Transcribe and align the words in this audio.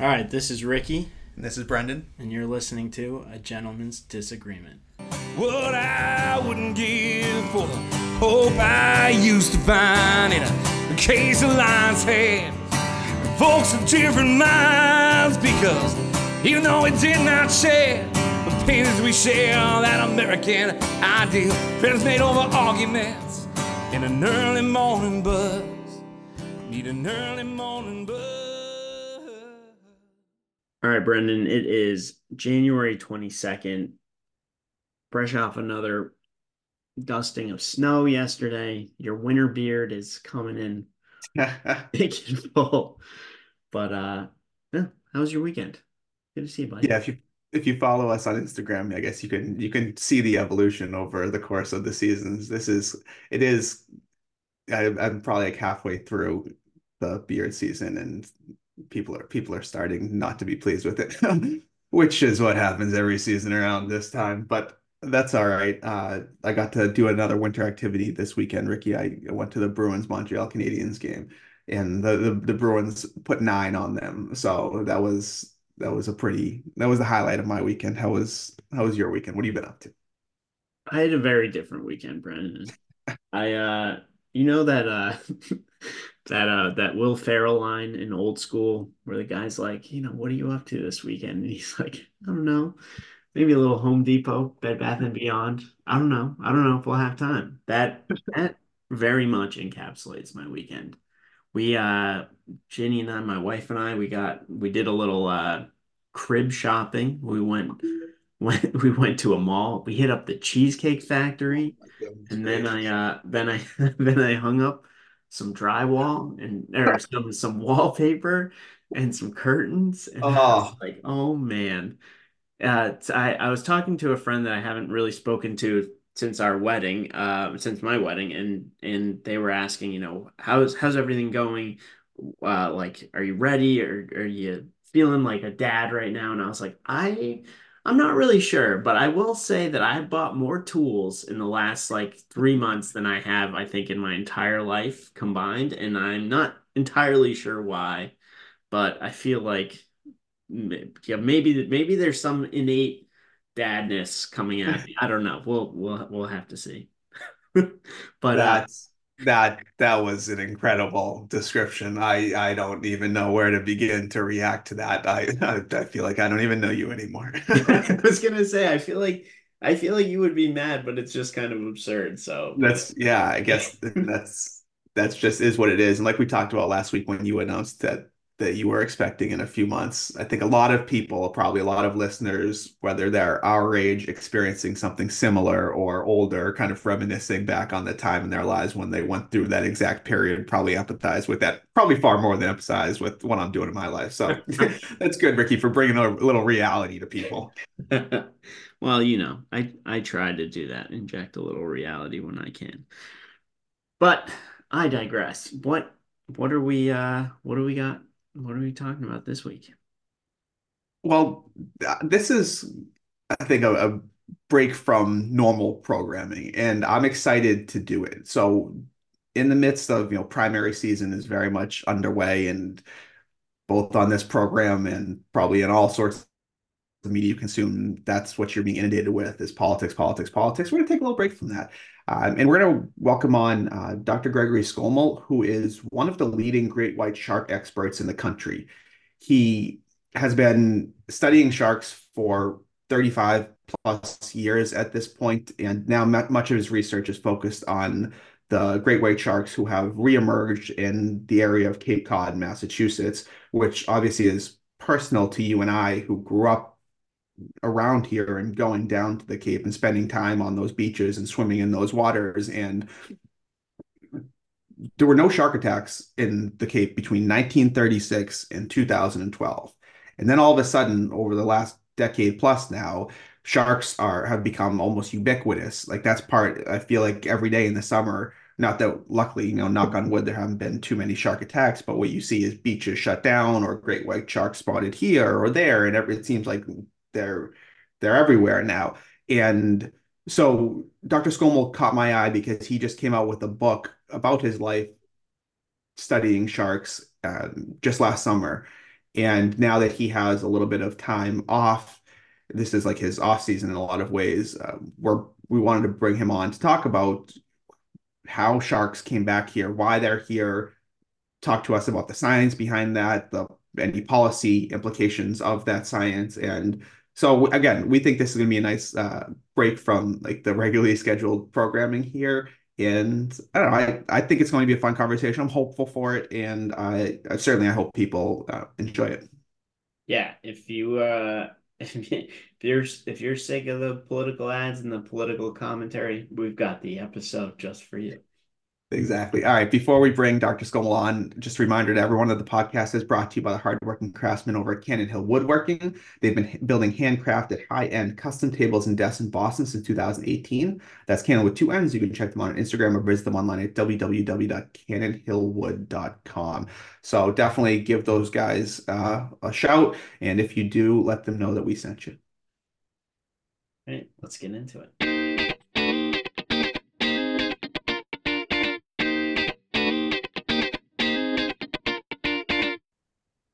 All 0.00 0.06
right, 0.06 0.28
this 0.30 0.50
is 0.50 0.64
Ricky, 0.64 1.10
And 1.36 1.44
this 1.44 1.58
is 1.58 1.64
Brendan. 1.64 2.06
and 2.18 2.32
you're 2.32 2.46
listening 2.46 2.90
to 2.92 3.26
A 3.30 3.38
Gentleman's 3.38 4.00
Disagreement. 4.00 4.80
What 5.36 5.74
I 5.74 6.38
wouldn't 6.42 6.74
give 6.74 7.44
for 7.50 7.66
the 7.66 7.76
hope 8.18 8.52
I 8.58 9.10
used 9.10 9.52
to 9.52 9.58
find 9.58 10.32
in 10.32 10.42
a 10.42 10.96
case 10.96 11.42
of 11.42 11.54
lion's 11.54 12.02
head. 12.02 12.54
Folks 13.38 13.74
of 13.74 13.86
different 13.86 14.38
minds 14.38 15.36
because 15.36 15.94
even 16.46 16.62
though 16.62 16.82
we 16.82 16.90
did 16.92 17.22
not 17.22 17.50
share 17.50 18.08
the 18.12 18.64
pains 18.66 19.00
we 19.02 19.12
share, 19.12 19.52
that 19.82 20.08
American 20.08 20.78
ideal, 21.02 21.52
friends 21.78 22.02
made 22.04 22.22
over 22.22 22.40
arguments 22.56 23.46
in 23.92 24.02
an 24.04 24.24
early 24.24 24.62
morning 24.62 25.22
buzz. 25.22 25.62
Need 26.70 26.86
an 26.86 27.06
early 27.06 27.42
morning 27.44 28.06
buzz. 28.06 28.39
All 30.82 30.88
right, 30.88 31.04
Brendan, 31.04 31.46
it 31.46 31.66
is 31.66 32.18
January 32.34 32.96
22nd. 32.96 33.92
Fresh 35.12 35.34
off 35.34 35.58
another 35.58 36.14
dusting 37.02 37.50
of 37.50 37.60
snow 37.60 38.06
yesterday. 38.06 38.88
Your 38.96 39.16
winter 39.16 39.48
beard 39.48 39.92
is 39.92 40.18
coming 40.18 40.56
in 40.56 40.86
big 41.92 42.14
and 42.28 42.38
full. 42.54 43.00
But 43.70 43.92
uh 43.92 44.26
yeah, 44.72 44.86
how 45.12 45.20
was 45.20 45.32
your 45.32 45.42
weekend? 45.42 45.78
Good 46.34 46.46
to 46.46 46.48
see 46.48 46.62
you, 46.62 46.68
buddy. 46.68 46.88
Yeah, 46.88 46.96
if 46.96 47.08
you 47.08 47.18
if 47.52 47.66
you 47.66 47.78
follow 47.78 48.08
us 48.08 48.26
on 48.26 48.40
Instagram, 48.40 48.94
I 48.94 49.00
guess 49.00 49.22
you 49.22 49.28
can 49.28 49.60
you 49.60 49.68
can 49.68 49.96
see 49.96 50.20
the 50.20 50.38
evolution 50.38 50.94
over 50.94 51.30
the 51.30 51.38
course 51.38 51.72
of 51.72 51.84
the 51.84 51.92
seasons. 51.92 52.48
This 52.48 52.68
is 52.68 52.96
it 53.30 53.42
is 53.42 53.84
I, 54.72 54.86
I'm 54.86 55.20
probably 55.20 55.46
like 55.46 55.56
halfway 55.56 55.98
through 55.98 56.54
the 57.00 57.24
beard 57.26 57.54
season, 57.54 57.98
and 57.98 58.26
people 58.90 59.16
are 59.16 59.24
people 59.24 59.54
are 59.54 59.62
starting 59.62 60.18
not 60.18 60.38
to 60.38 60.44
be 60.44 60.56
pleased 60.56 60.84
with 60.84 61.00
it, 61.00 61.16
which 61.90 62.22
is 62.22 62.40
what 62.40 62.56
happens 62.56 62.94
every 62.94 63.18
season 63.18 63.52
around 63.52 63.88
this 63.88 64.10
time. 64.10 64.42
But 64.44 64.80
that's 65.02 65.34
all 65.34 65.48
right. 65.48 65.78
Uh, 65.82 66.20
I 66.44 66.52
got 66.52 66.72
to 66.74 66.92
do 66.92 67.08
another 67.08 67.36
winter 67.36 67.66
activity 67.66 68.10
this 68.10 68.36
weekend, 68.36 68.68
Ricky. 68.68 68.94
I 68.96 69.18
went 69.30 69.50
to 69.52 69.60
the 69.60 69.68
Bruins 69.68 70.08
Montreal 70.08 70.50
Canadiens 70.50 71.00
game, 71.00 71.30
and 71.68 72.02
the, 72.02 72.16
the 72.16 72.34
the 72.34 72.54
Bruins 72.54 73.06
put 73.24 73.40
nine 73.40 73.74
on 73.74 73.94
them. 73.94 74.34
So 74.34 74.82
that 74.86 75.02
was 75.02 75.54
that 75.78 75.92
was 75.92 76.08
a 76.08 76.12
pretty 76.12 76.62
that 76.76 76.88
was 76.88 76.98
the 76.98 77.04
highlight 77.04 77.40
of 77.40 77.46
my 77.46 77.62
weekend. 77.62 77.98
How 77.98 78.10
was 78.10 78.56
how 78.72 78.84
was 78.84 78.96
your 78.96 79.10
weekend? 79.10 79.36
What 79.36 79.44
have 79.44 79.54
you 79.54 79.60
been 79.60 79.68
up 79.68 79.80
to? 79.80 79.92
I 80.90 81.00
had 81.00 81.12
a 81.12 81.18
very 81.18 81.48
different 81.48 81.84
weekend, 81.84 82.22
Brendan. 82.22 82.66
I 83.32 83.52
uh 83.54 84.00
you 84.32 84.44
know 84.44 84.64
that 84.64 84.88
uh 84.88 85.16
that 86.26 86.48
uh 86.48 86.70
that 86.76 86.96
Will 86.96 87.16
Ferrell 87.16 87.60
line 87.60 87.94
in 87.94 88.12
old 88.12 88.38
school 88.38 88.90
where 89.04 89.16
the 89.16 89.24
guy's 89.24 89.58
like, 89.58 89.90
you 89.90 90.02
know, 90.02 90.10
what 90.10 90.30
are 90.30 90.34
you 90.34 90.50
up 90.50 90.66
to 90.66 90.82
this 90.82 91.02
weekend? 91.02 91.42
And 91.42 91.50
he's 91.50 91.78
like, 91.78 91.96
I 91.96 92.26
don't 92.26 92.44
know. 92.44 92.74
Maybe 93.34 93.52
a 93.52 93.58
little 93.58 93.78
Home 93.78 94.02
Depot, 94.02 94.56
Bed 94.60 94.80
Bath 94.80 95.00
and 95.00 95.14
Beyond. 95.14 95.62
I 95.86 95.98
don't 95.98 96.08
know. 96.08 96.36
I 96.42 96.48
don't 96.50 96.68
know 96.68 96.78
if 96.78 96.86
we'll 96.86 96.96
have 96.96 97.16
time. 97.16 97.60
That 97.66 98.06
that 98.34 98.56
very 98.90 99.26
much 99.26 99.56
encapsulates 99.56 100.34
my 100.34 100.48
weekend. 100.48 100.96
We 101.52 101.76
uh 101.76 102.24
Ginny 102.68 103.00
and 103.00 103.10
I, 103.10 103.20
my 103.20 103.38
wife 103.38 103.70
and 103.70 103.78
I, 103.78 103.94
we 103.94 104.08
got 104.08 104.48
we 104.50 104.70
did 104.70 104.86
a 104.86 104.92
little 104.92 105.26
uh 105.26 105.66
crib 106.12 106.52
shopping. 106.52 107.20
We 107.22 107.40
went 107.40 107.80
went 108.40 108.74
we 108.82 108.90
went 108.90 109.20
to 109.20 109.34
a 109.34 109.38
mall. 109.40 109.82
We 109.86 109.94
hit 109.94 110.10
up 110.10 110.26
the 110.26 110.36
Cheesecake 110.36 111.02
Factory. 111.02 111.76
And 112.30 112.46
then 112.46 112.66
I 112.66 112.86
uh 112.86 113.20
then 113.24 113.48
I 113.48 113.60
then 113.98 114.20
I 114.20 114.34
hung 114.34 114.60
up 114.60 114.84
some 115.30 115.54
drywall 115.54 116.38
and 116.42 116.68
or 116.76 116.98
some 116.98 117.32
some 117.32 117.60
wallpaper 117.60 118.52
and 118.94 119.14
some 119.16 119.32
curtains 119.34 120.08
and 120.08 120.22
Oh, 120.22 120.78
like 120.82 121.00
oh 121.04 121.36
man. 121.36 121.98
Uh 122.62 122.92
I 123.14 123.34
I 123.34 123.48
was 123.50 123.62
talking 123.62 123.96
to 123.98 124.12
a 124.12 124.16
friend 124.16 124.46
that 124.46 124.52
I 124.54 124.60
haven't 124.60 124.90
really 124.90 125.12
spoken 125.12 125.56
to 125.58 125.90
since 126.16 126.40
our 126.40 126.58
wedding 126.58 127.12
uh 127.12 127.58
since 127.58 127.82
my 127.82 127.98
wedding 127.98 128.32
and 128.32 128.70
and 128.82 129.24
they 129.24 129.38
were 129.38 129.50
asking 129.50 129.92
you 129.92 130.00
know 130.00 130.30
how's 130.38 130.76
how's 130.76 130.96
everything 130.96 131.30
going? 131.30 131.78
Uh 132.42 132.72
like 132.74 133.10
are 133.14 133.22
you 133.22 133.34
ready? 133.34 133.82
Or 133.82 134.08
are 134.16 134.26
you 134.26 134.68
feeling 134.92 135.24
like 135.24 135.42
a 135.42 135.50
dad 135.50 135.92
right 135.92 136.12
now? 136.12 136.32
And 136.32 136.42
I 136.42 136.48
was 136.48 136.60
like 136.60 136.78
I 136.86 137.44
I'm 137.84 137.96
not 137.96 138.14
really 138.14 138.40
sure, 138.40 138.78
but 138.78 138.96
I 138.96 139.08
will 139.08 139.34
say 139.34 139.68
that 139.70 139.82
I 139.82 140.00
bought 140.02 140.36
more 140.36 140.62
tools 140.62 141.24
in 141.24 141.38
the 141.38 141.46
last 141.46 141.90
like 141.90 142.18
three 142.30 142.56
months 142.56 142.92
than 142.92 143.06
I 143.06 143.20
have, 143.20 143.54
I 143.54 143.64
think, 143.64 143.88
in 143.90 143.98
my 143.98 144.14
entire 144.14 144.62
life 144.62 145.12
combined. 145.14 145.72
And 145.72 145.96
I'm 145.96 146.28
not 146.28 146.56
entirely 146.76 147.34
sure 147.34 147.60
why, 147.62 148.12
but 148.70 149.02
I 149.02 149.10
feel 149.10 149.40
like 149.42 149.82
yeah, 150.48 151.16
maybe 151.16 151.66
maybe 151.68 151.96
there's 151.96 152.20
some 152.20 152.44
innate 152.46 153.08
dadness 153.56 154.30
coming 154.30 154.62
at 154.62 154.84
me. 154.86 154.94
I 155.00 155.08
don't 155.08 155.24
know. 155.24 155.42
We'll 155.46 155.72
we'll 155.74 156.08
we'll 156.10 156.26
have 156.28 156.48
to 156.48 156.56
see. 156.56 156.90
But 158.20 158.40
uh 158.40 158.40
that's 158.40 158.89
that 159.24 159.62
that 159.78 159.96
was 159.96 160.28
an 160.28 160.40
incredible 160.40 161.26
description. 161.28 161.98
I 161.98 162.34
I 162.50 162.54
don't 162.54 162.84
even 162.84 163.12
know 163.12 163.32
where 163.32 163.50
to 163.50 163.60
begin 163.60 164.08
to 164.10 164.22
react 164.22 164.68
to 164.68 164.74
that. 164.76 165.06
I 165.06 165.28
I, 165.42 165.62
I 165.80 165.84
feel 165.84 166.04
like 166.04 166.18
I 166.18 166.28
don't 166.28 166.40
even 166.40 166.60
know 166.60 166.70
you 166.70 166.90
anymore. 166.92 167.32
I 167.48 167.98
was 168.02 168.20
gonna 168.20 168.44
say 168.44 168.72
I 168.72 168.78
feel 168.78 168.98
like 169.00 169.26
I 169.62 169.74
feel 169.74 169.94
like 169.94 170.06
you 170.06 170.20
would 170.20 170.34
be 170.34 170.52
mad, 170.52 170.84
but 170.86 170.98
it's 170.98 171.12
just 171.12 171.34
kind 171.34 171.52
of 171.52 171.62
absurd. 171.66 172.18
So 172.18 172.56
That's 172.58 172.94
yeah, 172.96 173.26
I 173.28 173.40
guess 173.40 173.76
that's 173.82 174.64
that's 174.94 175.16
just 175.16 175.40
is 175.40 175.58
what 175.58 175.68
it 175.70 175.80
is. 175.80 175.98
And 175.98 176.04
like 176.06 176.18
we 176.18 176.26
talked 176.26 176.52
about 176.52 176.68
last 176.68 176.92
week 176.92 177.08
when 177.08 177.24
you 177.26 177.40
announced 177.40 177.80
that 177.82 178.10
that 178.40 178.56
you 178.56 178.68
were 178.68 178.82
expecting 178.82 179.30
in 179.30 179.40
a 179.40 179.46
few 179.46 179.66
months, 179.66 180.14
I 180.16 180.24
think 180.24 180.42
a 180.42 180.46
lot 180.46 180.72
of 180.72 180.86
people, 180.86 181.28
probably 181.30 181.60
a 181.60 181.64
lot 181.64 181.84
of 181.84 181.96
listeners, 181.96 182.74
whether 182.80 183.08
they're 183.08 183.44
our 183.44 183.76
age, 183.76 184.08
experiencing 184.08 184.76
something 184.76 185.08
similar 185.08 185.72
or 185.72 186.04
older, 186.04 186.52
kind 186.52 186.72
of 186.72 186.84
reminiscing 186.84 187.46
back 187.46 187.72
on 187.72 187.84
the 187.84 187.94
time 187.94 188.24
in 188.24 188.30
their 188.30 188.44
lives 188.44 188.74
when 188.74 188.90
they 188.90 189.02
went 189.02 189.30
through 189.30 189.48
that 189.48 189.64
exact 189.64 190.04
period, 190.04 190.46
probably 190.48 190.74
empathize 190.74 191.28
with 191.28 191.40
that, 191.40 191.62
probably 191.74 192.00
far 192.00 192.18
more 192.20 192.36
than 192.36 192.54
empathize 192.54 193.00
with 193.00 193.22
what 193.24 193.38
I'm 193.38 193.52
doing 193.52 193.68
in 193.68 193.74
my 193.74 193.88
life. 193.88 194.12
So 194.12 194.36
that's 194.98 195.16
good, 195.16 195.38
Ricky, 195.38 195.56
for 195.56 195.70
bringing 195.70 195.96
a 195.96 196.10
little 196.10 196.44
reality 196.44 196.98
to 196.98 197.06
people. 197.06 197.52
Well, 198.80 199.02
you 199.02 199.18
know, 199.18 199.42
I 199.52 199.74
I 199.84 200.00
try 200.00 200.32
to 200.32 200.48
do 200.48 200.68
that, 200.68 200.90
inject 200.90 201.36
a 201.36 201.42
little 201.42 201.66
reality 201.66 202.20
when 202.20 202.38
I 202.38 202.50
can. 202.50 202.86
But 204.00 204.30
I 204.70 204.88
digress. 204.88 205.52
What 205.52 205.94
what 206.26 206.52
are 206.52 206.60
we 206.60 206.90
uh 206.90 207.28
what 207.42 207.56
do 207.56 207.64
we 207.64 207.74
got? 207.74 208.02
What 208.34 208.56
are 208.56 208.60
we 208.60 208.72
talking 208.72 209.04
about 209.04 209.26
this 209.26 209.44
week? 209.44 209.72
Well, 211.02 211.50
uh, 211.86 211.96
this 212.02 212.30
is, 212.30 212.70
I 213.38 213.44
think, 213.44 213.64
a, 213.64 213.88
a 213.88 214.00
break 214.48 214.74
from 214.74 215.34
normal 215.34 215.74
programming, 215.74 216.54
and 216.54 216.84
I'm 216.84 217.04
excited 217.04 217.68
to 217.68 217.80
do 217.80 218.04
it. 218.04 218.28
So, 218.28 218.76
in 219.34 219.48
the 219.48 219.54
midst 219.54 219.90
of, 219.90 220.12
you 220.12 220.18
know, 220.18 220.24
primary 220.24 220.74
season 220.74 221.12
is 221.12 221.26
very 221.26 221.50
much 221.50 221.84
underway, 221.84 222.48
and 222.48 222.82
both 223.68 223.96
on 223.96 224.10
this 224.10 224.24
program 224.24 224.86
and 224.86 225.20
probably 225.32 225.62
in 225.62 225.70
all 225.70 225.88
sorts 225.88 226.26
of 227.04 227.10
media 227.10 227.30
you 227.30 227.34
consume, 227.34 227.96
that's 228.04 228.38
what 228.38 228.54
you're 228.54 228.64
being 228.64 228.76
inundated 228.76 229.08
with 229.08 229.40
is 229.40 229.52
politics, 229.52 229.94
politics, 229.94 230.30
politics. 230.30 230.70
We're 230.70 230.78
going 230.78 230.88
to 230.88 230.94
take 230.94 231.00
a 231.00 231.04
little 231.04 231.16
break 231.16 231.32
from 231.32 231.48
that. 231.48 231.70
Um, 232.08 232.36
and 232.38 232.48
we're 232.48 232.58
going 232.58 232.80
to 232.80 232.88
welcome 232.98 233.34
on 233.34 233.68
uh, 233.68 233.96
Dr. 234.02 234.30
Gregory 234.30 234.62
Skomal, 234.62 235.22
who 235.22 235.42
is 235.42 235.78
one 235.90 236.08
of 236.08 236.18
the 236.18 236.26
leading 236.26 236.68
great 236.68 236.96
white 236.96 237.16
shark 237.16 237.50
experts 237.50 238.00
in 238.00 238.06
the 238.06 238.14
country. 238.14 238.68
He 239.18 239.80
has 240.14 240.34
been 240.34 240.92
studying 241.08 241.50
sharks 241.50 242.06
for 242.14 242.62
35 242.88 243.48
plus 243.84 244.34
years 244.34 244.72
at 244.72 244.92
this 244.92 245.06
point, 245.06 245.52
and 245.58 245.88
now 245.88 246.04
mu- 246.04 246.28
much 246.28 246.50
of 246.50 246.56
his 246.56 246.70
research 246.70 247.08
is 247.08 247.18
focused 247.18 247.64
on 247.66 248.12
the 248.48 248.78
great 248.78 249.00
white 249.00 249.20
sharks 249.20 249.54
who 249.54 249.64
have 249.64 249.92
reemerged 249.92 250.70
in 250.70 251.24
the 251.26 251.40
area 251.40 251.70
of 251.70 251.78
Cape 251.78 252.04
Cod, 252.04 252.36
Massachusetts, 252.36 253.26
which 253.52 253.88
obviously 253.88 254.26
is 254.26 254.58
personal 254.80 255.28
to 255.28 255.42
you 255.42 255.62
and 255.62 255.70
I 255.70 256.00
who 256.00 256.20
grew 256.22 256.48
up 256.48 256.69
around 257.62 258.06
here 258.06 258.38
and 258.38 258.56
going 258.56 258.86
down 258.86 259.18
to 259.18 259.26
the 259.26 259.38
Cape 259.38 259.64
and 259.64 259.74
spending 259.74 260.08
time 260.08 260.42
on 260.42 260.56
those 260.56 260.72
beaches 260.72 261.18
and 261.18 261.28
swimming 261.28 261.58
in 261.58 261.70
those 261.70 261.92
waters. 261.92 262.48
And 262.48 262.88
there 264.96 265.06
were 265.06 265.14
no 265.14 265.28
shark 265.28 265.54
attacks 265.54 266.12
in 266.16 266.52
the 266.56 266.66
Cape 266.66 266.96
between 266.96 267.28
1936 267.28 268.46
and 268.50 268.70
2012. 268.70 269.74
And 270.18 270.28
then 270.28 270.38
all 270.38 270.52
of 270.52 270.58
a 270.58 270.64
sudden, 270.64 271.12
over 271.12 271.34
the 271.34 271.44
last 271.44 271.76
decade 271.96 272.38
plus 272.38 272.70
now, 272.70 273.08
sharks 273.42 273.98
are 273.98 274.24
have 274.26 274.44
become 274.44 274.80
almost 274.80 275.12
ubiquitous. 275.12 275.88
Like 275.88 276.02
that's 276.02 276.20
part, 276.20 276.66
I 276.68 276.78
feel 276.78 277.02
like 277.02 277.26
every 277.26 277.50
day 277.50 277.66
in 277.66 277.74
the 277.74 277.82
summer, 277.82 278.34
not 278.58 278.78
that 278.78 279.10
luckily, 279.10 279.48
you 279.48 279.56
know, 279.56 279.68
knock 279.68 279.94
on 279.94 280.10
wood, 280.10 280.26
there 280.26 280.34
haven't 280.34 280.58
been 280.58 280.80
too 280.80 280.96
many 280.96 281.14
shark 281.14 281.40
attacks, 281.42 281.80
but 281.82 281.96
what 281.96 282.10
you 282.10 282.20
see 282.20 282.44
is 282.44 282.54
beaches 282.54 282.98
shut 282.98 283.22
down 283.22 283.64
or 283.64 283.74
great 283.76 284.06
white 284.06 284.28
sharks 284.28 284.58
spotted 284.58 284.94
here 284.94 285.38
or 285.38 285.48
there, 285.50 285.86
and 285.86 285.96
every, 285.96 286.16
it 286.16 286.26
seems 286.26 286.46
like 286.46 286.64
they're 287.12 287.52
they're 288.00 288.16
everywhere 288.16 288.62
now. 288.62 288.94
And 289.28 289.92
so 290.28 290.86
Dr. 291.06 291.30
Skomal 291.30 291.72
caught 291.72 291.94
my 291.94 292.14
eye 292.14 292.30
because 292.30 292.66
he 292.66 292.78
just 292.78 292.98
came 292.98 293.14
out 293.14 293.28
with 293.28 293.42
a 293.42 293.48
book 293.48 293.94
about 294.10 294.42
his 294.42 294.60
life 294.60 294.88
studying 295.96 296.46
sharks 296.46 297.04
um, 297.24 297.74
just 297.82 298.00
last 298.00 298.24
summer. 298.24 298.66
And 299.14 299.58
now 299.58 299.80
that 299.80 299.92
he 299.92 300.08
has 300.08 300.42
a 300.42 300.48
little 300.48 300.66
bit 300.66 300.80
of 300.80 300.96
time 300.96 301.44
off, 301.48 302.00
this 302.48 302.74
is 302.74 302.86
like 302.86 302.98
his 302.98 303.18
off 303.18 303.42
season 303.42 303.70
in 303.70 303.76
a 303.76 303.82
lot 303.82 304.00
of 304.00 304.10
ways. 304.10 304.56
Uh, 304.56 304.78
we're 304.98 305.24
we 305.48 305.60
wanted 305.60 305.82
to 305.82 305.88
bring 305.88 306.16
him 306.16 306.30
on 306.30 306.52
to 306.52 306.58
talk 306.58 306.84
about 306.84 307.32
how 308.26 308.60
sharks 308.60 309.02
came 309.02 309.24
back 309.24 309.50
here, 309.50 309.70
why 309.70 309.98
they're 309.98 310.20
here, 310.20 310.74
talk 311.42 311.64
to 311.64 311.74
us 311.74 311.88
about 311.88 312.06
the 312.08 312.14
science 312.14 312.54
behind 312.54 312.96
that, 312.96 313.30
the 313.30 313.46
any 313.78 314.00
policy 314.00 314.66
implications 314.66 315.40
of 315.40 315.64
that 315.64 315.86
science, 315.86 316.36
and 316.36 316.84
so 317.20 317.44
again, 317.48 317.90
we 317.90 317.98
think 317.98 318.16
this 318.16 318.30
is 318.30 318.36
going 318.36 318.46
to 318.46 318.50
be 318.50 318.56
a 318.56 318.62
nice 318.62 318.96
uh, 318.96 319.28
break 319.54 319.78
from 319.78 320.20
like 320.22 320.42
the 320.42 320.54
regularly 320.54 320.96
scheduled 320.96 321.52
programming 321.52 322.02
here. 322.02 322.48
And 322.78 323.38
I 323.52 323.58
don't 323.58 323.70
know, 323.70 323.76
I, 323.76 324.02
I 324.08 324.20
think 324.22 324.40
it's 324.40 324.50
going 324.50 324.62
to 324.62 324.66
be 324.66 324.72
a 324.72 324.80
fun 324.80 324.96
conversation. 324.96 325.42
I'm 325.42 325.50
hopeful 325.50 325.84
for 325.84 326.16
it, 326.16 326.32
and 326.32 326.74
I, 326.74 327.18
I 327.30 327.36
certainly 327.36 327.68
I 327.68 327.72
hope 327.72 327.92
people 327.92 328.46
uh, 328.48 328.64
enjoy 328.78 329.08
it. 329.08 329.28
Yeah, 330.06 330.32
if 330.42 330.70
you 330.70 330.96
uh, 330.96 331.48
if 331.78 332.30
you're 332.62 332.84
if 333.04 333.20
you're 333.20 333.36
sick 333.36 333.66
of 333.66 333.80
the 333.80 333.96
political 333.96 334.50
ads 334.50 334.80
and 334.80 334.90
the 334.90 335.00
political 335.00 335.52
commentary, 335.52 336.26
we've 336.30 336.56
got 336.56 336.80
the 336.80 337.00
episode 337.00 337.58
just 337.58 337.84
for 337.84 337.98
you. 337.98 338.20
Exactly. 338.92 339.44
All 339.44 339.52
right. 339.52 339.70
Before 339.70 340.00
we 340.00 340.10
bring 340.10 340.40
Dr. 340.40 340.64
Skomal 340.64 340.90
on, 340.90 341.32
just 341.38 341.60
a 341.60 341.62
reminder 341.62 341.94
to 341.94 342.00
everyone 342.00 342.26
that 342.26 342.38
the 342.38 342.44
podcast 342.44 342.92
is 342.96 343.04
brought 343.04 343.30
to 343.30 343.36
you 343.36 343.42
by 343.42 343.52
the 343.52 343.58
hardworking 343.58 344.12
craftsmen 344.12 344.56
over 344.56 344.72
at 344.72 344.84
Cannon 344.84 345.08
Hill 345.08 345.22
Woodworking. 345.22 345.94
They've 346.20 346.34
been 346.34 346.58
building 346.66 346.92
handcrafted 346.92 347.68
high-end 347.70 348.18
custom 348.18 348.50
tables 348.50 348.88
and 348.88 348.98
desks 348.98 349.20
in 349.20 349.30
Boston 349.30 349.66
since 349.66 349.86
2018. 349.86 350.82
That's 351.06 351.22
Cannon 351.22 351.44
with 351.44 351.54
two 351.54 351.70
N's. 351.70 351.94
You 351.94 352.00
can 352.00 352.12
check 352.12 352.32
them 352.32 352.40
on 352.40 352.56
Instagram 352.56 352.96
or 352.96 353.00
visit 353.00 353.26
them 353.26 353.36
online 353.36 353.60
at 353.60 353.74
www.cannonhillwood.com. 353.74 356.66
So 357.02 357.30
definitely 357.30 357.80
give 357.82 358.04
those 358.04 358.28
guys 358.28 358.80
uh, 358.88 359.28
a 359.40 359.52
shout. 359.52 359.94
And 360.20 360.40
if 360.40 360.56
you 360.56 360.64
do, 360.64 361.00
let 361.00 361.22
them 361.22 361.38
know 361.38 361.54
that 361.54 361.62
we 361.62 361.76
sent 361.76 362.08
you. 362.08 362.18
All 363.86 363.94
right. 363.94 364.10
Let's 364.20 364.36
get 364.36 364.52
into 364.52 364.80
it. 364.80 365.19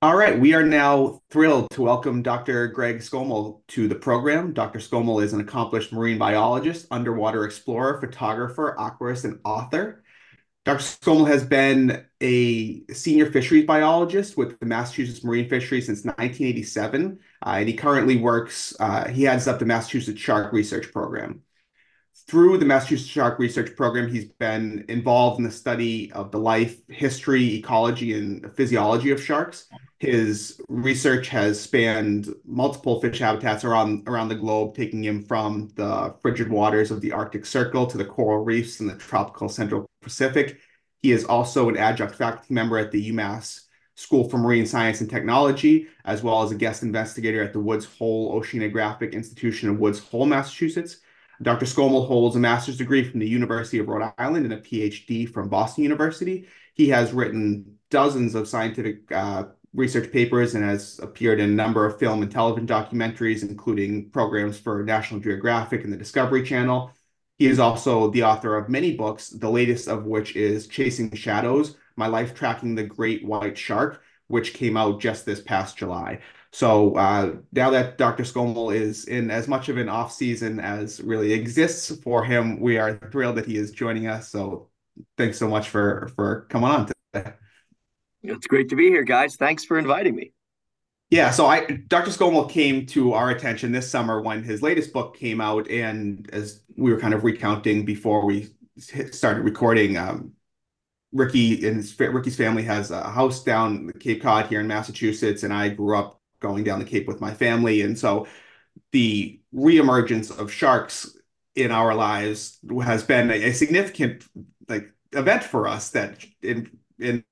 All 0.02 0.14
right, 0.14 0.38
we 0.38 0.52
are 0.52 0.62
now 0.62 1.22
thrilled 1.30 1.70
to 1.70 1.80
welcome 1.80 2.20
Dr. 2.20 2.66
Greg 2.68 2.98
Skomal 2.98 3.62
to 3.68 3.88
the 3.88 3.94
program. 3.94 4.52
Dr. 4.52 4.78
Skomal 4.78 5.22
is 5.22 5.32
an 5.32 5.40
accomplished 5.40 5.90
marine 5.90 6.18
biologist, 6.18 6.86
underwater 6.90 7.46
explorer, 7.46 7.98
photographer, 7.98 8.76
aquarist, 8.78 9.24
and 9.24 9.40
author. 9.42 10.04
Dr. 10.66 10.82
Skomal 10.82 11.26
has 11.26 11.44
been 11.46 12.04
a 12.20 12.84
senior 12.92 13.24
fisheries 13.30 13.64
biologist 13.64 14.36
with 14.36 14.60
the 14.60 14.66
Massachusetts 14.66 15.24
Marine 15.24 15.48
Fisheries 15.48 15.86
since 15.86 16.04
1987, 16.04 17.18
uh, 17.46 17.48
and 17.48 17.66
he 17.66 17.74
currently 17.74 18.18
works, 18.18 18.76
uh, 18.78 19.08
he 19.08 19.22
heads 19.22 19.48
up 19.48 19.58
the 19.58 19.64
Massachusetts 19.64 20.20
Shark 20.20 20.52
Research 20.52 20.92
Program 20.92 21.40
through 22.28 22.58
the 22.58 22.64
Massachusetts 22.64 23.08
Shark 23.08 23.38
Research 23.38 23.76
Program, 23.76 24.08
he's 24.08 24.24
been 24.24 24.84
involved 24.88 25.38
in 25.38 25.44
the 25.44 25.50
study 25.50 26.10
of 26.12 26.32
the 26.32 26.38
life, 26.38 26.80
history, 26.88 27.54
ecology, 27.54 28.14
and 28.14 28.52
physiology 28.54 29.10
of 29.10 29.22
sharks. 29.22 29.66
His 30.00 30.60
research 30.68 31.28
has 31.28 31.60
spanned 31.60 32.34
multiple 32.44 33.00
fish 33.00 33.20
habitats 33.20 33.64
around 33.64 34.08
around 34.08 34.28
the 34.28 34.34
globe, 34.34 34.74
taking 34.74 35.04
him 35.04 35.22
from 35.22 35.68
the 35.76 36.14
frigid 36.20 36.50
waters 36.50 36.90
of 36.90 37.00
the 37.00 37.12
Arctic 37.12 37.46
Circle 37.46 37.86
to 37.86 37.98
the 37.98 38.04
coral 38.04 38.44
reefs 38.44 38.80
in 38.80 38.88
the 38.88 38.96
tropical 38.96 39.48
Central 39.48 39.86
Pacific. 40.02 40.58
He 40.98 41.12
is 41.12 41.24
also 41.24 41.68
an 41.68 41.76
adjunct 41.76 42.16
faculty 42.16 42.52
member 42.52 42.76
at 42.76 42.90
the 42.90 43.10
UMass 43.12 43.62
School 43.94 44.28
for 44.28 44.38
Marine 44.38 44.66
Science 44.66 45.00
and 45.00 45.08
Technology, 45.08 45.86
as 46.04 46.22
well 46.22 46.42
as 46.42 46.50
a 46.50 46.56
guest 46.56 46.82
investigator 46.82 47.42
at 47.42 47.52
the 47.52 47.60
Woods 47.60 47.86
Hole 47.86 48.38
Oceanographic 48.38 49.12
Institution 49.12 49.70
in 49.70 49.78
Woods 49.78 50.00
Hole, 50.00 50.26
Massachusetts. 50.26 50.98
Dr. 51.42 51.66
Skomal 51.66 52.06
holds 52.06 52.36
a 52.36 52.38
master's 52.38 52.78
degree 52.78 53.08
from 53.08 53.20
the 53.20 53.28
University 53.28 53.78
of 53.78 53.88
Rhode 53.88 54.12
Island 54.18 54.44
and 54.44 54.54
a 54.54 54.60
PhD 54.60 55.28
from 55.28 55.48
Boston 55.48 55.82
University. 55.82 56.46
He 56.74 56.88
has 56.88 57.12
written 57.12 57.78
dozens 57.90 58.34
of 58.34 58.48
scientific 58.48 59.10
uh, 59.12 59.44
research 59.74 60.10
papers 60.10 60.54
and 60.54 60.64
has 60.64 60.98
appeared 61.00 61.38
in 61.38 61.50
a 61.50 61.52
number 61.52 61.84
of 61.84 61.98
film 61.98 62.22
and 62.22 62.32
television 62.32 62.66
documentaries, 62.66 63.42
including 63.42 64.10
programs 64.10 64.58
for 64.58 64.82
National 64.82 65.20
Geographic 65.20 65.84
and 65.84 65.92
the 65.92 65.96
Discovery 65.98 66.42
Channel. 66.42 66.90
He 67.38 67.46
is 67.46 67.58
also 67.58 68.10
the 68.10 68.22
author 68.22 68.56
of 68.56 68.70
many 68.70 68.96
books, 68.96 69.28
the 69.28 69.50
latest 69.50 69.88
of 69.88 70.06
which 70.06 70.34
is 70.36 70.66
Chasing 70.66 71.14
Shadows 71.14 71.76
My 71.96 72.06
Life 72.06 72.34
Tracking 72.34 72.74
the 72.74 72.84
Great 72.84 73.24
White 73.24 73.58
Shark, 73.58 74.02
which 74.28 74.54
came 74.54 74.76
out 74.76 75.00
just 75.00 75.26
this 75.26 75.42
past 75.42 75.76
July. 75.76 76.20
So 76.56 76.94
uh, 76.94 77.34
now 77.52 77.68
that 77.68 77.98
Dr. 77.98 78.22
Skomal 78.22 78.74
is 78.74 79.04
in 79.04 79.30
as 79.30 79.46
much 79.46 79.68
of 79.68 79.76
an 79.76 79.90
off 79.90 80.10
season 80.10 80.58
as 80.58 81.02
really 81.02 81.34
exists 81.34 81.94
for 82.02 82.24
him, 82.24 82.58
we 82.60 82.78
are 82.78 82.98
thrilled 83.12 83.36
that 83.36 83.44
he 83.44 83.58
is 83.58 83.72
joining 83.72 84.06
us. 84.06 84.30
So 84.30 84.70
thanks 85.18 85.36
so 85.36 85.48
much 85.48 85.68
for 85.68 86.10
for 86.16 86.46
coming 86.48 86.70
on 86.70 86.86
today. 87.12 87.32
It's 88.22 88.46
great 88.46 88.70
to 88.70 88.74
be 88.74 88.88
here, 88.88 89.04
guys. 89.04 89.36
Thanks 89.36 89.66
for 89.66 89.78
inviting 89.78 90.16
me. 90.16 90.32
Yeah, 91.10 91.30
so 91.30 91.44
I 91.44 91.66
Dr. 91.88 92.10
Skomal 92.10 92.48
came 92.48 92.86
to 92.86 93.12
our 93.12 93.28
attention 93.28 93.70
this 93.70 93.90
summer 93.90 94.22
when 94.22 94.42
his 94.42 94.62
latest 94.62 94.94
book 94.94 95.14
came 95.14 95.42
out, 95.42 95.68
and 95.68 96.26
as 96.32 96.62
we 96.74 96.90
were 96.90 96.98
kind 96.98 97.12
of 97.12 97.22
recounting 97.22 97.84
before 97.84 98.24
we 98.24 98.48
started 98.78 99.42
recording, 99.42 99.98
um, 99.98 100.32
Ricky 101.12 101.68
and 101.68 101.76
his, 101.76 102.00
Ricky's 102.00 102.36
family 102.36 102.62
has 102.62 102.90
a 102.90 103.02
house 103.02 103.44
down 103.44 103.92
Cape 104.00 104.22
Cod 104.22 104.46
here 104.46 104.60
in 104.60 104.66
Massachusetts, 104.66 105.42
and 105.42 105.52
I 105.52 105.68
grew 105.68 105.98
up 105.98 106.16
going 106.40 106.64
down 106.64 106.78
the 106.78 106.84
Cape 106.84 107.06
with 107.06 107.20
my 107.20 107.32
family. 107.32 107.82
And 107.82 107.98
so 107.98 108.26
the 108.92 109.40
reemergence 109.54 110.36
of 110.36 110.52
sharks 110.52 111.16
in 111.54 111.70
our 111.70 111.94
lives 111.94 112.58
has 112.82 113.02
been 113.02 113.30
a, 113.30 113.52
significant 113.52 114.24
like 114.68 114.92
event 115.12 115.42
for 115.42 115.66
us 115.66 115.90
that 115.90 116.24
in 116.42 116.70
in 116.98 117.24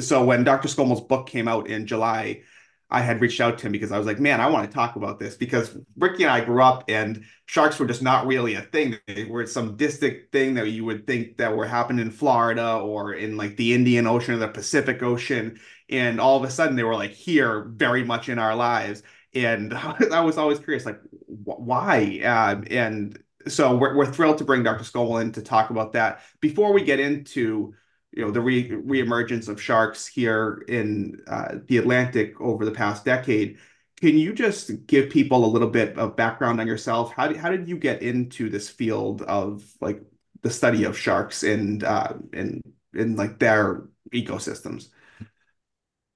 so 0.00 0.24
when 0.24 0.44
Dr. 0.44 0.68
Skomal's 0.68 1.00
book 1.00 1.26
came 1.26 1.48
out 1.48 1.68
in 1.68 1.86
July, 1.86 2.42
I 2.90 3.00
had 3.00 3.20
reached 3.20 3.40
out 3.40 3.58
to 3.58 3.66
him 3.66 3.72
because 3.72 3.92
I 3.92 3.98
was 3.98 4.06
like, 4.06 4.20
man, 4.20 4.40
I 4.40 4.48
want 4.48 4.70
to 4.70 4.74
talk 4.74 4.96
about 4.96 5.18
this 5.18 5.36
because 5.36 5.76
Ricky 5.96 6.22
and 6.22 6.32
I 6.32 6.44
grew 6.44 6.62
up 6.62 6.84
and 6.88 7.24
sharks 7.46 7.78
were 7.78 7.86
just 7.86 8.02
not 8.02 8.26
really 8.26 8.54
a 8.54 8.62
thing. 8.62 8.96
They 9.06 9.24
were 9.24 9.46
some 9.46 9.76
distant 9.76 10.30
thing 10.32 10.54
that 10.54 10.70
you 10.70 10.84
would 10.84 11.06
think 11.06 11.38
that 11.38 11.56
were 11.56 11.66
happening 11.66 12.04
in 12.04 12.10
Florida 12.10 12.76
or 12.76 13.14
in 13.14 13.36
like 13.36 13.56
the 13.56 13.74
Indian 13.74 14.06
Ocean 14.06 14.34
or 14.34 14.38
the 14.38 14.48
Pacific 14.48 15.02
Ocean 15.02 15.58
and 15.88 16.20
all 16.20 16.36
of 16.36 16.44
a 16.44 16.50
sudden 16.50 16.76
they 16.76 16.82
were 16.82 16.94
like 16.94 17.12
here 17.12 17.64
very 17.64 18.04
much 18.04 18.28
in 18.28 18.38
our 18.38 18.54
lives. 18.54 19.02
And 19.34 19.74
i 20.12 20.20
was 20.20 20.38
always 20.38 20.58
curious 20.58 20.86
like 20.86 21.00
why? 21.26 22.20
Um, 22.20 22.64
and 22.70 23.18
so 23.46 23.76
we're, 23.76 23.94
we're 23.94 24.10
thrilled 24.10 24.38
to 24.38 24.44
bring 24.44 24.62
dr 24.62 24.82
Skomal 24.84 25.20
in 25.20 25.32
to 25.32 25.42
talk 25.42 25.70
about 25.70 25.92
that. 25.92 26.20
Before 26.40 26.72
we 26.72 26.82
get 26.82 27.00
into 27.00 27.74
you 28.12 28.24
know 28.24 28.30
the 28.30 28.40
re- 28.40 28.70
reemergence 28.70 29.48
of 29.48 29.60
sharks 29.60 30.06
here 30.06 30.64
in 30.68 31.20
uh, 31.26 31.56
the 31.66 31.78
atlantic 31.78 32.40
over 32.40 32.64
the 32.64 32.70
past 32.70 33.04
decade 33.04 33.58
can 34.04 34.18
you 34.18 34.32
just 34.32 34.86
give 34.86 35.08
people 35.08 35.44
a 35.44 35.46
little 35.46 35.70
bit 35.70 35.96
of 35.96 36.14
background 36.14 36.60
on 36.60 36.66
yourself? 36.66 37.12
How 37.12 37.28
did, 37.28 37.38
how 37.38 37.50
did 37.50 37.68
you 37.68 37.78
get 37.78 38.02
into 38.02 38.50
this 38.50 38.68
field 38.68 39.22
of 39.22 39.64
like 39.80 40.02
the 40.42 40.50
study 40.50 40.84
of 40.84 40.98
sharks 40.98 41.42
and 41.42 41.82
uh 41.82 42.12
and 42.32 42.60
in 42.92 43.16
like 43.16 43.38
their 43.38 43.84
ecosystems 44.12 44.88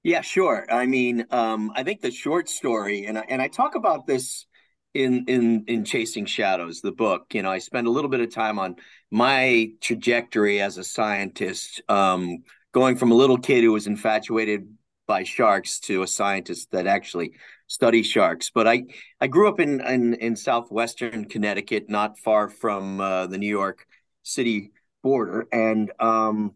yeah, 0.03 0.21
sure. 0.21 0.65
I 0.71 0.85
mean, 0.85 1.25
um, 1.31 1.71
I 1.75 1.83
think 1.83 2.01
the 2.01 2.11
short 2.11 2.49
story, 2.49 3.05
and 3.05 3.17
I, 3.17 3.25
and 3.27 3.41
I 3.41 3.47
talk 3.47 3.75
about 3.75 4.07
this 4.07 4.45
in 4.93 5.25
in 5.27 5.65
in 5.67 5.83
Chasing 5.85 6.25
Shadows, 6.25 6.81
the 6.81 6.91
book. 6.91 7.33
You 7.33 7.41
know, 7.41 7.51
I 7.51 7.59
spend 7.59 7.87
a 7.87 7.91
little 7.91 8.09
bit 8.09 8.21
of 8.21 8.33
time 8.33 8.59
on 8.59 8.77
my 9.11 9.71
trajectory 9.81 10.61
as 10.61 10.77
a 10.77 10.83
scientist, 10.83 11.81
um, 11.89 12.43
going 12.71 12.95
from 12.95 13.11
a 13.11 13.15
little 13.15 13.37
kid 13.37 13.63
who 13.63 13.73
was 13.73 13.87
infatuated 13.87 14.73
by 15.05 15.23
sharks 15.23 15.79
to 15.81 16.03
a 16.03 16.07
scientist 16.07 16.71
that 16.71 16.87
actually 16.87 17.33
studies 17.67 18.07
sharks. 18.07 18.51
But 18.53 18.67
I 18.67 18.83
I 19.19 19.27
grew 19.27 19.49
up 19.49 19.59
in 19.59 19.81
in, 19.81 20.13
in 20.13 20.35
southwestern 20.35 21.25
Connecticut, 21.25 21.89
not 21.89 22.17
far 22.19 22.47
from 22.47 23.01
uh, 23.01 23.27
the 23.27 23.37
New 23.37 23.49
York 23.49 23.85
City 24.23 24.71
border, 25.03 25.47
and 25.51 25.91
um, 25.99 26.53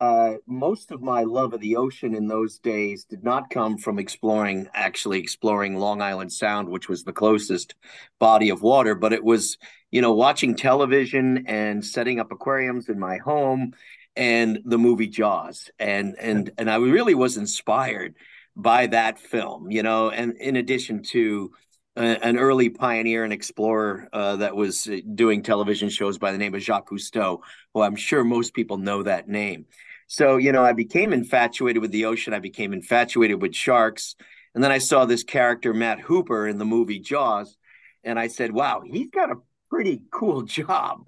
uh, 0.00 0.34
most 0.46 0.90
of 0.90 1.02
my 1.02 1.22
love 1.24 1.52
of 1.52 1.60
the 1.60 1.76
ocean 1.76 2.14
in 2.14 2.28
those 2.28 2.58
days 2.58 3.04
did 3.04 3.24
not 3.24 3.50
come 3.50 3.76
from 3.76 3.98
exploring, 3.98 4.68
actually 4.72 5.18
exploring 5.18 5.76
Long 5.76 6.00
Island 6.00 6.32
Sound, 6.32 6.68
which 6.68 6.88
was 6.88 7.02
the 7.02 7.12
closest 7.12 7.74
body 8.20 8.50
of 8.50 8.62
water, 8.62 8.94
but 8.94 9.12
it 9.12 9.24
was, 9.24 9.58
you 9.90 10.00
know, 10.00 10.12
watching 10.12 10.54
television 10.54 11.46
and 11.48 11.84
setting 11.84 12.20
up 12.20 12.30
aquariums 12.30 12.88
in 12.88 12.98
my 12.98 13.16
home 13.16 13.72
and 14.14 14.60
the 14.64 14.78
movie 14.78 15.08
Jaws. 15.08 15.70
And 15.78 16.16
and 16.20 16.50
and 16.58 16.70
I 16.70 16.76
really 16.76 17.14
was 17.14 17.36
inspired 17.36 18.14
by 18.54 18.86
that 18.88 19.18
film, 19.18 19.70
you 19.70 19.82
know, 19.82 20.10
and 20.10 20.36
in 20.36 20.56
addition 20.56 21.02
to 21.04 21.52
an 21.96 22.38
early 22.38 22.68
pioneer 22.70 23.24
and 23.24 23.32
explorer 23.32 24.08
uh, 24.12 24.36
that 24.36 24.54
was 24.54 24.88
doing 25.16 25.42
television 25.42 25.88
shows 25.88 26.16
by 26.16 26.30
the 26.30 26.38
name 26.38 26.54
of 26.54 26.62
Jacques 26.62 26.88
Cousteau, 26.88 27.40
who 27.74 27.82
I'm 27.82 27.96
sure 27.96 28.22
most 28.22 28.54
people 28.54 28.78
know 28.78 29.02
that 29.02 29.28
name. 29.28 29.66
So, 30.08 30.38
you 30.38 30.52
know, 30.52 30.64
I 30.64 30.72
became 30.72 31.12
infatuated 31.12 31.82
with 31.82 31.92
the 31.92 32.06
ocean. 32.06 32.32
I 32.34 32.38
became 32.40 32.72
infatuated 32.72 33.40
with 33.40 33.54
sharks. 33.54 34.16
And 34.54 34.64
then 34.64 34.72
I 34.72 34.78
saw 34.78 35.04
this 35.04 35.22
character, 35.22 35.74
Matt 35.74 36.00
Hooper, 36.00 36.48
in 36.48 36.58
the 36.58 36.64
movie 36.64 36.98
Jaws. 36.98 37.56
And 38.02 38.18
I 38.18 38.28
said, 38.28 38.52
wow, 38.52 38.82
he's 38.84 39.10
got 39.10 39.30
a 39.30 39.36
pretty 39.70 40.00
cool 40.10 40.42
job. 40.58 41.06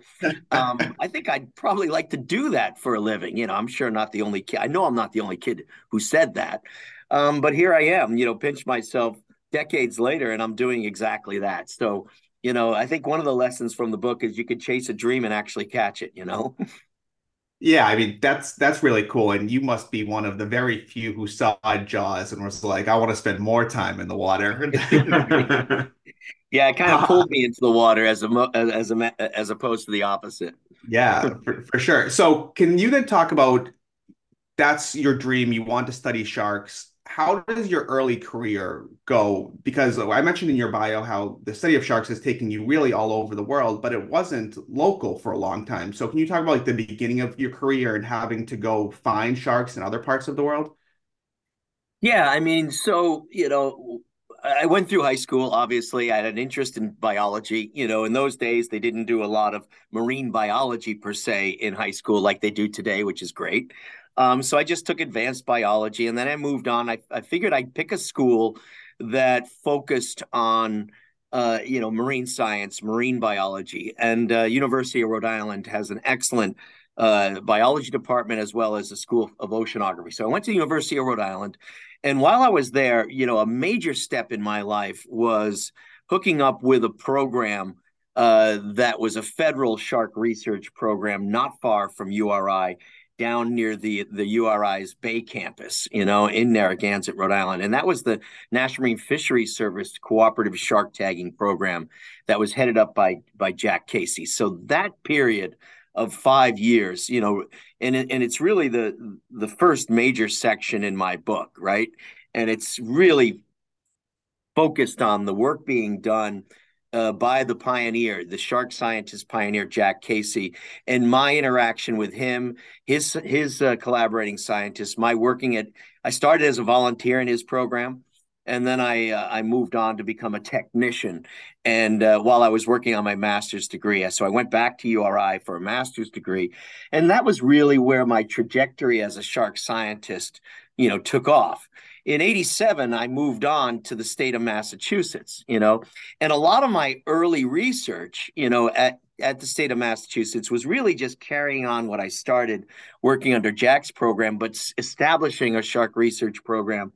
Um, 0.50 0.94
I 1.00 1.08
think 1.08 1.30
I'd 1.30 1.54
probably 1.54 1.88
like 1.88 2.10
to 2.10 2.18
do 2.18 2.50
that 2.50 2.78
for 2.78 2.94
a 2.94 3.00
living. 3.00 3.38
You 3.38 3.46
know, 3.46 3.54
I'm 3.54 3.68
sure 3.68 3.90
not 3.90 4.12
the 4.12 4.22
only 4.22 4.42
kid. 4.42 4.60
I 4.60 4.66
know 4.66 4.84
I'm 4.84 4.94
not 4.94 5.12
the 5.12 5.20
only 5.20 5.38
kid 5.38 5.64
who 5.90 5.98
said 5.98 6.34
that. 6.34 6.60
Um, 7.10 7.40
but 7.40 7.54
here 7.54 7.74
I 7.74 7.84
am, 7.84 8.18
you 8.18 8.26
know, 8.26 8.34
pinch 8.34 8.66
myself 8.66 9.16
decades 9.50 9.98
later, 9.98 10.30
and 10.30 10.42
I'm 10.42 10.54
doing 10.54 10.84
exactly 10.84 11.40
that. 11.40 11.70
So, 11.70 12.08
you 12.42 12.52
know, 12.52 12.72
I 12.72 12.86
think 12.86 13.06
one 13.06 13.18
of 13.18 13.24
the 13.24 13.34
lessons 13.34 13.74
from 13.74 13.90
the 13.90 13.98
book 13.98 14.22
is 14.22 14.38
you 14.38 14.44
can 14.44 14.60
chase 14.60 14.88
a 14.90 14.94
dream 14.94 15.24
and 15.24 15.34
actually 15.34 15.64
catch 15.64 16.02
it, 16.02 16.12
you 16.14 16.24
know? 16.24 16.54
Yeah, 17.62 17.86
I 17.86 17.94
mean 17.94 18.18
that's 18.22 18.54
that's 18.54 18.82
really 18.82 19.02
cool, 19.04 19.32
and 19.32 19.50
you 19.50 19.60
must 19.60 19.90
be 19.90 20.02
one 20.02 20.24
of 20.24 20.38
the 20.38 20.46
very 20.46 20.86
few 20.86 21.12
who 21.12 21.26
saw 21.26 21.58
Jaws 21.84 22.32
and 22.32 22.42
was 22.42 22.64
like, 22.64 22.88
"I 22.88 22.96
want 22.96 23.10
to 23.10 23.16
spend 23.16 23.38
more 23.38 23.68
time 23.68 24.00
in 24.00 24.08
the 24.08 24.16
water." 24.16 24.70
yeah, 26.50 26.68
it 26.68 26.76
kind 26.76 26.92
of 26.92 27.06
pulled 27.06 27.28
me 27.28 27.44
into 27.44 27.60
the 27.60 27.70
water 27.70 28.06
as 28.06 28.22
a 28.22 28.50
as 28.54 28.90
a 28.90 29.38
as 29.38 29.50
opposed 29.50 29.84
to 29.84 29.92
the 29.92 30.04
opposite. 30.04 30.54
Yeah, 30.88 31.34
for, 31.44 31.62
for 31.70 31.78
sure. 31.78 32.08
So, 32.08 32.44
can 32.56 32.78
you 32.78 32.88
then 32.88 33.04
talk 33.04 33.30
about 33.30 33.68
that's 34.56 34.94
your 34.94 35.14
dream? 35.14 35.52
You 35.52 35.62
want 35.62 35.86
to 35.88 35.92
study 35.92 36.24
sharks 36.24 36.89
how 37.10 37.40
does 37.40 37.66
your 37.66 37.84
early 37.86 38.16
career 38.16 38.86
go? 39.04 39.52
Because 39.64 39.98
I 39.98 40.20
mentioned 40.22 40.48
in 40.48 40.56
your 40.56 40.70
bio 40.70 41.02
how 41.02 41.40
the 41.42 41.52
study 41.52 41.74
of 41.74 41.84
sharks 41.84 42.08
has 42.08 42.20
taken 42.20 42.52
you 42.52 42.64
really 42.64 42.92
all 42.92 43.12
over 43.12 43.34
the 43.34 43.42
world, 43.42 43.82
but 43.82 43.92
it 43.92 44.08
wasn't 44.08 44.56
local 44.70 45.18
for 45.18 45.32
a 45.32 45.38
long 45.38 45.64
time. 45.66 45.92
So 45.92 46.06
can 46.06 46.20
you 46.20 46.26
talk 46.26 46.42
about 46.42 46.52
like 46.52 46.64
the 46.64 46.72
beginning 46.72 47.20
of 47.20 47.38
your 47.38 47.50
career 47.50 47.96
and 47.96 48.04
having 48.06 48.46
to 48.46 48.56
go 48.56 48.92
find 48.92 49.36
sharks 49.36 49.76
in 49.76 49.82
other 49.82 49.98
parts 49.98 50.28
of 50.28 50.36
the 50.36 50.44
world? 50.44 50.70
Yeah, 52.00 52.28
I 52.28 52.40
mean, 52.40 52.70
so, 52.70 53.26
you 53.30 53.48
know, 53.48 54.00
I 54.42 54.66
went 54.66 54.88
through 54.88 55.02
high 55.02 55.16
school, 55.16 55.50
obviously. 55.50 56.10
I 56.10 56.16
had 56.16 56.24
an 56.24 56.38
interest 56.38 56.76
in 56.78 56.92
biology. 56.92 57.70
You 57.74 57.88
know, 57.88 58.04
in 58.04 58.12
those 58.14 58.36
days, 58.36 58.68
they 58.68 58.78
didn't 58.78 59.04
do 59.04 59.22
a 59.22 59.26
lot 59.26 59.54
of 59.54 59.68
marine 59.90 60.30
biology 60.30 60.94
per 60.94 61.12
se 61.12 61.50
in 61.50 61.74
high 61.74 61.90
school 61.90 62.20
like 62.22 62.40
they 62.40 62.50
do 62.50 62.68
today, 62.68 63.04
which 63.04 63.20
is 63.20 63.32
great. 63.32 63.72
Um, 64.20 64.42
so 64.42 64.58
I 64.58 64.64
just 64.64 64.84
took 64.84 65.00
advanced 65.00 65.46
biology 65.46 66.06
and 66.06 66.16
then 66.16 66.28
I 66.28 66.36
moved 66.36 66.68
on. 66.68 66.90
I, 66.90 66.98
I 67.10 67.22
figured 67.22 67.54
I'd 67.54 67.74
pick 67.74 67.90
a 67.90 67.96
school 67.96 68.58
that 68.98 69.48
focused 69.48 70.22
on 70.30 70.90
uh, 71.32 71.60
you 71.64 71.80
know, 71.80 71.90
marine 71.90 72.26
science, 72.26 72.82
marine 72.82 73.18
biology, 73.18 73.94
and 73.96 74.30
uh, 74.30 74.42
University 74.42 75.00
of 75.00 75.08
Rhode 75.08 75.24
Island 75.24 75.66
has 75.68 75.90
an 75.90 76.02
excellent 76.04 76.58
uh, 76.98 77.40
biology 77.40 77.90
department 77.90 78.40
as 78.40 78.52
well 78.52 78.76
as 78.76 78.92
a 78.92 78.96
school 78.96 79.30
of 79.38 79.50
oceanography. 79.50 80.12
So 80.12 80.24
I 80.24 80.28
went 80.28 80.44
to 80.44 80.50
the 80.50 80.56
University 80.56 80.98
of 80.98 81.06
Rhode 81.06 81.20
Island, 81.20 81.56
and 82.02 82.20
while 82.20 82.42
I 82.42 82.48
was 82.48 82.72
there, 82.72 83.08
you 83.08 83.24
know, 83.24 83.38
a 83.38 83.46
major 83.46 83.94
step 83.94 84.32
in 84.32 84.42
my 84.42 84.62
life 84.62 85.06
was 85.08 85.72
hooking 86.10 86.42
up 86.42 86.62
with 86.62 86.84
a 86.84 86.90
program 86.90 87.76
uh, 88.16 88.58
that 88.74 88.98
was 88.98 89.16
a 89.16 89.22
federal 89.22 89.76
shark 89.76 90.12
research 90.16 90.74
program 90.74 91.30
not 91.30 91.60
far 91.60 91.88
from 91.88 92.10
URI 92.10 92.76
down 93.20 93.54
near 93.54 93.76
the 93.76 94.06
the 94.10 94.24
URI's 94.24 94.94
Bay 94.94 95.20
campus, 95.20 95.86
you 95.92 96.06
know, 96.06 96.26
in 96.26 96.52
Narragansett, 96.52 97.16
Rhode 97.16 97.32
Island, 97.32 97.62
and 97.62 97.74
that 97.74 97.86
was 97.86 98.02
the 98.02 98.18
National 98.50 98.84
Marine 98.84 98.96
Fisheries 98.96 99.54
Service 99.54 99.98
Cooperative 99.98 100.58
Shark 100.58 100.94
Tagging 100.94 101.32
Program 101.32 101.90
that 102.26 102.38
was 102.38 102.54
headed 102.54 102.78
up 102.78 102.94
by 102.94 103.20
by 103.36 103.52
Jack 103.52 103.86
Casey. 103.86 104.24
So 104.24 104.58
that 104.64 105.02
period 105.04 105.56
of 105.94 106.14
five 106.14 106.58
years, 106.58 107.10
you 107.10 107.20
know, 107.20 107.44
and 107.78 107.94
and 107.94 108.22
it's 108.22 108.40
really 108.40 108.68
the 108.68 109.18
the 109.30 109.48
first 109.48 109.90
major 109.90 110.28
section 110.28 110.82
in 110.82 110.96
my 110.96 111.16
book, 111.16 111.50
right? 111.58 111.90
And 112.32 112.48
it's 112.48 112.78
really 112.78 113.42
focused 114.56 115.02
on 115.02 115.26
the 115.26 115.34
work 115.34 115.66
being 115.66 116.00
done 116.00 116.44
uh, 116.92 117.12
by 117.12 117.44
the 117.44 117.54
pioneer, 117.54 118.24
the 118.24 118.38
shark 118.38 118.72
scientist 118.72 119.28
pioneer 119.28 119.64
Jack 119.64 120.02
Casey, 120.02 120.54
and 120.86 121.08
my 121.08 121.36
interaction 121.36 121.96
with 121.96 122.12
him, 122.12 122.56
his 122.84 123.12
his 123.12 123.62
uh, 123.62 123.76
collaborating 123.76 124.38
scientists, 124.38 124.98
my 124.98 125.14
working 125.14 125.56
at. 125.56 125.68
I 126.02 126.10
started 126.10 126.46
as 126.46 126.58
a 126.58 126.64
volunteer 126.64 127.20
in 127.20 127.28
his 127.28 127.42
program, 127.42 128.04
and 128.46 128.66
then 128.66 128.80
I 128.80 129.10
uh, 129.10 129.28
I 129.30 129.42
moved 129.42 129.76
on 129.76 129.98
to 129.98 130.04
become 130.04 130.34
a 130.34 130.40
technician. 130.40 131.26
And 131.64 132.02
uh, 132.02 132.20
while 132.20 132.42
I 132.42 132.48
was 132.48 132.66
working 132.66 132.94
on 132.94 133.04
my 133.04 133.14
master's 133.14 133.68
degree, 133.68 134.08
so 134.10 134.24
I 134.24 134.30
went 134.30 134.50
back 134.50 134.78
to 134.78 134.88
URI 134.88 135.40
for 135.44 135.56
a 135.56 135.60
master's 135.60 136.10
degree, 136.10 136.52
and 136.90 137.10
that 137.10 137.24
was 137.24 137.42
really 137.42 137.78
where 137.78 138.06
my 138.06 138.24
trajectory 138.24 139.02
as 139.02 139.16
a 139.16 139.22
shark 139.22 139.58
scientist, 139.58 140.40
you 140.76 140.88
know, 140.88 140.98
took 140.98 141.28
off 141.28 141.68
in 142.04 142.20
87 142.20 142.94
i 142.94 143.06
moved 143.08 143.44
on 143.44 143.82
to 143.82 143.94
the 143.94 144.04
state 144.04 144.34
of 144.34 144.42
massachusetts 144.42 145.44
you 145.46 145.60
know 145.60 145.82
and 146.20 146.32
a 146.32 146.36
lot 146.36 146.64
of 146.64 146.70
my 146.70 147.02
early 147.06 147.44
research 147.44 148.30
you 148.34 148.50
know 148.50 148.70
at 148.70 148.98
at 149.20 149.40
the 149.40 149.46
state 149.46 149.70
of 149.72 149.78
massachusetts 149.78 150.50
was 150.50 150.66
really 150.66 150.94
just 150.94 151.20
carrying 151.20 151.66
on 151.66 151.86
what 151.86 152.00
i 152.00 152.08
started 152.08 152.66
working 153.02 153.34
under 153.34 153.52
jack's 153.52 153.90
program 153.90 154.38
but 154.38 154.58
establishing 154.78 155.56
a 155.56 155.62
shark 155.62 155.96
research 155.96 156.42
program 156.44 156.92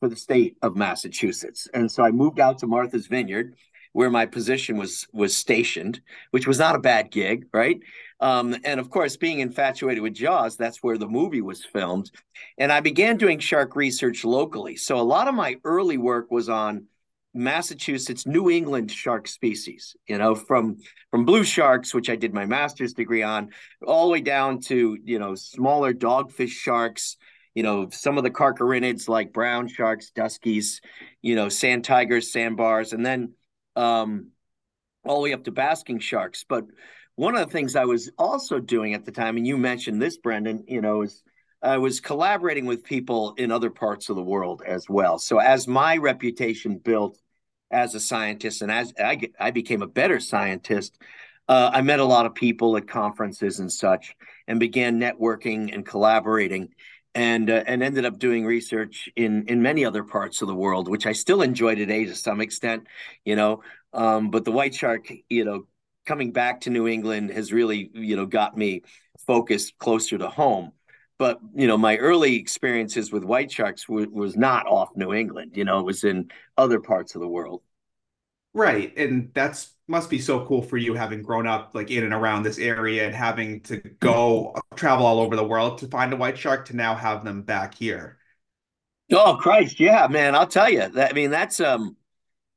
for 0.00 0.08
the 0.08 0.16
state 0.16 0.56
of 0.62 0.76
massachusetts. 0.76 1.68
And 1.74 1.90
so 1.90 2.02
i 2.02 2.10
moved 2.10 2.40
out 2.40 2.58
to 2.58 2.66
martha's 2.66 3.06
vineyard 3.06 3.56
where 3.92 4.10
my 4.10 4.26
position 4.26 4.76
was 4.76 5.06
was 5.12 5.36
stationed 5.36 6.00
which 6.30 6.46
was 6.46 6.58
not 6.58 6.74
a 6.74 6.80
bad 6.80 7.10
gig 7.10 7.46
right 7.52 7.80
um, 8.20 8.56
and 8.64 8.80
of 8.80 8.90
course, 8.90 9.16
being 9.16 9.40
infatuated 9.40 10.02
with 10.02 10.14
Jaws, 10.14 10.56
that's 10.56 10.82
where 10.82 10.98
the 10.98 11.06
movie 11.06 11.40
was 11.40 11.64
filmed. 11.64 12.10
And 12.58 12.72
I 12.72 12.80
began 12.80 13.16
doing 13.16 13.38
shark 13.38 13.76
research 13.76 14.24
locally. 14.24 14.76
So 14.76 14.98
a 14.98 15.02
lot 15.02 15.28
of 15.28 15.34
my 15.34 15.56
early 15.64 15.98
work 15.98 16.30
was 16.30 16.48
on 16.48 16.86
Massachusetts, 17.34 18.26
New 18.26 18.50
England 18.50 18.90
shark 18.90 19.28
species, 19.28 19.94
you 20.08 20.18
know, 20.18 20.34
from 20.34 20.78
from 21.10 21.24
blue 21.24 21.44
sharks, 21.44 21.94
which 21.94 22.10
I 22.10 22.16
did 22.16 22.34
my 22.34 22.46
master's 22.46 22.94
degree 22.94 23.22
on, 23.22 23.50
all 23.86 24.06
the 24.06 24.12
way 24.12 24.20
down 24.20 24.60
to, 24.62 24.98
you 25.04 25.18
know, 25.18 25.34
smaller 25.36 25.92
dogfish 25.94 26.48
sharks, 26.48 27.16
you 27.54 27.62
know, 27.62 27.88
some 27.90 28.18
of 28.18 28.24
the 28.24 28.30
carcharhinids 28.30 29.08
like 29.08 29.32
brown 29.32 29.68
sharks, 29.68 30.10
duskies, 30.10 30.80
you 31.22 31.36
know, 31.36 31.48
sand 31.48 31.84
tigers, 31.84 32.32
sandbars, 32.32 32.92
and 32.92 33.06
then 33.06 33.34
um, 33.78 34.28
all 35.04 35.16
the 35.16 35.22
way 35.22 35.32
up 35.32 35.44
to 35.44 35.52
basking 35.52 36.00
sharks. 36.00 36.44
But 36.46 36.64
one 37.14 37.34
of 37.34 37.46
the 37.46 37.52
things 37.52 37.76
I 37.76 37.84
was 37.84 38.10
also 38.18 38.58
doing 38.58 38.94
at 38.94 39.04
the 39.04 39.12
time, 39.12 39.36
and 39.36 39.46
you 39.46 39.56
mentioned 39.56 40.02
this, 40.02 40.18
Brendan, 40.18 40.64
you 40.68 40.80
know, 40.80 41.02
is 41.02 41.22
I 41.62 41.78
was 41.78 42.00
collaborating 42.00 42.66
with 42.66 42.84
people 42.84 43.34
in 43.38 43.50
other 43.50 43.70
parts 43.70 44.08
of 44.08 44.16
the 44.16 44.22
world 44.22 44.62
as 44.66 44.88
well. 44.88 45.18
So 45.18 45.38
as 45.38 45.66
my 45.66 45.96
reputation 45.96 46.78
built 46.78 47.18
as 47.70 47.94
a 47.94 48.00
scientist, 48.00 48.62
and 48.62 48.70
as 48.70 48.92
I, 48.98 49.20
I 49.38 49.50
became 49.50 49.82
a 49.82 49.86
better 49.88 50.20
scientist, 50.20 50.98
uh, 51.48 51.70
I 51.72 51.82
met 51.82 52.00
a 52.00 52.04
lot 52.04 52.26
of 52.26 52.34
people 52.34 52.76
at 52.76 52.86
conferences 52.86 53.58
and 53.58 53.72
such, 53.72 54.14
and 54.46 54.60
began 54.60 55.00
networking 55.00 55.74
and 55.74 55.84
collaborating, 55.84 56.68
and 57.14 57.50
uh, 57.50 57.64
and 57.66 57.82
ended 57.82 58.04
up 58.04 58.18
doing 58.18 58.44
research 58.44 59.08
in 59.16 59.46
in 59.46 59.62
many 59.62 59.84
other 59.84 60.04
parts 60.04 60.42
of 60.42 60.48
the 60.48 60.54
world, 60.54 60.88
which 60.88 61.06
I 61.06 61.12
still 61.12 61.42
enjoy 61.42 61.74
today 61.74 62.04
to 62.04 62.14
some 62.14 62.40
extent, 62.40 62.86
you 63.24 63.36
know. 63.36 63.62
Um, 63.92 64.30
but 64.30 64.44
the 64.44 64.52
white 64.52 64.74
shark, 64.74 65.10
you 65.28 65.44
know, 65.44 65.66
coming 66.06 66.32
back 66.32 66.62
to 66.62 66.70
New 66.70 66.86
England 66.86 67.30
has 67.30 67.52
really, 67.52 67.90
you 67.94 68.16
know, 68.16 68.26
got 68.26 68.56
me 68.56 68.82
focused 69.26 69.78
closer 69.78 70.18
to 70.18 70.28
home. 70.28 70.72
But 71.18 71.40
you 71.54 71.66
know, 71.66 71.76
my 71.78 71.96
early 71.96 72.36
experiences 72.36 73.10
with 73.10 73.24
white 73.24 73.50
sharks 73.50 73.84
w- 73.86 74.10
was 74.10 74.36
not 74.36 74.66
off 74.66 74.90
New 74.94 75.12
England. 75.12 75.52
You 75.56 75.64
know, 75.64 75.80
it 75.80 75.84
was 75.84 76.04
in 76.04 76.30
other 76.56 76.80
parts 76.80 77.14
of 77.14 77.20
the 77.20 77.28
world. 77.28 77.62
Right, 78.54 78.96
and 78.96 79.30
that's 79.34 79.74
must 79.88 80.10
be 80.10 80.18
so 80.18 80.44
cool 80.44 80.62
for 80.62 80.76
you 80.76 80.94
having 80.94 81.22
grown 81.22 81.46
up 81.46 81.74
like 81.74 81.90
in 81.90 82.04
and 82.04 82.12
around 82.12 82.42
this 82.42 82.58
area 82.58 83.06
and 83.06 83.14
having 83.14 83.60
to 83.62 83.78
go 84.00 84.54
travel 84.78 85.06
all 85.06 85.20
over 85.20 85.36
the 85.36 85.44
world 85.44 85.78
to 85.78 85.88
find 85.88 86.12
a 86.12 86.16
white 86.16 86.38
shark 86.38 86.66
to 86.66 86.76
now 86.76 86.94
have 86.94 87.24
them 87.24 87.42
back 87.42 87.74
here. 87.74 88.18
Oh 89.12 89.38
Christ, 89.40 89.80
yeah, 89.80 90.06
man! 90.08 90.34
I'll 90.34 90.46
tell 90.46 90.70
you 90.70 90.88
that. 90.88 91.10
I 91.10 91.14
mean, 91.14 91.30
that's 91.30 91.60
um, 91.60 91.96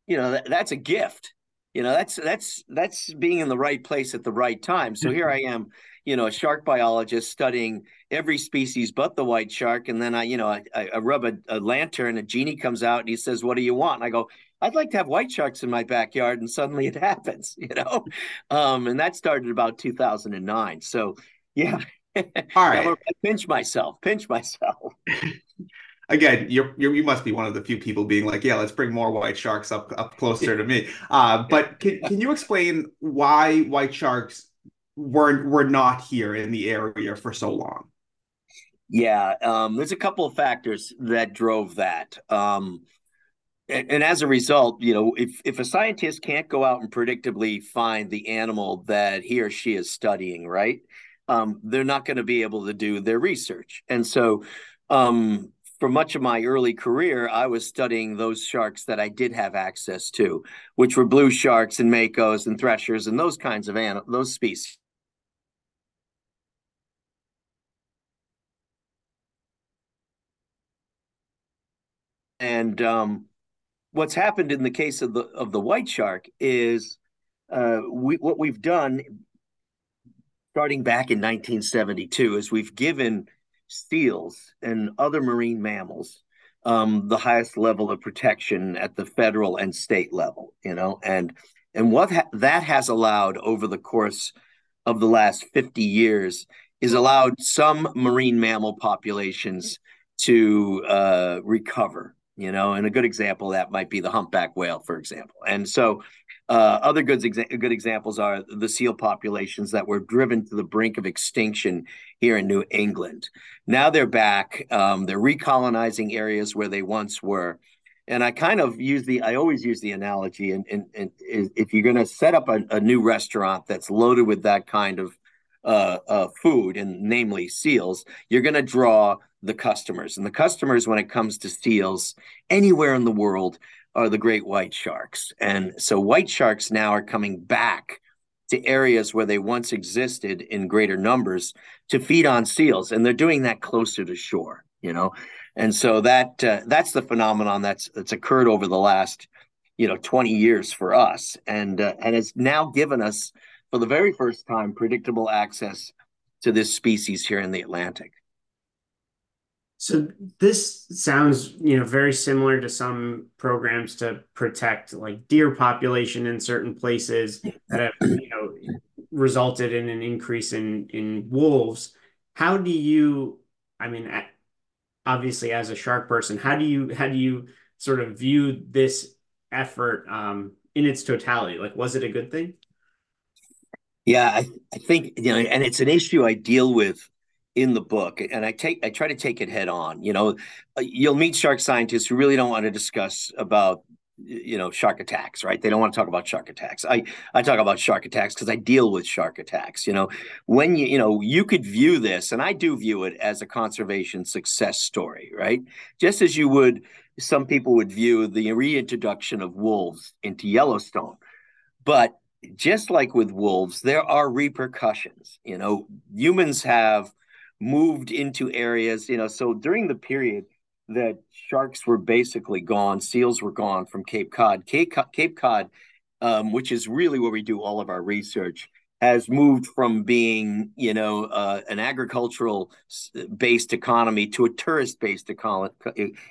you 0.07 0.17
know, 0.17 0.31
that, 0.31 0.49
that's 0.49 0.71
a 0.71 0.75
gift. 0.75 1.33
You 1.73 1.83
know 1.83 1.91
that's 1.91 2.17
that's 2.17 2.63
that's 2.67 3.13
being 3.13 3.39
in 3.39 3.47
the 3.47 3.57
right 3.57 3.81
place 3.81 4.13
at 4.13 4.23
the 4.23 4.31
right 4.31 4.61
time. 4.61 4.95
So 4.95 5.09
here 5.09 5.29
i 5.29 5.39
am 5.41 5.69
you 6.03 6.17
know 6.17 6.27
a 6.27 6.31
shark 6.31 6.65
biologist 6.65 7.31
studying 7.31 7.83
every 8.09 8.37
species 8.37 8.91
but 8.91 9.15
the 9.15 9.23
white 9.23 9.51
shark. 9.51 9.87
And 9.87 10.01
then 10.01 10.13
i 10.13 10.23
you 10.23 10.35
know 10.35 10.47
i, 10.47 10.63
I 10.75 10.97
rub 10.97 11.23
a, 11.23 11.37
a, 11.47 11.59
lantern 11.61 12.17
a 12.17 12.23
genie 12.23 12.57
comes 12.57 12.83
out 12.83 13.01
and 13.01 13.09
he 13.09 13.15
says 13.15 13.43
what 13.43 13.55
do 13.55 13.63
you 13.63 13.73
want? 13.73 13.95
And 13.95 14.03
i 14.03 14.09
go 14.09 14.27
i'd 14.61 14.75
like 14.75 14.89
to 14.91 14.97
have 14.97 15.07
white 15.07 15.31
sharks 15.31 15.63
in 15.63 15.69
my 15.69 15.83
backyard. 15.83 16.39
And 16.39 16.49
suddenly 16.49 16.87
it 16.87 16.95
happens 17.09 17.55
you 17.57 17.69
know? 17.73 18.05
Um, 18.49 18.87
and 18.87 18.99
that 18.99 19.15
started 19.15 19.49
about 19.49 19.77
2009 19.77 20.81
so 20.81 21.15
yeah 21.55 21.79
all 22.55 22.69
right 22.69 22.97
pinch 23.23 23.47
myself 23.47 23.99
pinch 24.01 24.27
myself 24.27 24.93
again, 26.11 26.47
you're, 26.49 26.73
you're, 26.77 26.93
you 26.93 27.03
must 27.03 27.23
be 27.23 27.31
one 27.31 27.45
of 27.45 27.53
the 27.53 27.63
few 27.63 27.77
people 27.77 28.05
being 28.05 28.25
like, 28.25 28.43
yeah, 28.43 28.55
let's 28.55 28.71
bring 28.71 28.91
more 28.91 29.11
white 29.11 29.37
sharks 29.37 29.71
up 29.71 29.91
up 29.97 30.17
closer 30.17 30.55
to 30.57 30.63
me. 30.63 30.89
Uh, 31.09 31.43
but 31.49 31.79
can 31.79 31.99
can 32.01 32.21
you 32.21 32.31
explain 32.31 32.85
why 32.99 33.61
white 33.61 33.93
sharks 33.93 34.47
weren't 34.95 35.47
were 35.47 35.63
not 35.63 36.01
here 36.01 36.35
in 36.35 36.51
the 36.51 36.69
area 36.69 37.15
for 37.15 37.33
so 37.33 37.53
long? 37.53 37.87
Yeah, 38.89 39.35
um, 39.41 39.77
there's 39.77 39.93
a 39.93 39.97
couple 39.97 40.25
of 40.25 40.35
factors 40.35 40.93
that 40.99 41.33
drove 41.33 41.75
that. 41.75 42.17
Um, 42.29 42.81
and, 43.69 43.89
and, 43.89 44.03
as 44.03 44.21
a 44.21 44.27
result, 44.27 44.81
you 44.81 44.93
know, 44.93 45.13
if 45.15 45.41
if 45.45 45.59
a 45.59 45.65
scientist 45.65 46.21
can't 46.21 46.49
go 46.49 46.65
out 46.65 46.81
and 46.81 46.91
predictably 46.91 47.63
find 47.63 48.09
the 48.09 48.27
animal 48.27 48.83
that 48.87 49.23
he 49.23 49.39
or 49.39 49.49
she 49.49 49.75
is 49.75 49.91
studying, 49.91 50.45
right, 50.45 50.81
um, 51.31 51.61
they're 51.63 51.85
not 51.85 52.03
going 52.03 52.17
to 52.17 52.23
be 52.23 52.41
able 52.41 52.65
to 52.65 52.73
do 52.73 52.99
their 52.99 53.17
research. 53.17 53.83
And 53.87 54.05
so, 54.05 54.43
um, 54.89 55.53
for 55.79 55.87
much 55.87 56.15
of 56.15 56.21
my 56.21 56.43
early 56.43 56.73
career, 56.73 57.29
I 57.29 57.47
was 57.47 57.65
studying 57.65 58.17
those 58.17 58.43
sharks 58.43 58.83
that 58.85 58.99
I 58.99 59.07
did 59.07 59.31
have 59.31 59.55
access 59.55 60.11
to, 60.11 60.43
which 60.75 60.97
were 60.97 61.05
blue 61.05 61.31
sharks 61.31 61.79
and 61.79 61.91
makos 61.91 62.47
and 62.47 62.59
threshers 62.59 63.07
and 63.07 63.17
those 63.17 63.37
kinds 63.37 63.69
of 63.69 63.77
animals, 63.77 64.07
those 64.11 64.33
species. 64.33 64.77
And 72.41 72.81
um, 72.81 73.25
what's 73.93 74.13
happened 74.13 74.51
in 74.51 74.63
the 74.63 74.69
case 74.69 75.01
of 75.01 75.13
the 75.13 75.21
of 75.21 75.53
the 75.53 75.61
white 75.61 75.87
shark 75.87 76.25
is 76.39 76.97
uh, 77.49 77.79
we 77.89 78.17
what 78.17 78.37
we've 78.37 78.61
done 78.61 79.01
starting 80.51 80.83
back 80.83 81.11
in 81.11 81.19
1972 81.19 82.35
is 82.35 82.51
we've 82.51 82.75
given 82.75 83.25
seals 83.67 84.53
and 84.61 84.89
other 84.97 85.21
marine 85.21 85.61
mammals 85.61 86.23
um, 86.65 87.07
the 87.07 87.17
highest 87.17 87.57
level 87.57 87.89
of 87.89 88.01
protection 88.01 88.75
at 88.75 88.95
the 88.95 89.05
federal 89.05 89.55
and 89.55 89.73
state 89.73 90.11
level 90.11 90.53
you 90.63 90.75
know 90.75 90.99
and 91.03 91.33
and 91.73 91.89
what 91.91 92.11
ha- 92.11 92.27
that 92.33 92.63
has 92.63 92.89
allowed 92.89 93.37
over 93.37 93.65
the 93.65 93.77
course 93.77 94.33
of 94.85 94.99
the 94.99 95.07
last 95.07 95.45
50 95.53 95.83
years 95.83 96.45
is 96.81 96.93
allowed 96.93 97.39
some 97.39 97.87
marine 97.95 98.39
mammal 98.39 98.75
populations 98.77 99.79
to 100.17 100.83
uh, 100.85 101.39
recover 101.43 102.13
you 102.41 102.51
know, 102.51 102.73
and 102.73 102.87
a 102.87 102.89
good 102.89 103.05
example 103.05 103.49
that 103.49 103.69
might 103.69 103.89
be 103.89 103.99
the 103.99 104.09
humpback 104.09 104.55
whale, 104.55 104.79
for 104.79 104.97
example. 104.97 105.35
And 105.47 105.69
so, 105.69 106.03
uh, 106.51 106.79
other 106.83 107.01
good 107.01 107.21
exa- 107.21 107.57
good 107.61 107.71
examples 107.71 108.19
are 108.19 108.43
the 108.43 108.67
seal 108.67 108.93
populations 108.93 109.71
that 109.71 109.87
were 109.87 110.01
driven 110.01 110.45
to 110.45 110.55
the 110.55 110.65
brink 110.65 110.97
of 110.97 111.05
extinction 111.05 111.85
here 112.19 112.35
in 112.35 112.45
New 112.45 112.65
England. 112.69 113.29
Now 113.65 113.89
they're 113.89 114.05
back. 114.05 114.67
Um, 114.69 115.05
they're 115.05 115.17
recolonizing 115.17 116.13
areas 116.13 116.53
where 116.53 116.67
they 116.67 116.81
once 116.81 117.23
were. 117.23 117.57
And 118.05 118.21
I 118.21 118.31
kind 118.31 118.59
of 118.59 118.81
use 118.81 119.05
the, 119.05 119.21
I 119.21 119.35
always 119.35 119.63
use 119.63 119.79
the 119.79 119.93
analogy, 119.93 120.51
and, 120.51 120.65
and, 120.69 120.87
and 120.93 121.11
if 121.55 121.73
you're 121.73 121.83
going 121.83 121.95
to 121.95 122.05
set 122.05 122.35
up 122.35 122.49
a, 122.49 122.59
a, 122.69 122.81
new 122.81 123.01
restaurant 123.01 123.65
that's 123.65 123.89
loaded 123.89 124.23
with 124.23 124.43
that 124.43 124.67
kind 124.67 124.99
of 124.99 125.17
uh, 125.63 125.99
uh, 126.05 126.27
food, 126.43 126.75
and 126.75 127.03
namely 127.03 127.47
seals, 127.47 128.03
you're 128.29 128.41
going 128.41 128.55
to 128.55 128.61
draw 128.61 129.15
the 129.41 129.53
customers. 129.53 130.17
And 130.17 130.25
the 130.25 130.31
customers, 130.31 130.85
when 130.85 130.99
it 130.99 131.09
comes 131.09 131.37
to 131.39 131.49
seals 131.49 132.15
anywhere 132.49 132.93
in 132.93 133.05
the 133.05 133.11
world, 133.11 133.57
are 133.95 134.09
the 134.09 134.17
great 134.17 134.45
white 134.45 134.73
sharks. 134.73 135.33
And 135.39 135.73
so 135.77 135.99
white 135.99 136.29
sharks 136.29 136.71
now 136.71 136.91
are 136.91 137.01
coming 137.01 137.39
back 137.39 137.99
to 138.49 138.65
areas 138.65 139.13
where 139.13 139.25
they 139.25 139.37
once 139.37 139.73
existed 139.73 140.41
in 140.41 140.67
greater 140.67 140.97
numbers 140.97 141.53
to 141.89 141.99
feed 141.99 142.25
on 142.25 142.45
seals. 142.45 142.91
And 142.91 143.05
they're 143.05 143.13
doing 143.13 143.43
that 143.43 143.61
closer 143.61 144.05
to 144.05 144.15
shore, 144.15 144.63
you 144.81 144.93
know. 144.93 145.11
And 145.55 145.73
so 145.73 146.01
that 146.01 146.43
uh, 146.43 146.61
that's 146.65 146.91
the 146.91 147.01
phenomenon 147.01 147.61
that's 147.61 147.89
that's 147.93 148.13
occurred 148.13 148.47
over 148.47 148.67
the 148.67 148.77
last, 148.77 149.27
you 149.77 149.87
know, 149.87 149.97
20 149.97 150.29
years 150.29 150.71
for 150.71 150.93
us. 150.93 151.37
And 151.47 151.79
uh, 151.81 151.93
and 151.99 152.15
has 152.15 152.33
now 152.35 152.65
given 152.67 153.01
us 153.01 153.31
for 153.71 153.79
the 153.79 153.85
very 153.85 154.13
first 154.13 154.47
time 154.47 154.73
predictable 154.73 155.29
access 155.29 155.91
to 156.43 156.51
this 156.51 156.73
species 156.73 157.25
here 157.25 157.39
in 157.39 157.51
the 157.51 157.61
Atlantic. 157.61 158.13
So 159.81 160.09
this 160.37 160.85
sounds, 160.91 161.55
you 161.59 161.79
know, 161.79 161.83
very 161.83 162.13
similar 162.13 162.61
to 162.61 162.69
some 162.69 163.29
programs 163.39 163.95
to 163.95 164.23
protect 164.35 164.93
like 164.93 165.27
deer 165.27 165.55
population 165.55 166.27
in 166.27 166.39
certain 166.39 166.75
places 166.75 167.41
that 167.41 167.79
have, 167.79 167.93
you 168.01 168.29
know, 168.29 168.53
resulted 169.11 169.73
in 169.73 169.89
an 169.89 170.03
increase 170.03 170.53
in 170.53 170.87
in 170.89 171.31
wolves. 171.31 171.95
How 172.35 172.57
do 172.57 172.69
you, 172.69 173.39
I 173.79 173.87
mean, 173.87 174.07
obviously 175.07 175.51
as 175.51 175.71
a 175.71 175.75
shark 175.75 176.07
person, 176.07 176.37
how 176.37 176.55
do 176.55 176.65
you 176.65 176.93
how 176.93 177.07
do 177.07 177.17
you 177.17 177.47
sort 177.79 178.01
of 178.01 178.19
view 178.19 178.61
this 178.69 179.15
effort 179.51 180.05
um, 180.07 180.51
in 180.75 180.85
its 180.85 181.01
totality? 181.01 181.57
Like, 181.57 181.75
was 181.75 181.95
it 181.95 182.03
a 182.03 182.09
good 182.09 182.29
thing? 182.29 182.53
Yeah, 184.05 184.29
I, 184.29 184.45
I 184.71 184.77
think 184.77 185.13
you 185.17 185.31
know, 185.31 185.39
and 185.39 185.63
it's 185.63 185.79
an 185.79 185.89
issue 185.89 186.23
I 186.23 186.35
deal 186.35 186.71
with 186.71 187.09
in 187.55 187.73
the 187.73 187.81
book 187.81 188.21
and 188.31 188.45
i 188.45 188.51
take 188.51 188.79
i 188.83 188.89
try 188.89 189.07
to 189.07 189.15
take 189.15 189.41
it 189.41 189.49
head 189.49 189.67
on 189.67 190.01
you 190.03 190.13
know? 190.13 190.37
Uh, 190.77 190.81
you'll 190.81 191.15
meet 191.15 191.35
shark 191.35 191.59
scientists 191.59 192.07
who 192.07 192.15
really 192.15 192.35
don't 192.35 192.49
want 192.49 192.63
to 192.63 192.71
discuss 192.71 193.31
about 193.37 193.83
you 194.17 194.57
know 194.57 194.71
shark 194.71 194.99
attacks 194.99 195.43
right? 195.43 195.61
They 195.61 195.69
don't 195.69 195.79
want 195.79 195.93
to 195.93 195.99
talk 195.99 196.07
about 196.07 196.27
shark 196.27 196.49
attacks. 196.49 196.85
I 196.85 197.03
i 197.33 197.41
talk 197.41 197.59
about 197.59 197.79
shark 197.79 198.05
attacks 198.05 198.33
because 198.33 198.49
i 198.49 198.55
deal 198.55 198.91
with 198.91 199.05
shark 199.05 199.39
attacks 199.39 199.87
you 199.87 199.93
know? 199.93 200.09
When 200.45 200.75
you 200.75 200.85
you 200.85 200.97
know 200.97 201.21
you 201.21 201.43
could 201.45 201.65
view 201.65 201.99
this 201.99 202.31
and 202.31 202.41
i 202.41 202.53
do 202.53 202.77
view 202.77 203.03
it 203.03 203.15
as 203.17 203.41
a 203.41 203.45
conservation 203.45 204.25
success 204.25 204.79
story 204.81 205.31
right? 205.35 205.61
Just 205.99 206.21
as 206.21 206.37
you 206.37 206.47
would 206.49 206.83
some 207.19 207.45
people 207.45 207.75
would 207.75 207.91
view 207.91 208.27
the 208.27 208.51
reintroduction 208.53 209.41
of 209.41 209.55
wolves 209.55 210.13
into 210.23 210.47
yellowstone. 210.47 211.17
But 211.83 212.17
just 212.55 212.89
like 212.89 213.13
with 213.13 213.31
wolves 213.31 213.81
there 213.81 214.03
are 214.03 214.29
repercussions 214.29 215.39
you 215.43 215.57
know? 215.57 215.87
Humans 216.13 216.63
have 216.63 217.11
moved 217.61 218.11
into 218.11 218.51
areas, 218.51 219.07
you 219.07 219.17
know, 219.17 219.27
so 219.27 219.53
during 219.53 219.87
the 219.87 219.95
period 219.95 220.45
that 220.89 221.19
sharks 221.31 221.85
were 221.85 221.97
basically 221.97 222.59
gone, 222.59 222.99
seals 222.99 223.41
were 223.41 223.51
gone 223.51 223.85
from 223.85 224.03
Cape 224.03 224.31
Cod. 224.31 224.65
Cape, 224.65 224.93
Cape 225.13 225.37
Cod, 225.37 225.69
um, 226.21 226.51
which 226.51 226.71
is 226.71 226.87
really 226.87 227.19
where 227.19 227.31
we 227.31 227.41
do 227.41 227.61
all 227.61 227.79
of 227.79 227.89
our 227.89 228.01
research, 228.01 228.69
has 228.99 229.27
moved 229.29 229.65
from 229.67 230.03
being, 230.03 230.71
you 230.75 230.93
know, 230.93 231.25
uh, 231.25 231.61
an 231.69 231.79
agricultural 231.79 232.71
based 233.35 233.73
economy 233.73 234.27
to 234.27 234.45
a 234.45 234.49
tourist 234.49 234.99
based 234.99 235.27
econ- 235.27 235.71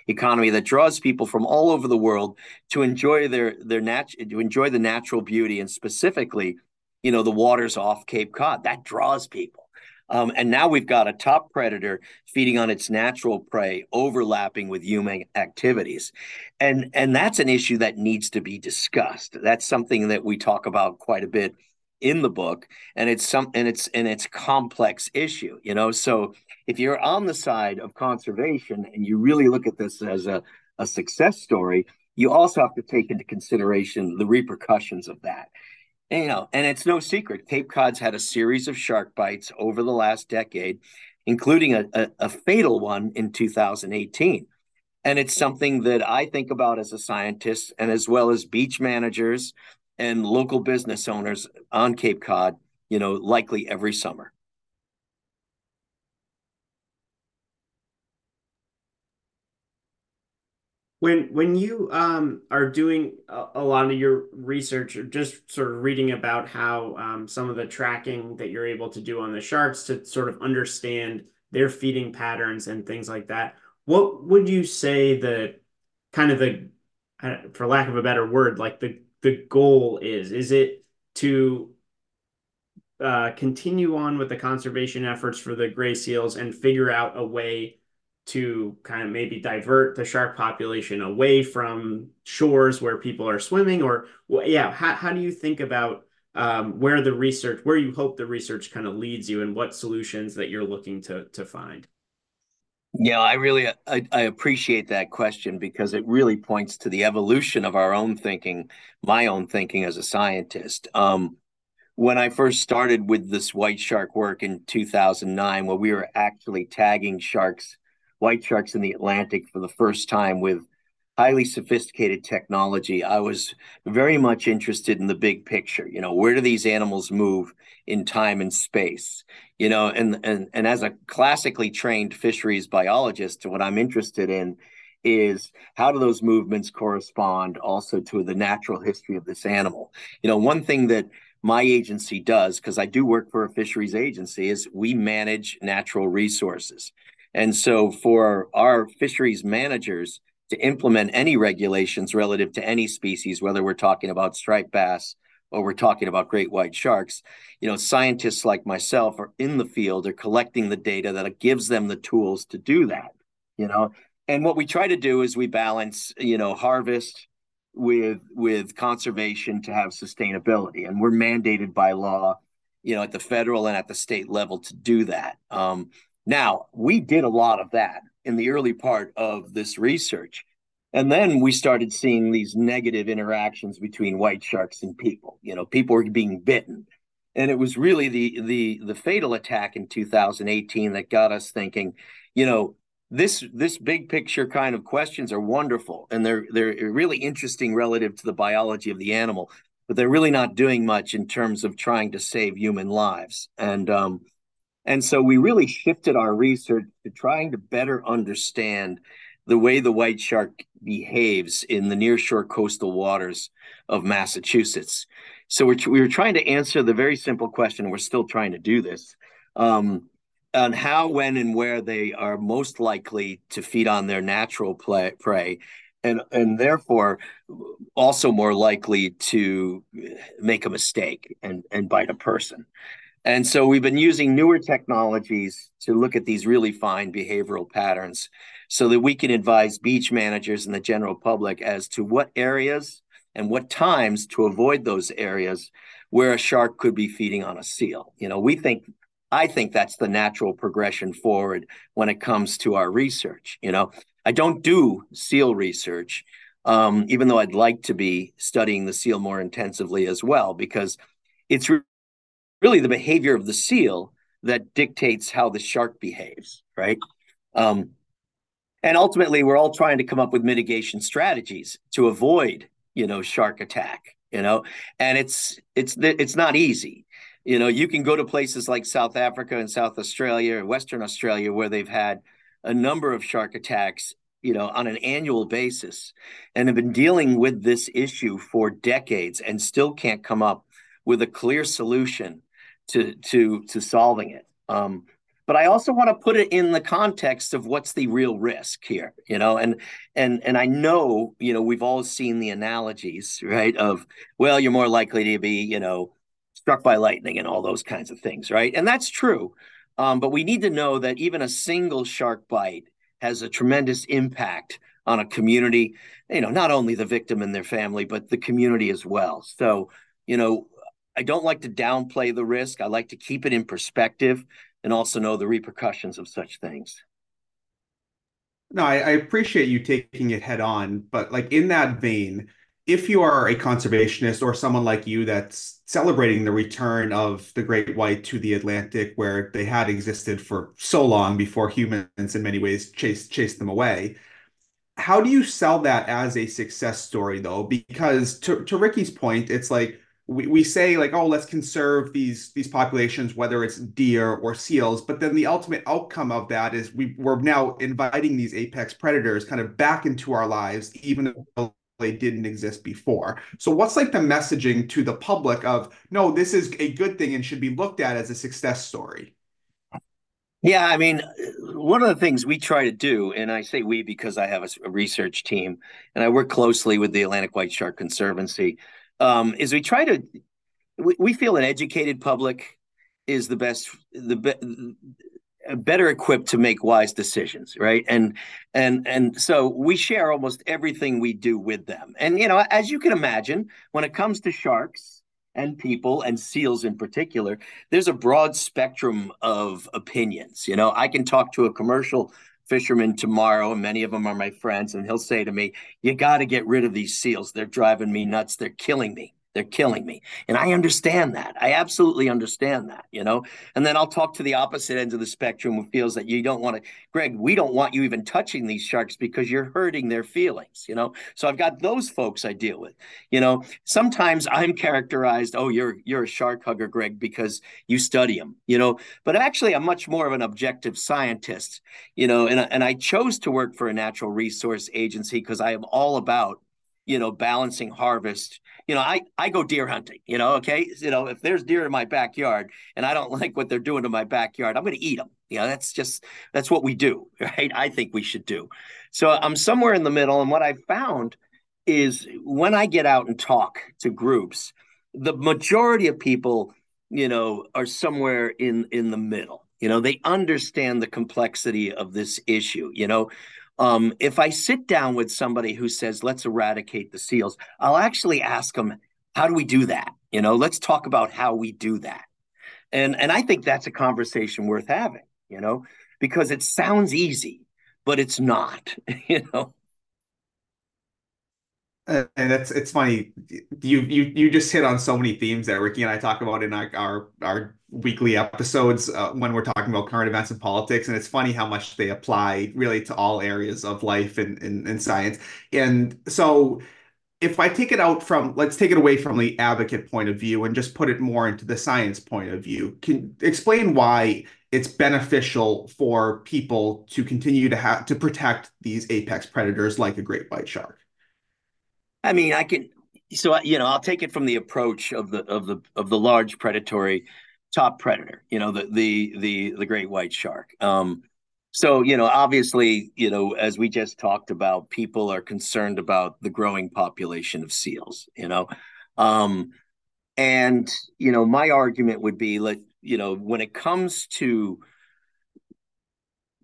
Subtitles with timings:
[0.07, 2.39] economy that draws people from all over the world
[2.71, 6.59] to enjoy their their nat- to enjoy the natural beauty and specifically,
[7.03, 8.65] you know, the waters off Cape Cod.
[8.65, 9.65] That draws people.
[10.11, 14.83] Um, and now we've got a top predator feeding on its natural prey, overlapping with
[14.83, 16.13] human activities,
[16.59, 19.37] and and that's an issue that needs to be discussed.
[19.41, 21.55] That's something that we talk about quite a bit
[22.01, 25.61] in the book, and it's some and it's and it's complex issue.
[25.63, 26.35] You know, so
[26.67, 30.43] if you're on the side of conservation and you really look at this as a
[30.79, 35.49] a success story, you also have to take into consideration the repercussions of that.
[36.11, 39.83] You know, and it's no secret, Cape Cod's had a series of shark bites over
[39.85, 40.81] the last decade,
[41.25, 44.47] including a, a, a fatal one in 2018.
[45.05, 48.81] And it's something that I think about as a scientist and as well as beach
[48.81, 49.55] managers
[49.99, 52.57] and local business owners on Cape Cod,
[52.89, 54.33] you know, likely every summer.
[61.01, 65.73] When when you um, are doing a, a, lot of your research, or just sort
[65.73, 69.33] of reading about how um, some of the tracking that you're able to do on
[69.33, 74.49] the sharks to sort of understand their feeding patterns and things like that, what would
[74.49, 75.57] you say the
[76.13, 76.69] kind of the,
[77.55, 80.33] for lack of a better word, like the the goal is?
[80.33, 80.85] Is it
[81.17, 81.75] to
[83.01, 87.25] uh, continue on with the conservation efforts for the gray seals and figure out a
[87.25, 87.80] way
[88.27, 93.83] to kind of maybe divert the shark population away from shores where people are swimming
[93.83, 96.05] or yeah how, how do you think about
[96.35, 99.75] um, where the research where you hope the research kind of leads you and what
[99.75, 101.89] solutions that you're looking to to find
[102.93, 107.65] Yeah, I really I, I, appreciate that question because it really points to the evolution
[107.65, 108.69] of our own thinking,
[109.03, 110.89] my own thinking as a scientist.
[110.93, 111.37] Um,
[111.95, 116.65] when I first started with this white shark work in 2009, where we were actually
[116.65, 117.77] tagging sharks,
[118.21, 120.61] white sharks in the Atlantic for the first time with
[121.19, 123.55] highly sophisticated technology, I was
[123.85, 125.87] very much interested in the big picture.
[125.87, 127.53] You know, where do these animals move
[127.87, 129.25] in time and space?
[129.59, 134.57] You know, and and and as a classically trained fisheries biologist, what I'm interested in
[135.05, 139.93] is how do those movements correspond also to the natural history of this animal?
[140.23, 141.07] You know, one thing that
[141.43, 146.09] my agency does, because I do work for a fisheries agency, is we manage natural
[146.09, 146.93] resources.
[147.35, 153.63] And so for our fisheries managers, to implement any regulations relative to any species, whether
[153.63, 155.15] we're talking about striped bass
[155.51, 157.23] or we're talking about great white sharks,
[157.61, 161.69] you know, scientists like myself are in the field, are collecting the data that gives
[161.69, 163.13] them the tools to do that,
[163.57, 163.93] you know.
[164.29, 167.27] And what we try to do is we balance, you know, harvest
[167.73, 172.39] with with conservation to have sustainability, and we're mandated by law,
[172.83, 175.39] you know, at the federal and at the state level to do that.
[175.51, 175.91] Um,
[176.27, 180.45] now, we did a lot of that in the early part of this research.
[180.93, 185.39] And then we started seeing these negative interactions between white sharks and people.
[185.43, 186.87] You know, people were being bitten.
[187.37, 191.95] And it was really the the the fatal attack in 2018 that got us thinking,
[192.35, 192.75] you know,
[193.11, 198.17] this this big picture kind of questions are wonderful and they're they're really interesting relative
[198.17, 199.49] to the biology of the animal,
[199.87, 203.49] but they're really not doing much in terms of trying to save human lives.
[203.57, 204.23] And um,
[204.91, 208.99] and so we really shifted our research to trying to better understand
[209.47, 213.51] the way the white shark behaves in the nearshore coastal waters
[213.89, 215.07] of Massachusetts.
[215.47, 218.59] So we're, we were trying to answer the very simple question, we're still trying to
[218.59, 219.15] do this,
[219.55, 220.07] um,
[220.55, 225.13] on how, when, and where they are most likely to feed on their natural play,
[225.21, 225.61] prey,
[226.03, 227.21] and, and therefore
[227.95, 229.85] also more likely to
[230.41, 232.67] make a mistake and, and bite a person.
[233.25, 238.31] And so we've been using newer technologies to look at these really fine behavioral patterns
[238.69, 243.03] so that we can advise beach managers and the general public as to what areas
[243.35, 245.71] and what times to avoid those areas
[246.09, 248.13] where a shark could be feeding on a seal.
[248.17, 248.85] You know, we think
[249.33, 253.59] I think that's the natural progression forward when it comes to our research.
[253.63, 253.93] You know,
[254.25, 256.25] I don't do seal research,
[256.65, 260.99] um, even though I'd like to be studying the seal more intensively as well, because
[261.49, 261.71] it's
[262.63, 266.99] really the behavior of the seal that dictates how the shark behaves, right?
[267.55, 267.91] Um,
[268.83, 273.23] and ultimately, we're all trying to come up with mitigation strategies to avoid, you know,
[273.23, 274.17] shark attack.
[274.31, 274.65] You know,
[274.99, 277.05] and it's it's it's not easy.
[277.45, 281.03] You know, you can go to places like South Africa and South Australia or Western
[281.03, 282.21] Australia where they've had
[282.63, 286.13] a number of shark attacks you know on an annual basis
[286.55, 290.65] and have been dealing with this issue for decades and still can't come up
[291.05, 292.43] with a clear solution
[292.91, 294.47] to to to solving it.
[294.69, 295.05] Um,
[295.47, 298.85] but I also want to put it in the context of what's the real risk
[298.85, 299.81] here, you know, and
[300.15, 303.77] and and I know, you know, we've all seen the analogies, right?
[303.77, 304.07] Of
[304.39, 306.13] well, you're more likely to be, you know,
[306.55, 308.73] struck by lightning and all those kinds of things, right?
[308.75, 309.55] And that's true.
[309.99, 312.85] Um, but we need to know that even a single shark bite
[313.21, 315.95] has a tremendous impact on a community,
[316.29, 319.43] you know, not only the victim and their family, but the community as well.
[319.43, 319.91] So,
[320.27, 320.69] you know,
[321.17, 322.81] I don't like to downplay the risk.
[322.81, 324.45] I like to keep it in perspective
[324.83, 327.03] and also know the repercussions of such things.
[328.71, 332.49] No, I, I, appreciate you taking it head on, but like in that vein,
[332.87, 337.65] if you are a conservationist or someone like you that's celebrating the return of the
[337.65, 342.43] great white to the Atlantic, where they had existed for so long before humans, in
[342.43, 344.17] many ways, chased chased them away,
[344.97, 347.65] how do you sell that as a success story, though?
[347.65, 352.53] Because to to Ricky's point, it's like we, we say like oh let's conserve these
[352.53, 355.03] these populations whether it's deer or seals.
[355.03, 359.45] But then the ultimate outcome of that is we we're now inviting these apex predators
[359.45, 363.43] kind of back into our lives even though they didn't exist before.
[363.59, 367.35] So what's like the messaging to the public of no this is a good thing
[367.35, 369.35] and should be looked at as a success story?
[370.63, 371.23] Yeah, I mean,
[371.73, 374.63] one of the things we try to do, and I say we because I have
[374.85, 375.79] a, research team
[376.15, 378.77] and I work closely with the Atlantic White Shark Conservancy,
[379.21, 380.23] um, is we try to
[380.99, 382.79] we, we feel an educated public
[383.27, 384.55] is the best the be,
[385.77, 388.05] better equipped to make wise decisions right?
[388.09, 388.37] And
[388.75, 392.15] and and so we share almost everything we do with them.
[392.19, 395.23] And you know as you can imagine when it comes to sharks
[395.55, 397.59] and people and seals in particular
[397.91, 400.67] there's a broad spectrum of opinions.
[400.67, 402.33] You know i can talk to a commercial
[402.71, 406.15] fisherman tomorrow, and many of them are my friends, and he'll say to me, "You
[406.15, 407.53] got to get rid of these seals.
[407.53, 408.57] They're driving me nuts.
[408.57, 410.23] They're killing me." They're killing me.
[410.47, 411.57] And I understand that.
[411.61, 413.45] I absolutely understand that, you know.
[413.75, 416.41] And then I'll talk to the opposite ends of the spectrum who feels that you
[416.41, 420.09] don't want to, Greg, we don't want you even touching these sharks because you're hurting
[420.09, 421.15] their feelings, you know.
[421.35, 422.95] So I've got those folks I deal with.
[423.33, 428.39] You know, sometimes I'm characterized, oh, you're you're a shark hugger, Greg, because you study
[428.39, 429.01] them, you know.
[429.25, 431.81] But actually I'm much more of an objective scientist,
[432.15, 435.73] you know, and, and I chose to work for a natural resource agency because I
[435.73, 436.61] am all about
[437.07, 438.61] you know, balancing harvest.
[438.87, 440.21] You know, I I go deer hunting.
[440.27, 443.57] You know, okay, you know, if there's deer in my backyard and I don't like
[443.57, 445.31] what they're doing to my backyard, I'm going to eat them.
[445.49, 447.73] You know, that's just that's what we do, right?
[447.75, 448.69] I think we should do.
[449.11, 451.37] So I'm somewhere in the middle, and what I found
[451.87, 454.73] is when I get out and talk to groups,
[455.15, 456.73] the majority of people,
[457.09, 459.67] you know, are somewhere in in the middle.
[459.81, 462.91] You know, they understand the complexity of this issue.
[462.95, 463.31] You know,
[463.81, 468.43] um, if I sit down with somebody who says, let's eradicate the seals, I'll actually
[468.43, 468.99] ask them,
[469.35, 470.13] how do we do that?
[470.31, 472.27] You know, let's talk about how we do that.
[472.93, 475.87] And, and I think that's a conversation worth having, you know,
[476.19, 477.63] because it sounds easy,
[478.05, 478.95] but it's not,
[479.27, 479.75] you know.
[482.07, 483.33] And that's it's funny.
[483.83, 486.63] You you you just hit on so many themes that Ricky and I talk about
[486.63, 491.09] in our our, our weekly episodes uh, when we're talking about current events and politics
[491.09, 494.87] and it's funny how much they apply really to all areas of life and and,
[494.89, 495.39] and science.
[495.73, 496.81] And so
[497.41, 500.39] if I take it out from let's take it away from the advocate point of
[500.39, 502.99] view and just put it more into the science point of view.
[503.03, 509.47] Can explain why it's beneficial for people to continue to have to protect these apex
[509.47, 510.99] predators like a great white shark
[512.23, 512.91] I mean, I can.
[513.33, 516.19] So you know, I'll take it from the approach of the of the of the
[516.19, 517.27] large predatory
[517.75, 518.43] top predator.
[518.51, 520.75] You know, the the the the great white shark.
[520.81, 521.23] Um,
[521.73, 526.41] so you know, obviously, you know, as we just talked about, people are concerned about
[526.43, 528.29] the growing population of seals.
[528.37, 528.69] You know,
[529.17, 529.71] um,
[530.37, 534.81] and you know, my argument would be like, you know, when it comes to